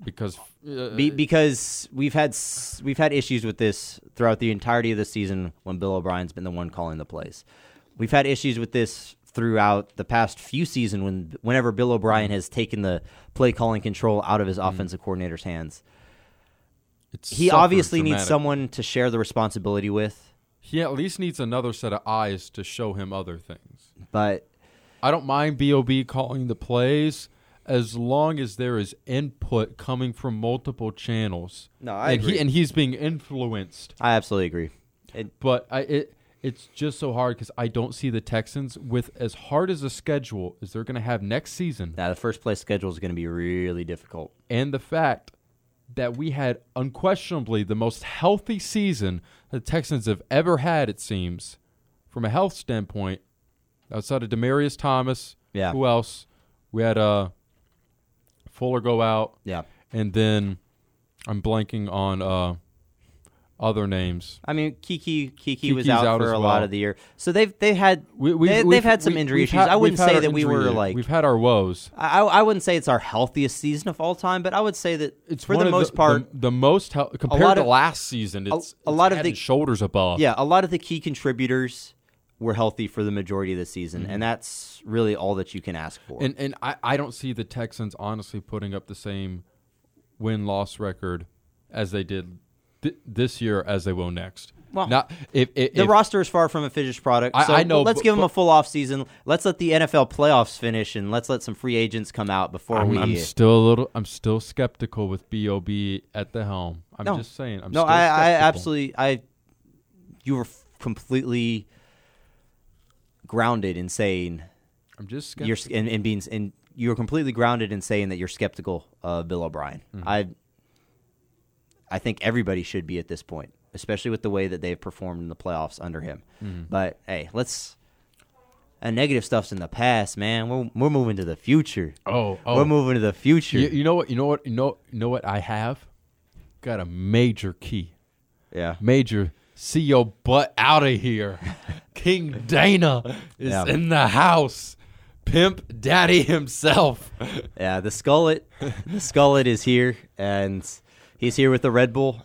Because 0.04 0.38
uh, 0.68 0.90
be, 0.90 1.10
because 1.10 1.88
we've 1.92 2.14
had 2.14 2.36
we've 2.82 2.98
had 2.98 3.12
issues 3.12 3.44
with 3.44 3.58
this 3.58 4.00
throughout 4.16 4.40
the 4.40 4.50
entirety 4.50 4.90
of 4.90 4.98
the 4.98 5.04
season 5.04 5.52
when 5.62 5.78
Bill 5.78 5.94
O'Brien's 5.94 6.32
been 6.32 6.44
the 6.44 6.50
one 6.50 6.68
calling 6.70 6.98
the 6.98 7.04
plays. 7.04 7.44
We've 7.96 8.10
had 8.10 8.26
issues 8.26 8.58
with 8.58 8.72
this 8.72 9.14
throughout 9.34 9.96
the 9.96 10.04
past 10.04 10.38
few 10.38 10.64
seasons 10.64 11.02
when 11.02 11.36
whenever 11.42 11.72
Bill 11.72 11.92
O'Brien 11.92 12.26
mm-hmm. 12.26 12.34
has 12.34 12.48
taken 12.48 12.82
the 12.82 13.02
play 13.34 13.52
calling 13.52 13.82
control 13.82 14.22
out 14.24 14.40
of 14.40 14.46
his 14.46 14.58
mm-hmm. 14.58 14.68
offensive 14.68 15.02
coordinator's 15.02 15.42
hands. 15.42 15.82
it's 17.12 17.30
He 17.30 17.50
obviously 17.50 18.02
needs 18.02 18.24
someone 18.24 18.68
to 18.68 18.82
share 18.82 19.10
the 19.10 19.18
responsibility 19.18 19.90
with, 19.90 20.32
He 20.60 20.80
at 20.80 20.92
least 20.92 21.18
needs 21.18 21.40
another 21.40 21.72
set 21.72 21.92
of 21.92 22.00
eyes 22.06 22.48
to 22.50 22.64
show 22.64 22.94
him 22.94 23.12
other 23.12 23.38
things. 23.38 23.92
but 24.12 24.48
I 25.02 25.10
don't 25.10 25.26
mind 25.26 25.58
Bob 25.58 25.90
calling 26.06 26.46
the 26.46 26.54
plays 26.54 27.28
as 27.66 27.96
long 27.96 28.38
as 28.38 28.56
there 28.56 28.78
is 28.78 28.94
input 29.06 29.76
coming 29.76 30.12
from 30.12 30.38
multiple 30.38 30.92
channels. 30.92 31.68
No, 31.80 31.94
I 31.94 32.12
and 32.12 32.20
agree. 32.20 32.32
He, 32.34 32.38
and 32.38 32.50
he's 32.50 32.72
being 32.72 32.94
influenced 32.94 33.94
I 34.00 34.12
absolutely 34.12 34.46
agree. 34.46 34.70
It, 35.12 35.38
But 35.40 35.66
I 35.70 35.80
it 35.80 36.13
it's 36.44 36.66
just 36.74 36.98
so 36.98 37.12
hard 37.12 37.36
because 37.36 37.50
I 37.56 37.66
don't 37.68 37.94
see 37.94 38.10
the 38.10 38.20
Texans 38.20 38.76
with 38.78 39.10
as 39.16 39.34
hard 39.34 39.70
as 39.70 39.82
a 39.82 39.88
schedule 39.90 40.56
as 40.62 40.72
they're 40.72 40.84
going 40.84 40.94
to 40.94 41.00
have 41.00 41.22
next 41.22 41.52
season, 41.54 41.94
now 41.96 42.08
the 42.10 42.14
first 42.14 42.40
place 42.42 42.60
schedule 42.60 42.90
is 42.90 42.98
going 42.98 43.10
to 43.10 43.14
be 43.16 43.26
really 43.26 43.82
difficult. 43.84 44.32
and 44.50 44.72
the 44.72 44.78
fact 44.78 45.32
that 45.94 46.16
we 46.16 46.30
had 46.30 46.60
unquestionably 46.76 47.62
the 47.62 47.74
most 47.74 48.02
healthy 48.04 48.58
season 48.58 49.20
the 49.50 49.60
Texans 49.60 50.06
have 50.06 50.22
ever 50.30 50.58
had. 50.58 50.88
It 50.88 50.98
seems, 50.98 51.58
from 52.08 52.24
a 52.24 52.28
health 52.30 52.54
standpoint, 52.54 53.20
outside 53.92 54.22
of 54.22 54.30
Demaryius 54.30 54.76
Thomas. 54.78 55.36
Yeah. 55.52 55.72
Who 55.72 55.86
else? 55.86 56.26
We 56.72 56.82
had 56.82 56.98
uh 56.98 57.28
Fuller 58.50 58.80
go 58.80 59.02
out, 59.02 59.38
Yeah. 59.44 59.62
and 59.92 60.12
then 60.12 60.58
I'm 61.28 61.42
blanking 61.42 61.90
on 61.90 62.22
uh 62.22 62.56
other 63.60 63.86
names. 63.86 64.40
I 64.44 64.52
mean, 64.52 64.74
Keke 64.82 65.32
Keke 65.34 65.74
was 65.74 65.88
out, 65.88 66.04
out 66.04 66.20
for 66.20 66.28
a 66.28 66.32
well. 66.32 66.40
lot 66.40 66.62
of 66.64 66.70
the 66.70 66.78
year, 66.78 66.96
so 67.16 67.30
they've 67.30 67.56
they've 67.60 67.76
had 67.76 68.04
We, 68.16 68.34
we, 68.34 68.48
they, 68.48 68.74
have 68.74 68.84
had 68.84 69.02
some 69.02 69.14
we- 69.14 69.20
injury 69.20 69.42
issues. 69.44 69.52
had- 69.60 69.68
I 69.68 69.76
wouldn't 69.76 69.98
say 69.98 70.18
that 70.20 70.32
we 70.32 70.44
were 70.44 70.70
like 70.70 70.96
we've 70.96 71.06
had 71.06 71.24
our 71.24 71.38
woes. 71.38 71.90
I, 71.96 72.20
I 72.20 72.42
wouldn't 72.42 72.64
say 72.64 72.76
it's 72.76 72.88
our 72.88 72.98
healthiest 72.98 73.56
season 73.56 73.88
of 73.88 74.00
all 74.00 74.14
time, 74.16 74.42
but 74.42 74.54
I 74.54 74.60
would 74.60 74.74
say 74.76 74.96
that 74.96 75.16
It's 75.28 75.44
for 75.44 75.56
the 75.56 75.70
most 75.70 75.94
part, 75.94 76.32
the, 76.32 76.38
the 76.38 76.50
most 76.50 76.92
hel- 76.94 77.10
compared 77.10 77.54
to 77.56 77.60
of- 77.62 77.66
last 77.68 78.02
season. 78.06 78.48
a- 78.48 78.56
It's 78.56 78.74
a 78.86 78.92
lot 78.92 79.12
of 79.12 79.22
the- 79.22 79.34
shoulders 79.34 79.80
above. 79.82 80.18
yeah, 80.20 80.34
a 80.36 80.44
lot 80.44 80.64
of 80.64 80.70
the 80.70 80.78
key 80.78 80.98
contributors 81.00 81.94
were 82.40 82.54
healthy 82.54 82.88
for 82.88 83.04
the 83.04 83.12
majority 83.12 83.52
of 83.52 83.58
the 83.58 83.64
season, 83.66 84.02
Mm-hmm. 84.02 84.10
and 84.10 84.22
that's 84.22 84.82
really 84.84 85.14
all 85.14 85.36
that 85.36 85.54
you 85.54 85.60
can 85.60 85.76
ask 85.76 86.00
for. 86.08 86.18
and 86.20 86.34
and 86.38 86.56
I, 86.60 86.74
I 86.82 86.96
don't 86.96 87.14
see 87.14 87.32
the 87.32 87.44
Texans 87.44 87.94
honestly 88.00 88.40
putting 88.40 88.74
up 88.74 88.88
the 88.88 88.96
same 88.96 89.44
win 90.18 90.44
loss 90.44 90.80
record 90.80 91.26
as 91.70 91.92
they 91.92 92.02
did 92.04 92.38
th- 92.84 92.96
this 93.04 93.40
year 93.40 93.62
as 93.66 93.82
they 93.84 93.92
will 93.92 94.10
next. 94.12 94.52
Well, 94.72 94.88
not 94.88 95.10
if, 95.32 95.50
if, 95.54 95.74
the 95.74 95.82
if- 95.82 95.88
roster 95.88 96.20
is 96.20 96.28
far 96.28 96.48
from 96.48 96.64
a 96.64 96.70
finished 96.70 97.02
product. 97.02 97.36
So 97.46 97.54
I 97.54 97.62
know, 97.62 97.82
Let's 97.82 97.98
but- 98.00 98.04
give 98.04 98.12
them 98.14 98.20
but- 98.20 98.26
a 98.26 98.28
full 98.28 98.48
off 98.48 98.66
season. 98.66 99.06
Let's 99.24 99.44
let 99.44 99.58
the 99.58 99.70
NFL 99.70 100.10
playoffs 100.10 100.58
finish, 100.58 100.96
and 100.96 101.10
let's 101.12 101.28
let 101.28 101.42
some 101.44 101.54
free 101.54 101.76
agents 101.76 102.10
come 102.10 102.28
out 102.30 102.50
before 102.52 102.78
I'm, 102.78 102.88
we. 102.88 102.98
I'm 102.98 103.16
still 103.16 103.56
a 103.56 103.62
little. 103.68 103.90
I'm 103.94 104.04
still 104.04 104.40
skeptical 104.40 105.08
with 105.08 105.28
Bob 105.30 105.68
at 106.14 106.32
the 106.32 106.44
helm. 106.44 106.82
I'm 106.98 107.04
No. 107.04 107.16
just 107.16 107.36
saying. 107.36 107.60
I'm 107.62 107.70
no, 107.72 107.84
I, 107.84 108.02
I 108.02 108.30
absolutely, 108.32 108.94
I. 108.98 109.22
You 110.24 110.36
were 110.36 110.42
f- 110.42 110.64
completely 110.80 111.66
grounded 113.26 113.76
in 113.76 113.88
saying 113.88 114.42
I'm 114.98 115.06
just 115.06 115.38
you're 115.40 115.56
skeptical. 115.56 115.78
and, 115.78 115.88
and 115.88 116.02
being 116.02 116.22
and 116.30 116.52
you 116.74 116.88
were 116.88 116.96
completely 116.96 117.32
grounded 117.32 117.72
in 117.72 117.80
saying 117.80 118.08
that 118.08 118.16
you're 118.16 118.28
skeptical 118.28 118.86
of 119.02 119.28
Bill 119.28 119.44
O'Brien. 119.44 119.82
Mm-hmm. 119.94 120.08
I. 120.08 120.28
I 121.90 121.98
think 121.98 122.18
everybody 122.22 122.62
should 122.62 122.86
be 122.86 122.98
at 122.98 123.08
this 123.08 123.22
point, 123.22 123.52
especially 123.74 124.10
with 124.10 124.22
the 124.22 124.30
way 124.30 124.46
that 124.48 124.60
they've 124.60 124.80
performed 124.80 125.20
in 125.22 125.28
the 125.28 125.36
playoffs 125.36 125.78
under 125.80 126.00
him. 126.00 126.22
Mm-hmm. 126.42 126.62
But 126.70 126.98
hey, 127.06 127.28
let's. 127.32 127.76
Uh, 128.82 128.90
negative 128.90 129.24
stuff's 129.24 129.50
in 129.50 129.60
the 129.60 129.68
past, 129.68 130.16
man. 130.18 130.48
We're 130.50 130.70
we're 130.74 130.90
moving 130.90 131.16
to 131.16 131.24
the 131.24 131.36
future. 131.36 131.94
oh, 132.04 132.38
oh. 132.44 132.56
We're 132.56 132.64
moving 132.66 132.94
to 132.94 133.00
the 133.00 133.14
future. 133.14 133.58
You, 133.58 133.68
you 133.68 133.84
know 133.84 133.94
what? 133.94 134.10
You 134.10 134.16
know 134.16 134.26
what? 134.26 134.44
You 134.46 134.52
know. 134.52 134.76
You 134.92 134.98
know 134.98 135.08
what? 135.08 135.24
I 135.24 135.38
have 135.38 135.86
got 136.60 136.80
a 136.80 136.84
major 136.84 137.54
key. 137.54 137.92
yeah. 138.52 138.76
Major. 138.80 139.32
see 139.54 139.80
your 139.80 140.06
butt 140.24 140.52
out 140.58 140.82
of 140.82 141.00
here. 141.00 141.38
King 141.94 142.42
Dana 142.46 143.02
is 143.38 143.50
Yeah. 143.52 143.64
in 143.66 143.88
the 143.88 144.08
house. 144.08 144.76
Pimp 145.24 145.80
Daddy 145.80 146.22
himself. 146.22 147.10
Yeah, 147.58 147.80
the 147.80 147.88
Skullet, 147.88 148.40
the 148.60 148.98
Skullet 148.98 149.46
is 149.46 149.62
here, 149.62 149.96
and 150.18 150.62
he's 151.24 151.36
here 151.36 151.50
with 151.50 151.62
the 151.62 151.70
Red 151.70 151.92
Bull 151.92 152.24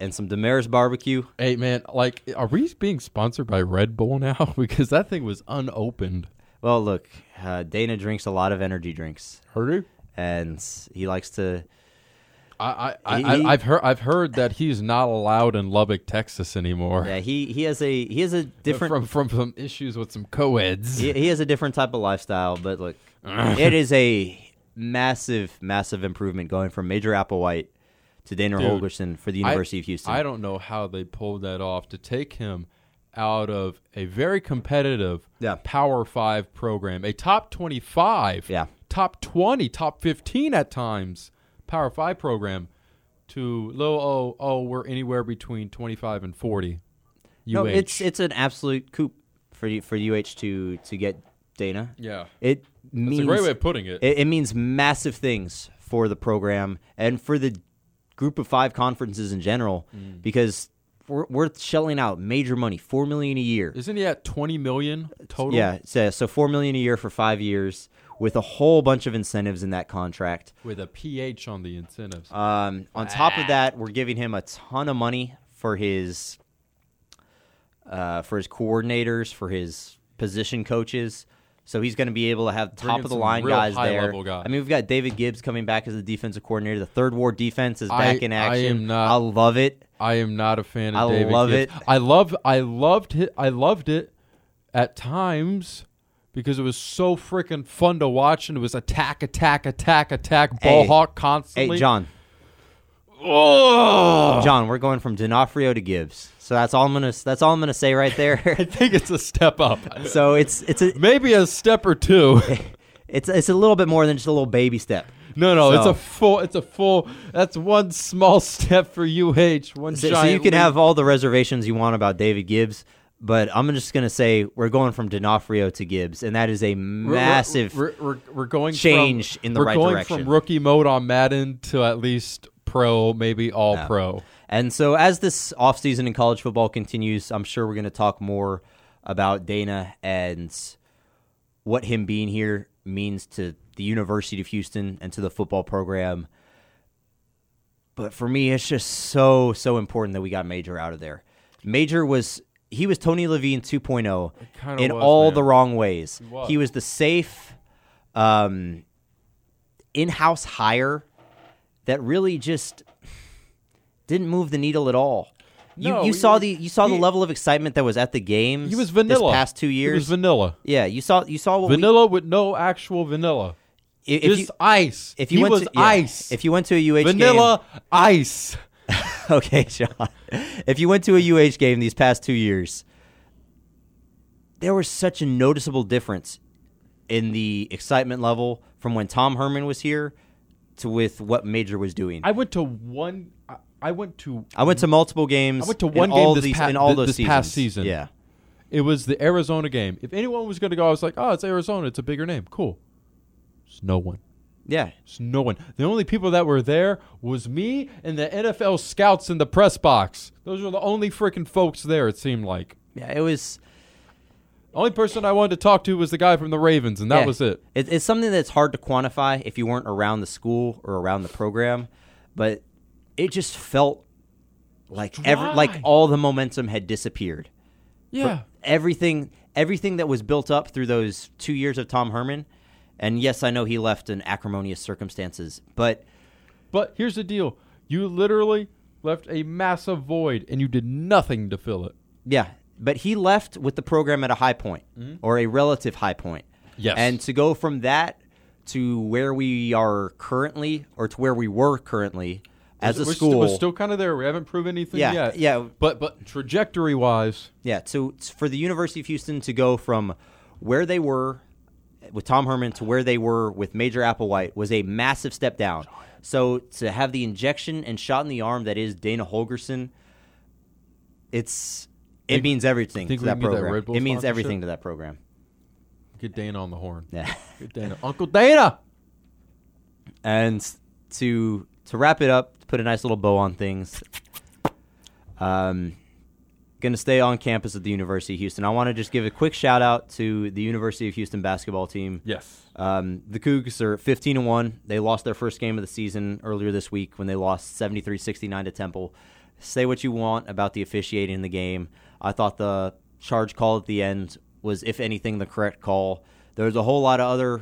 and 0.00 0.14
some 0.14 0.28
Demeris 0.28 0.70
barbecue. 0.70 1.24
hey 1.38 1.56
man, 1.56 1.82
like, 1.92 2.22
are 2.36 2.46
we 2.46 2.72
being 2.74 3.00
sponsored 3.00 3.46
by 3.46 3.60
Red 3.62 3.96
Bull 3.96 4.18
now? 4.18 4.54
because 4.56 4.88
that 4.88 5.08
thing 5.08 5.24
was 5.24 5.42
unopened. 5.46 6.26
Well, 6.60 6.82
look, 6.82 7.08
uh, 7.40 7.62
Dana 7.62 7.96
drinks 7.96 8.26
a 8.26 8.30
lot 8.30 8.50
of 8.52 8.60
energy 8.60 8.92
drinks, 8.92 9.40
Heard 9.54 9.84
and 10.16 10.64
he 10.92 11.06
likes 11.06 11.30
to. 11.30 11.64
I, 12.60 12.96
I, 13.04 13.18
He- 13.18 13.24
I, 13.24 13.52
I've 13.52 13.62
heard 13.62 13.80
I've 13.84 14.00
heard 14.00 14.34
that 14.34 14.52
he's 14.54 14.82
not 14.82 15.04
allowed 15.08 15.54
in 15.54 15.70
Lubbock, 15.70 16.06
Texas 16.06 16.56
anymore. 16.56 17.04
Yeah, 17.06 17.18
he 17.20 17.52
he 17.52 17.62
has 17.64 17.80
a 17.80 18.06
he 18.06 18.20
has 18.22 18.32
a 18.32 18.42
different 18.64 18.90
from 19.08 19.28
from 19.28 19.28
some 19.28 19.54
issues 19.56 19.96
with 19.96 20.10
some 20.10 20.24
co-eds. 20.24 20.98
he, 20.98 21.12
he 21.12 21.28
has 21.28 21.38
a 21.38 21.46
different 21.46 21.76
type 21.76 21.94
of 21.94 22.00
lifestyle, 22.00 22.56
but 22.56 22.80
look, 22.80 22.96
it 23.24 23.72
is 23.72 23.92
a 23.92 24.52
massive, 24.74 25.56
massive 25.60 26.02
improvement 26.02 26.48
going 26.48 26.70
from 26.70 26.88
Major 26.88 27.12
Applewhite 27.12 27.68
to 28.28 28.36
Dana 28.36 28.58
Dude, 28.58 28.66
Holgorsen 28.82 29.18
for 29.18 29.32
the 29.32 29.38
University 29.40 29.78
I, 29.78 29.80
of 29.80 29.86
Houston. 29.86 30.14
I 30.14 30.22
don't 30.22 30.40
know 30.40 30.58
how 30.58 30.86
they 30.86 31.04
pulled 31.04 31.42
that 31.42 31.60
off 31.60 31.88
to 31.90 31.98
take 31.98 32.34
him 32.34 32.66
out 33.16 33.50
of 33.50 33.80
a 33.94 34.04
very 34.04 34.40
competitive 34.40 35.28
Yeah. 35.40 35.56
Power 35.64 36.04
Five 36.04 36.52
program, 36.54 37.04
a 37.04 37.12
top 37.12 37.50
twenty-five, 37.50 38.48
Yeah. 38.48 38.66
top 38.88 39.20
twenty, 39.20 39.68
top 39.68 40.00
fifteen 40.00 40.54
at 40.54 40.70
times 40.70 41.30
Power 41.66 41.90
Five 41.90 42.18
program, 42.18 42.68
to 43.28 43.70
low 43.74 43.98
oh 44.00 44.36
oh 44.38 44.62
we're 44.62 44.86
anywhere 44.86 45.22
between 45.24 45.68
twenty-five 45.70 46.22
and 46.24 46.36
forty. 46.36 46.80
no, 47.46 47.64
UH. 47.64 47.68
it's 47.68 48.00
it's 48.00 48.20
an 48.20 48.32
absolute 48.32 48.92
coup 48.92 49.10
for 49.52 49.66
you- 49.66 49.82
for 49.82 49.96
UH 49.96 50.34
to 50.36 50.76
to 50.78 50.96
get 50.96 51.20
Dana. 51.56 51.94
yeah. 51.98 52.26
It 52.40 52.64
That's 52.84 52.94
means 52.94 53.20
a 53.20 53.24
great 53.24 53.42
way 53.42 53.50
of 53.50 53.58
putting 53.60 53.86
it. 53.86 53.98
it, 54.02 54.18
it 54.18 54.24
means 54.26 54.54
massive 54.54 55.16
things 55.16 55.70
for 55.78 56.06
the 56.08 56.14
program 56.16 56.78
and 56.96 57.20
for 57.20 57.36
the 57.38 57.56
group 58.18 58.38
of 58.38 58.46
five 58.48 58.72
conferences 58.74 59.32
in 59.32 59.40
general 59.40 59.86
Mm. 59.96 60.20
because 60.20 60.68
we're, 61.06 61.24
we're 61.30 61.48
shelling 61.56 61.98
out 61.98 62.18
major 62.18 62.56
money, 62.56 62.76
four 62.76 63.06
million 63.06 63.38
a 63.38 63.40
year. 63.40 63.72
Isn't 63.74 63.96
he 63.96 64.04
at 64.04 64.24
twenty 64.24 64.58
million 64.58 65.08
total? 65.28 65.54
Yeah, 65.58 65.78
so, 65.84 66.10
so 66.10 66.26
four 66.26 66.48
million 66.48 66.74
a 66.76 66.78
year 66.78 66.96
for 66.98 67.08
five 67.10 67.40
years 67.40 67.88
with 68.20 68.34
a 68.36 68.40
whole 68.40 68.82
bunch 68.82 69.06
of 69.06 69.14
incentives 69.14 69.62
in 69.62 69.70
that 69.70 69.86
contract. 69.88 70.52
with 70.64 70.80
a 70.80 70.86
PH 70.88 71.46
on 71.48 71.62
the 71.62 71.76
incentives. 71.76 72.30
Um, 72.32 72.88
on 72.94 73.06
top 73.06 73.38
of 73.38 73.46
that, 73.46 73.78
we're 73.78 73.86
giving 74.00 74.16
him 74.16 74.34
a 74.34 74.42
ton 74.42 74.88
of 74.88 74.96
money 74.96 75.36
for 75.52 75.76
his 75.76 76.36
uh, 77.88 78.22
for 78.22 78.36
his 78.36 78.48
coordinators, 78.48 79.32
for 79.32 79.48
his 79.48 79.96
position 80.18 80.64
coaches. 80.64 81.24
So 81.68 81.82
he's 81.82 81.96
going 81.96 82.06
to 82.08 82.12
be 82.14 82.30
able 82.30 82.46
to 82.46 82.52
have 82.52 82.74
top 82.76 83.04
of 83.04 83.10
the 83.10 83.14
line 83.14 83.44
guys 83.44 83.74
there. 83.74 84.10
I 84.14 84.44
mean, 84.48 84.52
we've 84.52 84.68
got 84.70 84.86
David 84.86 85.16
Gibbs 85.16 85.42
coming 85.42 85.66
back 85.66 85.86
as 85.86 85.92
the 85.92 86.02
defensive 86.02 86.42
coordinator. 86.42 86.78
The 86.78 86.86
third 86.86 87.12
ward 87.12 87.36
defense 87.36 87.82
is 87.82 87.90
I- 87.90 87.98
back 88.14 88.22
in 88.22 88.32
I 88.32 88.36
action. 88.36 88.64
am 88.78 88.86
not- 88.86 89.08
I 89.10 89.16
love 89.16 89.58
it. 89.58 89.84
I 90.00 90.14
am 90.14 90.34
not 90.34 90.58
a 90.58 90.64
fan 90.64 90.96
of 90.96 91.10
I 91.10 91.12
David 91.12 91.30
love 91.32 91.50
Gibbs. 91.50 91.70
it. 91.74 91.82
I 91.86 91.98
love 91.98 92.34
I 92.42 92.60
loved 92.60 93.14
it 93.16 93.34
I 93.36 93.50
loved 93.50 93.90
it 93.90 94.14
at 94.72 94.96
times 94.96 95.84
because 96.32 96.58
it 96.58 96.62
was 96.62 96.78
so 96.78 97.16
freaking 97.16 97.66
fun 97.66 97.98
to 97.98 98.08
watch 98.08 98.48
and 98.48 98.56
it 98.56 98.60
was 98.62 98.74
attack, 98.74 99.22
attack, 99.22 99.66
attack, 99.66 100.10
attack, 100.10 100.62
ball 100.62 100.82
Hey. 100.82 100.86
hawk 100.88 101.14
constantly. 101.16 101.76
Hey. 101.76 101.80
John. 101.80 102.06
Ugh. 103.24 104.44
John, 104.44 104.68
we're 104.68 104.78
going 104.78 105.00
from 105.00 105.14
D'Onofrio 105.14 105.72
to 105.74 105.80
Gibbs. 105.80 106.30
So 106.38 106.54
that's 106.54 106.72
all 106.72 106.86
I'm 106.86 106.92
gonna. 106.92 107.12
That's 107.12 107.42
all 107.42 107.52
I'm 107.52 107.60
gonna 107.60 107.74
say 107.74 107.94
right 107.94 108.14
there. 108.16 108.40
I 108.58 108.64
think 108.64 108.94
it's 108.94 109.10
a 109.10 109.18
step 109.18 109.60
up. 109.60 109.80
so 110.06 110.34
it's 110.34 110.62
it's 110.62 110.80
a 110.82 110.92
Maybe 110.98 111.32
a 111.34 111.46
step 111.46 111.84
or 111.84 111.94
two. 111.94 112.40
it's 113.08 113.28
it's 113.28 113.48
a 113.48 113.54
little 113.54 113.76
bit 113.76 113.88
more 113.88 114.06
than 114.06 114.16
just 114.16 114.26
a 114.26 114.32
little 114.32 114.46
baby 114.46 114.78
step. 114.78 115.06
No, 115.36 115.54
no, 115.54 115.72
it's 115.72 115.86
a 115.86 115.94
full. 115.94 116.40
It's 116.40 116.54
a 116.54 116.62
full. 116.62 117.08
That's 117.32 117.56
one 117.56 117.90
small 117.90 118.40
step 118.40 118.92
for 118.94 119.04
UH. 119.04 119.70
One 119.74 119.94
So, 119.94 120.10
so 120.10 120.22
you 120.24 120.38
can 120.38 120.44
leap. 120.52 120.54
have 120.54 120.76
all 120.76 120.94
the 120.94 121.04
reservations 121.04 121.66
you 121.66 121.74
want 121.74 121.94
about 121.94 122.16
David 122.16 122.44
Gibbs, 122.44 122.84
but 123.20 123.48
I'm 123.54 123.72
just 123.72 123.92
going 123.92 124.02
to 124.02 124.10
say 124.10 124.46
we're 124.56 124.68
going 124.70 124.90
from 124.92 125.08
D'Onofrio 125.10 125.70
to 125.70 125.84
Gibbs, 125.84 126.24
and 126.24 126.34
that 126.34 126.48
is 126.50 126.64
a 126.64 126.74
We're- 126.74 127.04
we're- 127.04 127.14
massive. 127.14 127.76
We're, 127.76 127.92
we're, 128.00 128.18
we're 128.32 128.46
going 128.46 128.74
change 128.74 129.34
from, 129.34 129.40
in 129.44 129.52
the 129.52 129.60
we're 129.60 129.66
right 129.66 129.76
going 129.76 129.92
direction. 129.94 130.18
from 130.24 130.28
rookie 130.28 130.58
mode 130.58 130.88
on 130.88 131.06
Madden 131.06 131.58
to 131.64 131.84
at 131.84 131.98
least 132.00 132.48
pro, 132.70 133.12
maybe 133.12 133.52
all 133.52 133.74
Yeah. 133.74 133.86
pro. 133.86 134.22
and 134.48 134.72
so 134.72 134.94
as 134.94 135.18
this 135.20 135.52
offseason 135.58 136.06
in 136.06 136.12
college 136.12 136.42
football 136.42 136.68
continues, 136.68 137.30
I'm 137.30 137.44
sure 137.44 137.66
we're 137.66 137.74
going 137.74 137.84
to 137.84 137.90
talk 137.90 138.20
more 138.20 138.62
about 139.04 139.46
Dana 139.46 139.94
and 140.02 140.54
what 141.64 141.84
him 141.84 142.04
being 142.06 142.28
here 142.28 142.68
means 142.84 143.26
to 143.26 143.54
the 143.76 143.84
University 143.84 144.40
of 144.40 144.46
Houston 144.48 144.98
and 145.00 145.12
to 145.12 145.20
the 145.20 145.30
football 145.30 145.62
program. 145.64 146.26
But 147.94 148.14
for 148.14 148.28
me, 148.28 148.50
it's 148.52 148.66
just 148.66 148.86
so 148.88 149.52
so 149.52 149.76
important 149.76 150.14
that 150.14 150.20
we 150.20 150.30
got 150.30 150.46
Major 150.46 150.78
out 150.78 150.92
of 150.92 151.00
there. 151.00 151.24
Major 151.64 152.06
was 152.06 152.40
he 152.70 152.86
was 152.86 152.98
Tony 152.98 153.26
Levine 153.26 153.60
2.0 153.60 154.32
in 154.78 154.94
was, 154.94 155.02
all 155.04 155.24
man. 155.26 155.34
the 155.34 155.42
wrong 155.42 155.74
ways. 155.76 156.20
was. 156.30 156.48
He 156.48 156.56
was 156.58 156.70
the 156.72 156.80
safe 156.80 157.54
um, 158.14 158.84
in-house 159.94 160.44
hire 160.44 161.04
that 161.88 162.02
really 162.02 162.36
just 162.38 162.82
didn't 164.06 164.28
move 164.28 164.50
the 164.50 164.58
needle 164.58 164.88
at 164.90 164.94
all. 164.94 165.28
You, 165.76 165.90
No, 165.90 166.00
you 166.02 166.12
he- 166.12 166.18
saw 166.18 166.38
the 166.38 166.48
you 166.48 166.68
saw 166.68 166.86
he- 166.86 166.94
the 166.94 167.00
level 167.00 167.22
of 167.22 167.30
excitement 167.30 167.74
that 167.76 167.84
was 167.84 167.96
at 167.96 168.12
the 168.12 168.20
games. 168.20 168.68
He 168.70 168.76
was 168.76 168.90
vanilla. 168.90 169.30
This 169.30 169.34
past 169.36 169.56
two 169.56 169.68
years, 169.68 169.92
He 169.94 169.98
was 169.98 170.08
vanilla. 170.08 170.56
yeah, 170.64 170.84
you 170.84 171.00
saw 171.00 171.24
you 171.24 171.38
saw 171.38 171.56
what 171.58 171.70
we- 171.70 171.76
Vanilla 171.76 172.06
with 172.06 172.24
no 172.24 172.56
actual 172.56 173.04
vanilla. 173.06 173.54
if, 174.04 174.22
Just 174.22 174.38
you, 174.40 174.48
ice. 174.60 175.14
if 175.18 175.30
you 175.32 175.38
he 175.38 175.42
went 175.42 175.52
was 175.52 175.62
to, 175.62 175.70
yeah, 175.74 175.80
ice. 175.80 176.30
If 176.32 176.44
you 176.44 176.52
went 176.52 176.66
to 176.66 176.74
a 176.74 176.78
UH 176.90 177.04
game. 177.04 177.18
vanilla 177.18 177.60
ice. 177.92 178.56
okay, 179.30 179.66
Sean. 179.68 179.88
If 180.66 180.78
you 180.78 180.88
went 180.88 181.04
to 181.04 181.16
a 181.16 181.20
UH 181.20 181.56
game 181.58 181.78
these 181.80 181.94
past 181.94 182.22
two 182.22 182.32
years, 182.32 182.84
there 184.60 184.74
was 184.74 184.88
such 184.88 185.22
a 185.22 185.26
noticeable 185.26 185.84
difference 185.84 186.40
in 187.08 187.32
the 187.32 187.68
excitement 187.70 188.20
level 188.20 188.62
from 188.78 188.94
when 188.94 189.06
Tom 189.06 189.36
Herman 189.36 189.64
was 189.66 189.80
here 189.80 190.12
to 190.78 190.88
with 190.88 191.20
what 191.20 191.44
Major 191.44 191.78
was 191.78 191.94
doing. 191.94 192.20
I 192.24 192.32
went 192.32 192.50
to 192.52 192.62
one. 192.62 193.30
I, 193.48 193.56
I 193.80 193.92
went 193.92 194.18
to. 194.18 194.44
I 194.56 194.64
went 194.64 194.78
to 194.80 194.86
multiple 194.86 195.26
games. 195.26 195.64
I 195.64 195.68
went 195.68 195.78
to 195.80 195.86
in 195.88 195.94
one 195.94 196.10
all 196.12 196.26
game 196.26 196.34
this 196.36 196.44
these, 196.44 196.56
pa- 196.56 196.68
in 196.68 196.76
all 196.76 196.88
th- 196.88 196.96
those 196.96 197.06
this 197.08 197.16
seasons. 197.16 197.28
past 197.28 197.52
season. 197.52 197.84
Yeah, 197.84 198.08
It 198.70 198.80
was 198.82 199.06
the 199.06 199.20
Arizona 199.22 199.68
game. 199.68 199.98
If 200.02 200.12
anyone 200.12 200.46
was 200.46 200.58
going 200.58 200.70
to 200.70 200.76
go, 200.76 200.86
I 200.86 200.90
was 200.90 201.02
like, 201.02 201.14
oh, 201.16 201.30
it's 201.30 201.44
Arizona. 201.44 201.86
It's 201.86 201.98
a 201.98 202.02
bigger 202.02 202.26
name. 202.26 202.46
Cool. 202.50 202.78
It's 203.66 203.82
no 203.82 203.98
one. 203.98 204.18
yeah. 204.66 204.90
It's 205.04 205.20
no 205.20 205.42
one. 205.42 205.56
The 205.76 205.84
only 205.84 206.04
people 206.04 206.30
that 206.32 206.46
were 206.46 206.62
there 206.62 206.98
was 207.22 207.48
me 207.48 207.88
and 208.02 208.18
the 208.18 208.28
NFL 208.28 208.80
scouts 208.80 209.30
in 209.30 209.38
the 209.38 209.46
press 209.46 209.76
box. 209.78 210.32
Those 210.44 210.62
were 210.62 210.70
the 210.70 210.80
only 210.80 211.10
freaking 211.10 211.46
folks 211.46 211.82
there. 211.82 212.08
It 212.08 212.18
seemed 212.18 212.44
like. 212.44 212.76
Yeah, 212.94 213.12
it 213.12 213.20
was. 213.20 213.58
Only 214.74 214.90
person 214.90 215.24
I 215.24 215.32
wanted 215.32 215.50
to 215.50 215.56
talk 215.56 215.84
to 215.84 215.96
was 215.96 216.10
the 216.10 216.18
guy 216.18 216.36
from 216.36 216.50
the 216.50 216.58
Ravens, 216.58 217.00
and 217.00 217.10
that 217.10 217.20
yeah. 217.20 217.26
was 217.26 217.40
it. 217.40 217.62
it. 217.74 217.90
It's 217.90 218.04
something 218.04 218.30
that's 218.30 218.50
hard 218.50 218.72
to 218.72 218.78
quantify 218.78 219.42
if 219.44 219.58
you 219.58 219.66
weren't 219.66 219.88
around 219.88 220.20
the 220.20 220.26
school 220.26 220.80
or 220.84 220.96
around 220.96 221.22
the 221.22 221.28
program, 221.28 221.88
but 222.36 222.62
it 223.16 223.30
just 223.30 223.56
felt 223.56 224.04
like 224.88 225.16
every 225.26 225.54
like 225.54 225.80
all 225.82 226.06
the 226.06 226.16
momentum 226.16 226.68
had 226.68 226.86
disappeared. 226.86 227.48
Yeah. 228.10 228.42
Everything, 228.62 229.30
everything 229.56 229.96
that 229.96 230.08
was 230.08 230.22
built 230.22 230.50
up 230.50 230.68
through 230.68 230.86
those 230.86 231.30
two 231.38 231.54
years 231.54 231.78
of 231.78 231.88
Tom 231.88 232.10
Herman, 232.10 232.46
and 232.98 233.20
yes, 233.20 233.42
I 233.42 233.50
know 233.50 233.64
he 233.64 233.78
left 233.78 234.10
in 234.10 234.22
acrimonious 234.22 234.80
circumstances, 234.80 235.60
but 235.76 236.04
But 236.70 236.94
here's 236.96 237.14
the 237.14 237.24
deal: 237.24 237.56
you 237.86 238.06
literally 238.06 238.68
left 239.02 239.26
a 239.28 239.42
massive 239.42 240.02
void, 240.02 240.44
and 240.48 240.60
you 240.60 240.68
did 240.68 240.84
nothing 240.84 241.50
to 241.50 241.58
fill 241.58 241.86
it. 241.86 241.94
Yeah, 242.24 242.48
but 242.78 242.98
he 242.98 243.14
left 243.14 243.56
with 243.56 243.76
the 243.76 243.82
program 243.82 244.24
at 244.24 244.30
a 244.30 244.34
high 244.36 244.52
point 244.52 244.84
or 245.22 245.38
a 245.38 245.46
relative 245.46 245.96
high 245.96 246.14
point. 246.14 246.44
Mm-hmm. 246.44 246.80
Yes. 246.82 246.94
And 246.98 247.20
to 247.22 247.32
go 247.32 247.54
from 247.54 247.80
that 247.80 248.20
to 248.66 249.00
where 249.00 249.32
we 249.34 249.72
are 249.74 250.10
currently 250.18 250.86
or 250.96 251.08
to 251.08 251.16
where 251.20 251.34
we 251.34 251.48
were 251.48 251.78
currently 251.78 252.42
as 252.80 253.00
a 253.00 253.04
we're 253.04 253.14
school. 253.14 253.30
St- 253.30 253.40
we're 253.40 253.48
still 253.56 253.72
kind 253.72 253.90
of 253.92 253.98
there. 253.98 254.16
We 254.16 254.24
haven't 254.24 254.44
proven 254.44 254.76
anything 254.76 255.00
Yeah, 255.00 255.12
yet. 255.12 255.38
yeah. 255.38 255.64
But 255.78 255.98
but 255.98 256.24
trajectory 256.24 256.94
wise, 256.94 257.50
yeah, 257.62 257.80
so 257.84 258.14
for 258.36 258.48
the 258.48 258.58
University 258.58 259.00
of 259.00 259.06
Houston 259.06 259.40
to 259.40 259.52
go 259.52 259.76
from 259.76 260.14
where 260.60 260.86
they 260.86 260.98
were 260.98 261.40
with 262.12 262.24
Tom 262.24 262.46
Herman 262.46 262.72
to 262.72 262.84
where 262.84 263.02
they 263.02 263.18
were 263.18 263.50
with 263.50 263.74
Major 263.74 264.00
Applewhite 264.02 264.54
was 264.54 264.70
a 264.70 264.82
massive 264.82 265.34
step 265.34 265.56
down. 265.56 265.86
So 266.22 266.58
to 266.78 266.90
have 266.90 267.12
the 267.12 267.24
injection 267.24 267.84
and 267.84 267.98
shot 267.98 268.24
in 268.24 268.28
the 268.28 268.40
arm 268.42 268.64
that 268.64 268.76
is 268.78 268.94
Dana 268.94 269.26
Holgorsen, 269.26 269.90
it's 271.32 271.87
it 272.28 272.42
means 272.42 272.64
everything 272.64 273.08
think 273.08 273.20
to 273.20 273.24
we 273.24 273.26
that 273.28 273.40
can 273.40 273.40
get 273.40 273.46
that 273.46 273.52
program. 273.54 273.72
Red 273.72 273.84
Bull 273.84 273.96
it 273.96 274.00
means 274.00 274.20
sponsorship? 274.20 274.28
everything 274.30 274.60
to 274.62 274.66
that 274.68 274.80
program. 274.80 275.18
get 276.18 276.34
Dana 276.34 276.62
on 276.62 276.70
the 276.70 276.76
horn. 276.76 277.06
Yeah. 277.10 277.32
Get 277.58 277.72
Dana, 277.72 277.98
Uncle 278.02 278.26
Dana. 278.26 278.78
And 280.22 280.66
to 281.10 281.66
to 281.86 281.96
wrap 281.96 282.20
it 282.20 282.30
up, 282.30 282.58
to 282.60 282.66
put 282.66 282.80
a 282.80 282.82
nice 282.82 283.04
little 283.04 283.16
bow 283.16 283.36
on 283.36 283.54
things, 283.54 284.02
um, 285.40 285.96
going 286.80 286.92
to 286.92 286.98
stay 286.98 287.20
on 287.20 287.38
campus 287.38 287.74
at 287.74 287.82
the 287.82 287.90
University 287.90 288.34
of 288.34 288.40
Houston. 288.40 288.64
I 288.64 288.70
want 288.70 288.88
to 288.88 288.94
just 288.94 289.10
give 289.10 289.24
a 289.24 289.30
quick 289.30 289.54
shout 289.54 289.82
out 289.82 290.10
to 290.10 290.50
the 290.50 290.62
University 290.62 291.08
of 291.08 291.14
Houston 291.14 291.42
basketball 291.42 291.86
team. 291.86 292.20
Yes. 292.24 292.62
Um, 292.76 293.22
the 293.28 293.40
Cougs 293.40 293.80
are 293.80 293.96
15 293.96 294.36
and 294.36 294.46
1. 294.46 294.80
They 294.86 295.00
lost 295.00 295.24
their 295.24 295.34
first 295.34 295.60
game 295.60 295.76
of 295.76 295.82
the 295.82 295.88
season 295.88 296.40
earlier 296.44 296.70
this 296.70 296.92
week 296.92 297.18
when 297.18 297.26
they 297.26 297.34
lost 297.34 297.76
73 297.76 298.18
69 298.18 298.64
to 298.66 298.70
Temple. 298.70 299.14
Say 299.58 299.86
what 299.86 300.04
you 300.04 300.12
want 300.12 300.48
about 300.48 300.74
the 300.74 300.82
officiating 300.82 301.34
in 301.34 301.42
the 301.42 301.48
game. 301.48 301.88
I 302.20 302.32
thought 302.32 302.56
the 302.58 302.94
charge 303.20 303.54
call 303.54 303.76
at 303.76 303.86
the 303.86 304.02
end 304.02 304.36
was, 304.62 304.82
if 304.82 305.00
anything, 305.00 305.38
the 305.38 305.46
correct 305.46 305.80
call. 305.80 306.24
There 306.56 306.64
was 306.66 306.76
a 306.76 306.82
whole 306.82 307.00
lot 307.02 307.20
of 307.20 307.28
other 307.30 307.58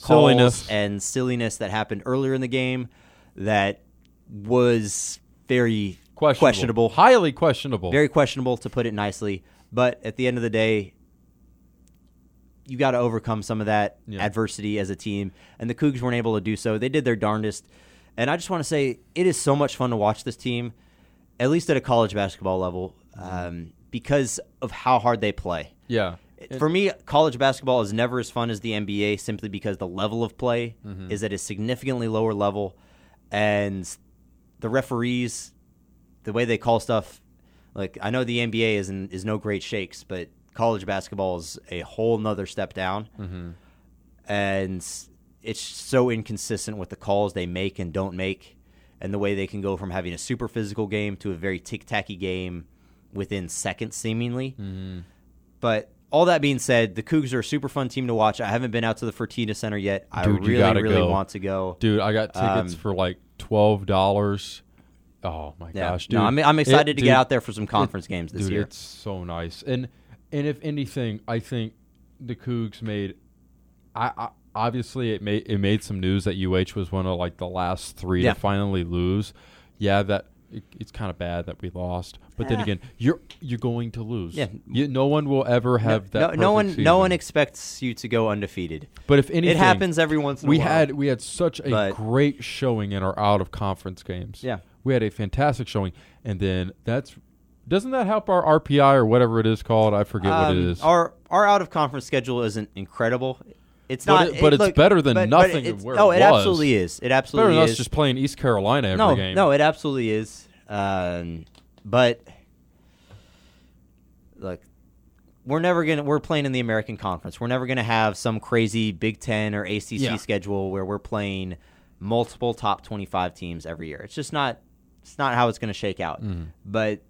calls 0.00 0.06
Silliness. 0.30 0.70
and 0.70 1.02
silliness 1.02 1.56
that 1.58 1.70
happened 1.70 2.02
earlier 2.06 2.34
in 2.34 2.40
the 2.40 2.48
game 2.48 2.88
that 3.36 3.82
was 4.30 5.18
very 5.48 5.98
Questionable. 6.14 6.38
questionable. 6.40 6.88
Highly 6.90 7.32
questionable. 7.32 7.90
Very 7.90 8.08
questionable, 8.08 8.56
to 8.58 8.70
put 8.70 8.86
it 8.86 8.94
nicely. 8.94 9.42
But 9.72 10.00
at 10.04 10.16
the 10.16 10.26
end 10.28 10.36
of 10.36 10.42
the 10.42 10.50
day, 10.50 10.94
you 12.66 12.78
got 12.78 12.92
to 12.92 12.98
overcome 12.98 13.42
some 13.42 13.60
of 13.60 13.66
that 13.66 13.98
Yeah. 14.06 14.24
adversity 14.24 14.78
as 14.78 14.88
a 14.90 14.96
team. 14.96 15.32
And 15.58 15.68
the 15.68 15.74
Cougs 15.74 16.00
weren't 16.00 16.14
able 16.16 16.34
to 16.36 16.40
do 16.40 16.56
so. 16.56 16.78
They 16.78 16.88
did 16.88 17.04
their 17.04 17.16
darndest. 17.16 17.66
And 18.16 18.30
I 18.30 18.36
just 18.36 18.48
want 18.48 18.60
to 18.60 18.64
say 18.64 19.00
it 19.14 19.26
is 19.26 19.36
so 19.38 19.54
much 19.56 19.76
fun 19.76 19.90
to 19.90 19.96
watch 19.96 20.24
this 20.24 20.36
team, 20.36 20.72
at 21.38 21.50
least 21.50 21.68
at 21.68 21.76
a 21.76 21.80
college 21.80 22.14
basketball 22.14 22.58
level, 22.58 22.94
um, 23.16 23.72
because 23.90 24.40
of 24.62 24.70
how 24.70 24.98
hard 24.98 25.20
they 25.20 25.32
play. 25.32 25.72
yeah. 25.88 26.16
For 26.58 26.68
me, 26.68 26.90
college 27.06 27.38
basketball 27.38 27.80
is 27.80 27.92
never 27.94 28.18
as 28.18 28.30
fun 28.30 28.50
as 28.50 28.60
the 28.60 28.72
NBA 28.72 29.18
simply 29.18 29.48
because 29.48 29.78
the 29.78 29.86
level 29.86 30.22
of 30.22 30.36
play 30.36 30.76
Mm-hmm. 30.84 31.10
is 31.10 31.22
at 31.24 31.32
a 31.32 31.38
significantly 31.38 32.06
lower 32.06 32.34
level. 32.34 32.76
And 33.30 33.88
the 34.60 34.68
referees, 34.68 35.52
the 36.24 36.34
way 36.34 36.44
they 36.44 36.58
call 36.58 36.80
stuff, 36.80 37.22
like 37.74 37.96
I 38.02 38.10
know 38.10 38.24
the 38.24 38.38
NBA 38.46 38.74
is 38.74 38.90
in, 38.90 39.08
is 39.08 39.24
no 39.24 39.38
great 39.38 39.62
shakes, 39.62 40.04
but 40.04 40.28
college 40.52 40.84
basketball 40.84 41.38
is 41.38 41.58
a 41.70 41.80
whole 41.80 42.18
nother 42.18 42.44
step 42.46 42.74
down. 42.74 43.08
Mm-hmm. 43.18 43.50
And 44.26 44.86
it's 45.42 45.60
so 45.60 46.10
inconsistent 46.10 46.76
with 46.76 46.90
the 46.90 46.96
calls 46.96 47.32
they 47.32 47.46
make 47.46 47.78
and 47.78 47.92
don't 47.92 48.16
make, 48.16 48.56
and 49.00 49.14
the 49.14 49.18
way 49.18 49.34
they 49.34 49.46
can 49.46 49.60
go 49.60 49.76
from 49.76 49.90
having 49.90 50.12
a 50.12 50.18
super 50.18 50.48
physical 50.48 50.86
game 50.86 51.16
to 51.18 51.30
a 51.32 51.34
very 51.34 51.58
tic 51.58 51.86
tacky 51.86 52.16
game 52.16 52.66
within 53.14 53.48
seconds, 53.48 53.96
seemingly. 53.96 54.50
Mm-hmm. 54.60 54.98
But 55.60 55.90
all 56.10 56.26
that 56.26 56.40
being 56.42 56.58
said, 56.58 56.94
the 56.94 57.02
Cougs 57.02 57.32
are 57.32 57.38
a 57.40 57.44
super 57.44 57.68
fun 57.68 57.88
team 57.88 58.06
to 58.08 58.14
watch. 58.14 58.40
I 58.40 58.48
haven't 58.48 58.70
been 58.70 58.84
out 58.84 58.98
to 58.98 59.06
the 59.06 59.12
Fertitta 59.12 59.56
Center 59.56 59.76
yet. 59.78 60.06
I 60.12 60.24
Dude, 60.24 60.42
you 60.42 60.48
really, 60.48 60.58
gotta 60.58 60.82
really 60.82 60.94
go. 60.96 61.08
want 61.10 61.30
to 61.30 61.38
go. 61.38 61.76
Dude, 61.80 62.00
I 62.00 62.12
got 62.12 62.34
tickets 62.34 62.74
Um, 62.74 62.78
for 62.80 62.94
like 62.94 63.18
twelve 63.38 63.86
dollars. 63.86 64.62
Oh 65.22 65.54
my 65.58 65.68
Yeah. 65.68 65.90
gosh, 65.90 66.06
dude! 66.08 66.18
no, 66.18 66.24
I'm, 66.26 66.38
I'm 66.38 66.58
excited 66.58 66.90
It- 66.90 66.94
to 66.94 67.00
dude, 67.00 67.04
get 67.04 67.16
out 67.16 67.30
there 67.30 67.40
for 67.40 67.52
some 67.52 67.66
conference 67.66 68.06
games 68.06 68.30
this 68.32 68.42
dude, 68.42 68.52
year. 68.52 68.60
it's 68.62 68.76
so 68.76 69.24
nice. 69.24 69.62
And 69.66 69.88
and 70.32 70.46
if 70.46 70.58
anything, 70.62 71.20
I 71.26 71.38
think 71.38 71.72
the 72.20 72.34
Cougs 72.34 72.82
made. 72.82 73.14
I, 73.96 74.10
I 74.16 74.28
obviously 74.54 75.12
it 75.12 75.22
made 75.22 75.44
it 75.50 75.58
made 75.58 75.82
some 75.82 75.98
news 75.98 76.24
that 76.24 76.36
UH 76.36 76.78
was 76.78 76.92
one 76.92 77.06
of 77.06 77.18
like 77.18 77.38
the 77.38 77.48
last 77.48 77.96
three 77.96 78.22
Yeah. 78.24 78.34
to 78.34 78.40
finally 78.40 78.84
lose. 78.84 79.32
Yeah, 79.78 80.02
that 80.04 80.26
it, 80.54 80.64
it's 80.80 80.90
kind 80.90 81.10
of 81.10 81.18
bad 81.18 81.46
that 81.46 81.60
we 81.60 81.70
lost. 81.70 82.18
But 82.36 82.48
then 82.48 82.60
again, 82.60 82.80
you're 82.98 83.20
you're 83.40 83.58
going 83.58 83.90
to 83.92 84.02
lose. 84.02 84.34
Yeah. 84.34 84.46
You, 84.70 84.88
no 84.88 85.06
one 85.06 85.28
will 85.28 85.46
ever 85.46 85.78
have 85.78 86.12
no, 86.14 86.20
that. 86.20 86.38
no 86.38 86.52
one, 86.52 86.66
perfect 86.66 86.84
no 86.84 86.98
one 86.98 87.12
expects 87.12 87.82
you 87.82 87.94
to 87.94 88.08
go 88.08 88.28
undefeated. 88.30 88.88
But 89.06 89.18
if 89.18 89.30
anything, 89.30 89.50
it 89.50 89.56
happens 89.56 89.98
every 89.98 90.18
once 90.18 90.42
in 90.42 90.48
we 90.48 90.56
a 90.56 90.58
while. 90.60 90.68
had 90.68 90.90
we 90.92 91.06
had 91.08 91.20
such 91.20 91.60
a 91.60 91.70
But- 91.70 91.94
great 91.94 92.42
showing 92.44 92.92
in 92.92 93.02
our 93.02 93.18
out 93.18 93.40
of 93.40 93.50
conference 93.50 94.02
games. 94.02 94.42
Yeah. 94.42 94.58
we 94.82 94.92
had 94.92 95.02
a 95.02 95.10
fantastic 95.10 95.68
showing, 95.68 95.92
and 96.24 96.40
then 96.40 96.72
that's 96.84 97.14
doesn't 97.66 97.92
that 97.92 98.06
help 98.06 98.28
our 98.28 98.42
RPI 98.60 98.94
or 98.94 99.06
whatever 99.06 99.40
it 99.40 99.46
is 99.46 99.62
called? 99.62 99.94
I 99.94 100.04
forget 100.04 100.30
what 100.30 100.50
it 100.56 100.58
Um, 100.58 100.68
is. 100.70 100.80
Our 100.82 101.14
our 101.30 101.46
out 101.46 101.62
of 101.62 101.70
conference 101.70 102.04
schedule 102.04 102.42
isn't 102.42 102.68
incredible. 102.74 103.38
It's 103.88 104.06
But 104.06 104.12
not, 104.14 104.28
it- 104.28 104.40
but 104.40 104.52
it's 104.54 104.60
look, 104.60 104.74
better 104.74 105.02
than 105.02 105.14
but- 105.14 105.28
but 105.28 105.42
nothing 105.42 105.64
it's- 105.66 105.82
where 105.82 105.98
oh, 106.00 106.10
it 106.10 106.16
it 106.16 106.30
was. 106.30 106.38
absolutely 106.38 106.74
is. 106.74 106.98
It 106.98 107.02
Better 107.02 107.14
absolutely 107.14 107.54
than 107.56 107.62
us 107.64 107.76
just 107.76 107.90
playing 107.90 108.16
East 108.16 108.36
Carolina 108.38 108.88
every 108.88 108.98
no, 108.98 109.14
game. 109.14 109.34
no, 109.34 109.50
it 109.50 109.60
absolutely 109.60 110.10
is. 110.10 110.48
Um, 110.68 111.44
but 111.84 112.20
look, 114.36 114.60
we're 115.44 115.60
never 115.60 115.84
gonna. 115.84 116.02
We're 116.02 116.20
playing 116.20 116.46
in 116.46 116.52
the 116.52 116.60
American 116.60 116.96
Conference. 116.96 117.40
We're 117.40 117.46
never 117.48 117.66
gonna 117.66 117.82
have 117.82 118.16
some 118.16 118.40
crazy 118.40 118.92
Big 118.92 119.20
Ten 119.20 119.54
or 119.54 119.64
ACC 119.64 119.98
Yeah. 120.00 120.16
schedule 120.16 120.70
where 120.70 120.84
we're 120.84 120.98
playing 120.98 121.56
multiple 122.00 122.54
top 122.54 122.82
twenty-five 122.82 123.34
teams 123.34 123.66
every 123.66 123.88
year. 123.88 124.00
It's 124.04 124.14
just 124.14 124.32
not. 124.32 124.60
It's 125.02 125.18
not 125.18 125.34
how 125.34 125.48
it's 125.48 125.58
gonna 125.58 125.74
shake 125.74 126.00
out. 126.00 126.22
Mm-hmm. 126.22 126.44
But 126.64 127.02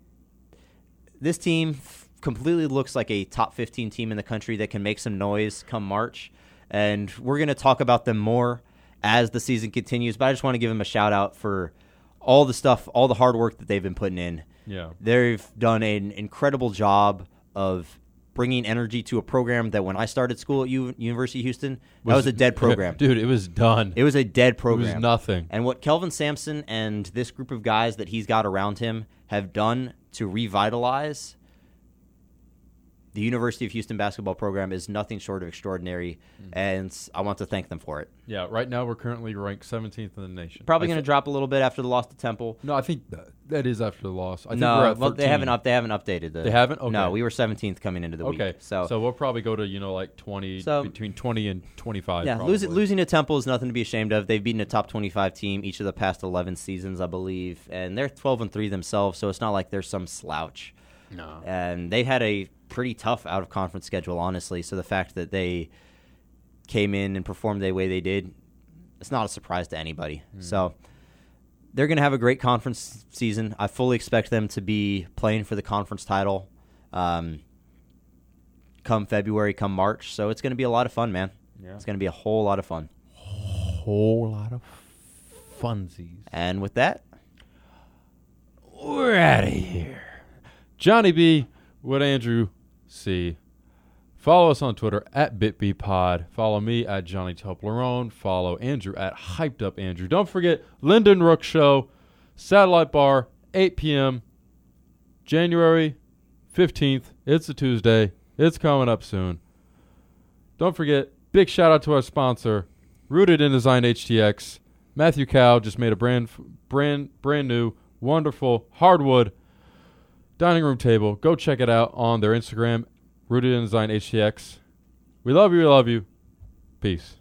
this 1.21 1.39
team 1.39 1.79
completely 2.21 2.67
looks 2.67 2.97
like 2.97 3.11
a 3.11 3.25
top 3.25 3.53
15 3.55 3.91
team 3.91 4.11
in 4.11 4.17
the 4.17 4.23
country 4.23 4.57
that 4.57 4.71
can 4.71 4.83
make 4.83 4.99
some 4.99 5.17
noise 5.19 5.63
come 5.69 5.87
March. 5.87 6.33
And 6.71 7.13
we're 7.19 7.39
going 7.39 7.49
to 7.49 7.55
talk 7.55 7.81
about 7.81 8.05
them 8.05 8.19
more 8.19 8.63
as 9.03 9.31
the 9.31 9.41
season 9.41 9.71
continues. 9.71 10.17
But 10.17 10.27
I 10.27 10.33
just 10.33 10.43
want 10.43 10.55
to 10.55 10.59
give 10.59 10.71
them 10.71 10.81
a 10.81 10.85
shout 10.85 11.13
out 11.13 11.37
for 11.37 11.73
all 12.21 12.45
the 12.45 12.55
stuff, 12.55 12.89
all 12.95 13.07
the 13.09 13.15
hard 13.15 13.37
work 13.37 13.59
that 13.59 13.69
they've 13.69 13.83
been 13.83 13.95
putting 13.95 14.19
in. 14.19 14.43
Yeah. 14.67 14.91
They've 15.01 15.47
done 15.59 15.83
an 15.83 16.11
incredible 16.13 16.71
job 16.71 17.27
of 17.55 17.99
bringing 18.33 18.67
energy 18.67 19.01
to 19.05 19.19
a 19.19 19.23
program 19.23 19.71
that 19.71 19.85
when 19.85 19.97
I 19.97 20.07
started 20.07 20.39
school 20.41 20.65
at 20.65 20.69
U- 20.69 20.95
University 20.99 21.39
of 21.41 21.45
Houston, 21.45 21.79
that 22.05 22.17
was 22.17 22.27
a 22.27 22.33
dead 22.33 22.57
program. 22.57 22.97
dude. 22.97 23.19
It 23.19 23.27
was 23.27 23.47
done. 23.47 23.93
It 23.95 24.03
was 24.05 24.17
a 24.17 24.25
dead 24.25 24.59
program. 24.59 24.89
It 24.89 24.95
was 24.95 25.03
nothing. 25.03 25.47
And 25.51 25.65
what 25.65 25.81
Kelvin 25.83 26.11
Sampson 26.11 26.65
and 26.67 27.07
this 27.15 27.31
group 27.31 27.51
of 27.53 27.63
guys 27.63 27.97
that 27.97 28.09
he's 28.09 28.27
got 28.27 28.45
around 28.47 28.79
him 28.81 29.05
have 29.29 29.53
done 29.53 29.93
to 30.13 30.27
revitalize 30.27 31.37
the 33.15 33.21
University 33.21 33.65
of 33.65 33.71
Houston 33.73 33.97
basketball 33.97 34.35
program 34.35 34.73
is 34.73 34.89
nothing 34.89 35.19
short 35.21 35.43
of 35.43 35.49
extraordinary, 35.49 36.19
Mm. 36.43 36.49
and 36.53 37.09
I 37.15 37.21
want 37.23 37.39
to 37.39 37.47
thank 37.47 37.69
them 37.69 37.79
for 37.79 38.01
it. 38.01 38.11
Yeah, 38.27 38.47
right 38.51 38.69
now 38.69 38.85
we're 38.85 38.97
currently 38.97 39.35
ranked 39.37 39.65
17th 39.65 40.17
in 40.17 40.23
the 40.23 40.29
nation. 40.29 40.65
Probably 40.67 40.89
going 40.89 40.99
to 40.99 41.03
drop 41.03 41.27
a 41.29 41.31
little 41.31 41.47
bit 41.47 41.63
after 41.63 41.81
the 41.81 41.87
loss 41.89 42.07
to 42.09 42.17
Temple. 42.17 42.59
No, 42.65 42.75
I 42.75 42.81
think 42.81 43.03
that, 43.49 43.67
is 43.67 43.81
after 43.81 44.03
the 44.03 44.09
loss. 44.09 44.47
I 44.47 44.51
think 44.51 44.61
no, 44.61 44.79
we're 44.79 44.87
at 44.91 44.99
well, 44.99 45.11
they 45.13 45.29
haven't 45.29 45.49
up. 45.49 45.63
They 45.63 45.71
haven't 45.71 45.91
updated 45.91 46.33
the. 46.33 46.43
They 46.43 46.51
haven't? 46.51 46.83
No, 46.91 47.11
we 47.13 47.23
were 47.23 47.31
17th 47.31 47.81
coming 47.81 48.03
into 48.03 48.17
the 48.17 48.25
Okay, 48.27 48.47
week. 48.49 48.57
So, 48.59 48.87
so 48.89 48.99
we'll 49.01 49.13
probably 49.13 49.43
go 49.43 49.55
to 49.55 49.65
you 49.67 49.79
know 49.79 49.95
like 49.95 50.17
20 50.17 50.61
So- 50.63 50.83
between 50.83 51.13
20 51.13 51.49
and 51.49 51.63
25. 51.77 52.27
yeah, 52.27 52.39
losing 52.41 52.71
losing 52.71 52.97
to 52.97 53.05
Temple 53.05 53.37
is 53.39 53.47
nothing 53.47 53.69
to 53.69 53.73
be 53.73 53.83
ashamed 53.83 54.13
of. 54.13 54.27
They've 54.27 54.43
beaten 54.43 54.61
a 54.61 54.65
top 54.65 54.89
25 54.89 55.35
team 55.35 55.65
each 55.65 55.79
of 55.79 55.87
the 55.87 55.93
past 55.93 56.23
11 56.25 56.57
seasons, 56.57 57.01
I 57.01 57.07
believe, 57.07 57.69
and 57.71 57.97
they're 57.97 58.09
12 58.09 58.41
and 58.41 58.51
three 58.53 58.69
themselves. 58.69 59.19
So 59.19 59.29
it's 59.29 59.41
not 59.41 59.51
like 59.51 59.71
they're 59.71 59.83
some 59.83 60.09
slouch. 60.09 60.75
No. 61.15 61.43
and 61.45 61.91
they 61.93 62.05
had 62.05 62.23
a 62.23 62.49
pretty 62.69 62.95
tough 62.95 63.25
out 63.27 63.43
of 63.43 63.49
conference 63.49 63.87
schedule, 63.87 64.19
honestly. 64.19 64.63
So 64.63 64.77
the 64.77 64.83
fact 64.83 65.15
that 65.15 65.31
they 65.31 65.71
came 66.67 66.95
in 66.95 67.17
and 67.17 67.25
performed 67.25 67.63
the 67.63 67.73
way 67.73 67.89
they 67.89 68.01
did, 68.01 68.35
it's 69.01 69.11
not 69.13 69.25
a 69.27 69.29
surprise 69.29 69.69
to 69.69 69.79
anybody. 69.79 70.23
So 70.41 70.75
they're 71.73 71.87
going 71.87 71.97
to 71.97 72.03
have 72.03 72.13
a 72.13 72.19
great 72.19 72.41
conference 72.41 73.05
season. 73.11 73.55
I 73.59 73.67
fully 73.67 73.97
expect 73.97 74.31
them 74.31 74.49
to 74.49 74.61
be 74.61 75.07
playing 75.17 75.45
for 75.45 75.57
the 75.57 75.63
conference 75.63 76.05
title 76.05 76.49
um, 76.93 77.41
come 78.85 79.07
February, 79.07 79.53
come 79.55 79.73
March. 79.73 80.15
So 80.15 80.29
it's 80.31 80.41
going 80.41 80.53
to 80.53 80.57
be 80.57 80.63
a 80.63 80.71
lot 80.71 80.87
of 80.87 80.93
fun, 80.93 81.13
man. 81.13 81.31
Yeah. 81.63 81.75
It's 81.75 81.85
going 81.85 81.95
to 81.95 81.99
be 82.01 82.07
a 82.07 82.11
whole 82.13 82.45
lot 82.45 82.59
of 82.59 82.67
fun. 82.67 82.89
whole 83.13 84.31
lot 84.31 84.53
of 84.53 84.63
funsies. 85.61 86.19
And 86.33 86.61
with 86.63 86.75
that, 86.75 87.05
We're 88.83 89.17
out 89.17 89.45
of 89.45 89.51
here. 89.51 90.03
Johnny 90.85 91.13
B 91.13 91.47
with 91.83 92.03
Andrew 92.03 92.51
C. 92.87 93.39
Follow 94.19 94.51
us 94.51 94.61
on 94.61 94.75
Twitter 94.75 95.03
at 95.15 95.39
BitBPod. 95.39 96.27
Follow 96.29 96.61
me 96.61 96.87
at 96.87 97.07
Johnny 97.07 97.33
Toblerone. 97.33 98.13
Follow 98.13 98.59
Andrew 98.59 98.95
at 98.95 99.17
Hyped 99.17 99.63
Up 99.63 99.79
Andrew. 99.79 100.07
Don't 100.07 100.29
forget 100.29 100.63
Lyndon 100.83 101.23
Rook 101.23 101.43
Show, 101.43 101.89
Satellite 102.37 102.93
Bar, 102.93 103.29
8 103.55 103.79
p.m. 103.79 104.21
January 105.25 105.97
15th. 106.55 107.15
It's 107.25 107.49
a 107.49 107.55
Tuesday. 107.55 108.13
It's 108.37 108.59
coming 108.59 108.91
up 108.91 109.03
soon. 109.03 109.41
Don't 110.59 110.77
forget, 110.77 111.13
big 111.33 111.49
shout 111.49 111.73
out 111.73 111.83
to 111.85 111.95
our 111.95 112.03
sponsor, 112.03 112.67
Rooted 113.09 113.41
in 113.41 113.53
Design 113.53 113.85
HTX. 113.85 114.59
Matthew 114.95 115.25
Cow 115.25 115.61
just 115.61 115.79
made 115.79 115.95
a 115.95 115.97
brand 115.97 116.29
brand 116.69 117.23
brand 117.23 117.49
new, 117.49 117.73
wonderful 118.03 118.67
hardwood 118.73 119.33
dining 120.39 120.65
room 120.65 120.79
table. 120.79 121.17
Go 121.17 121.35
check 121.37 121.61
it 121.61 121.71
out 121.71 121.91
on 121.95 122.21
their 122.21 122.33
Instagram, 122.33 122.85
Rooted 123.29 123.53
in 123.53 123.63
Design 123.63 123.89
HTX. 123.91 124.59
We 125.23 125.33
love 125.33 125.53
you, 125.53 125.61
we 125.61 125.65
love 125.65 125.89
you. 125.89 126.05
Peace. 126.81 127.17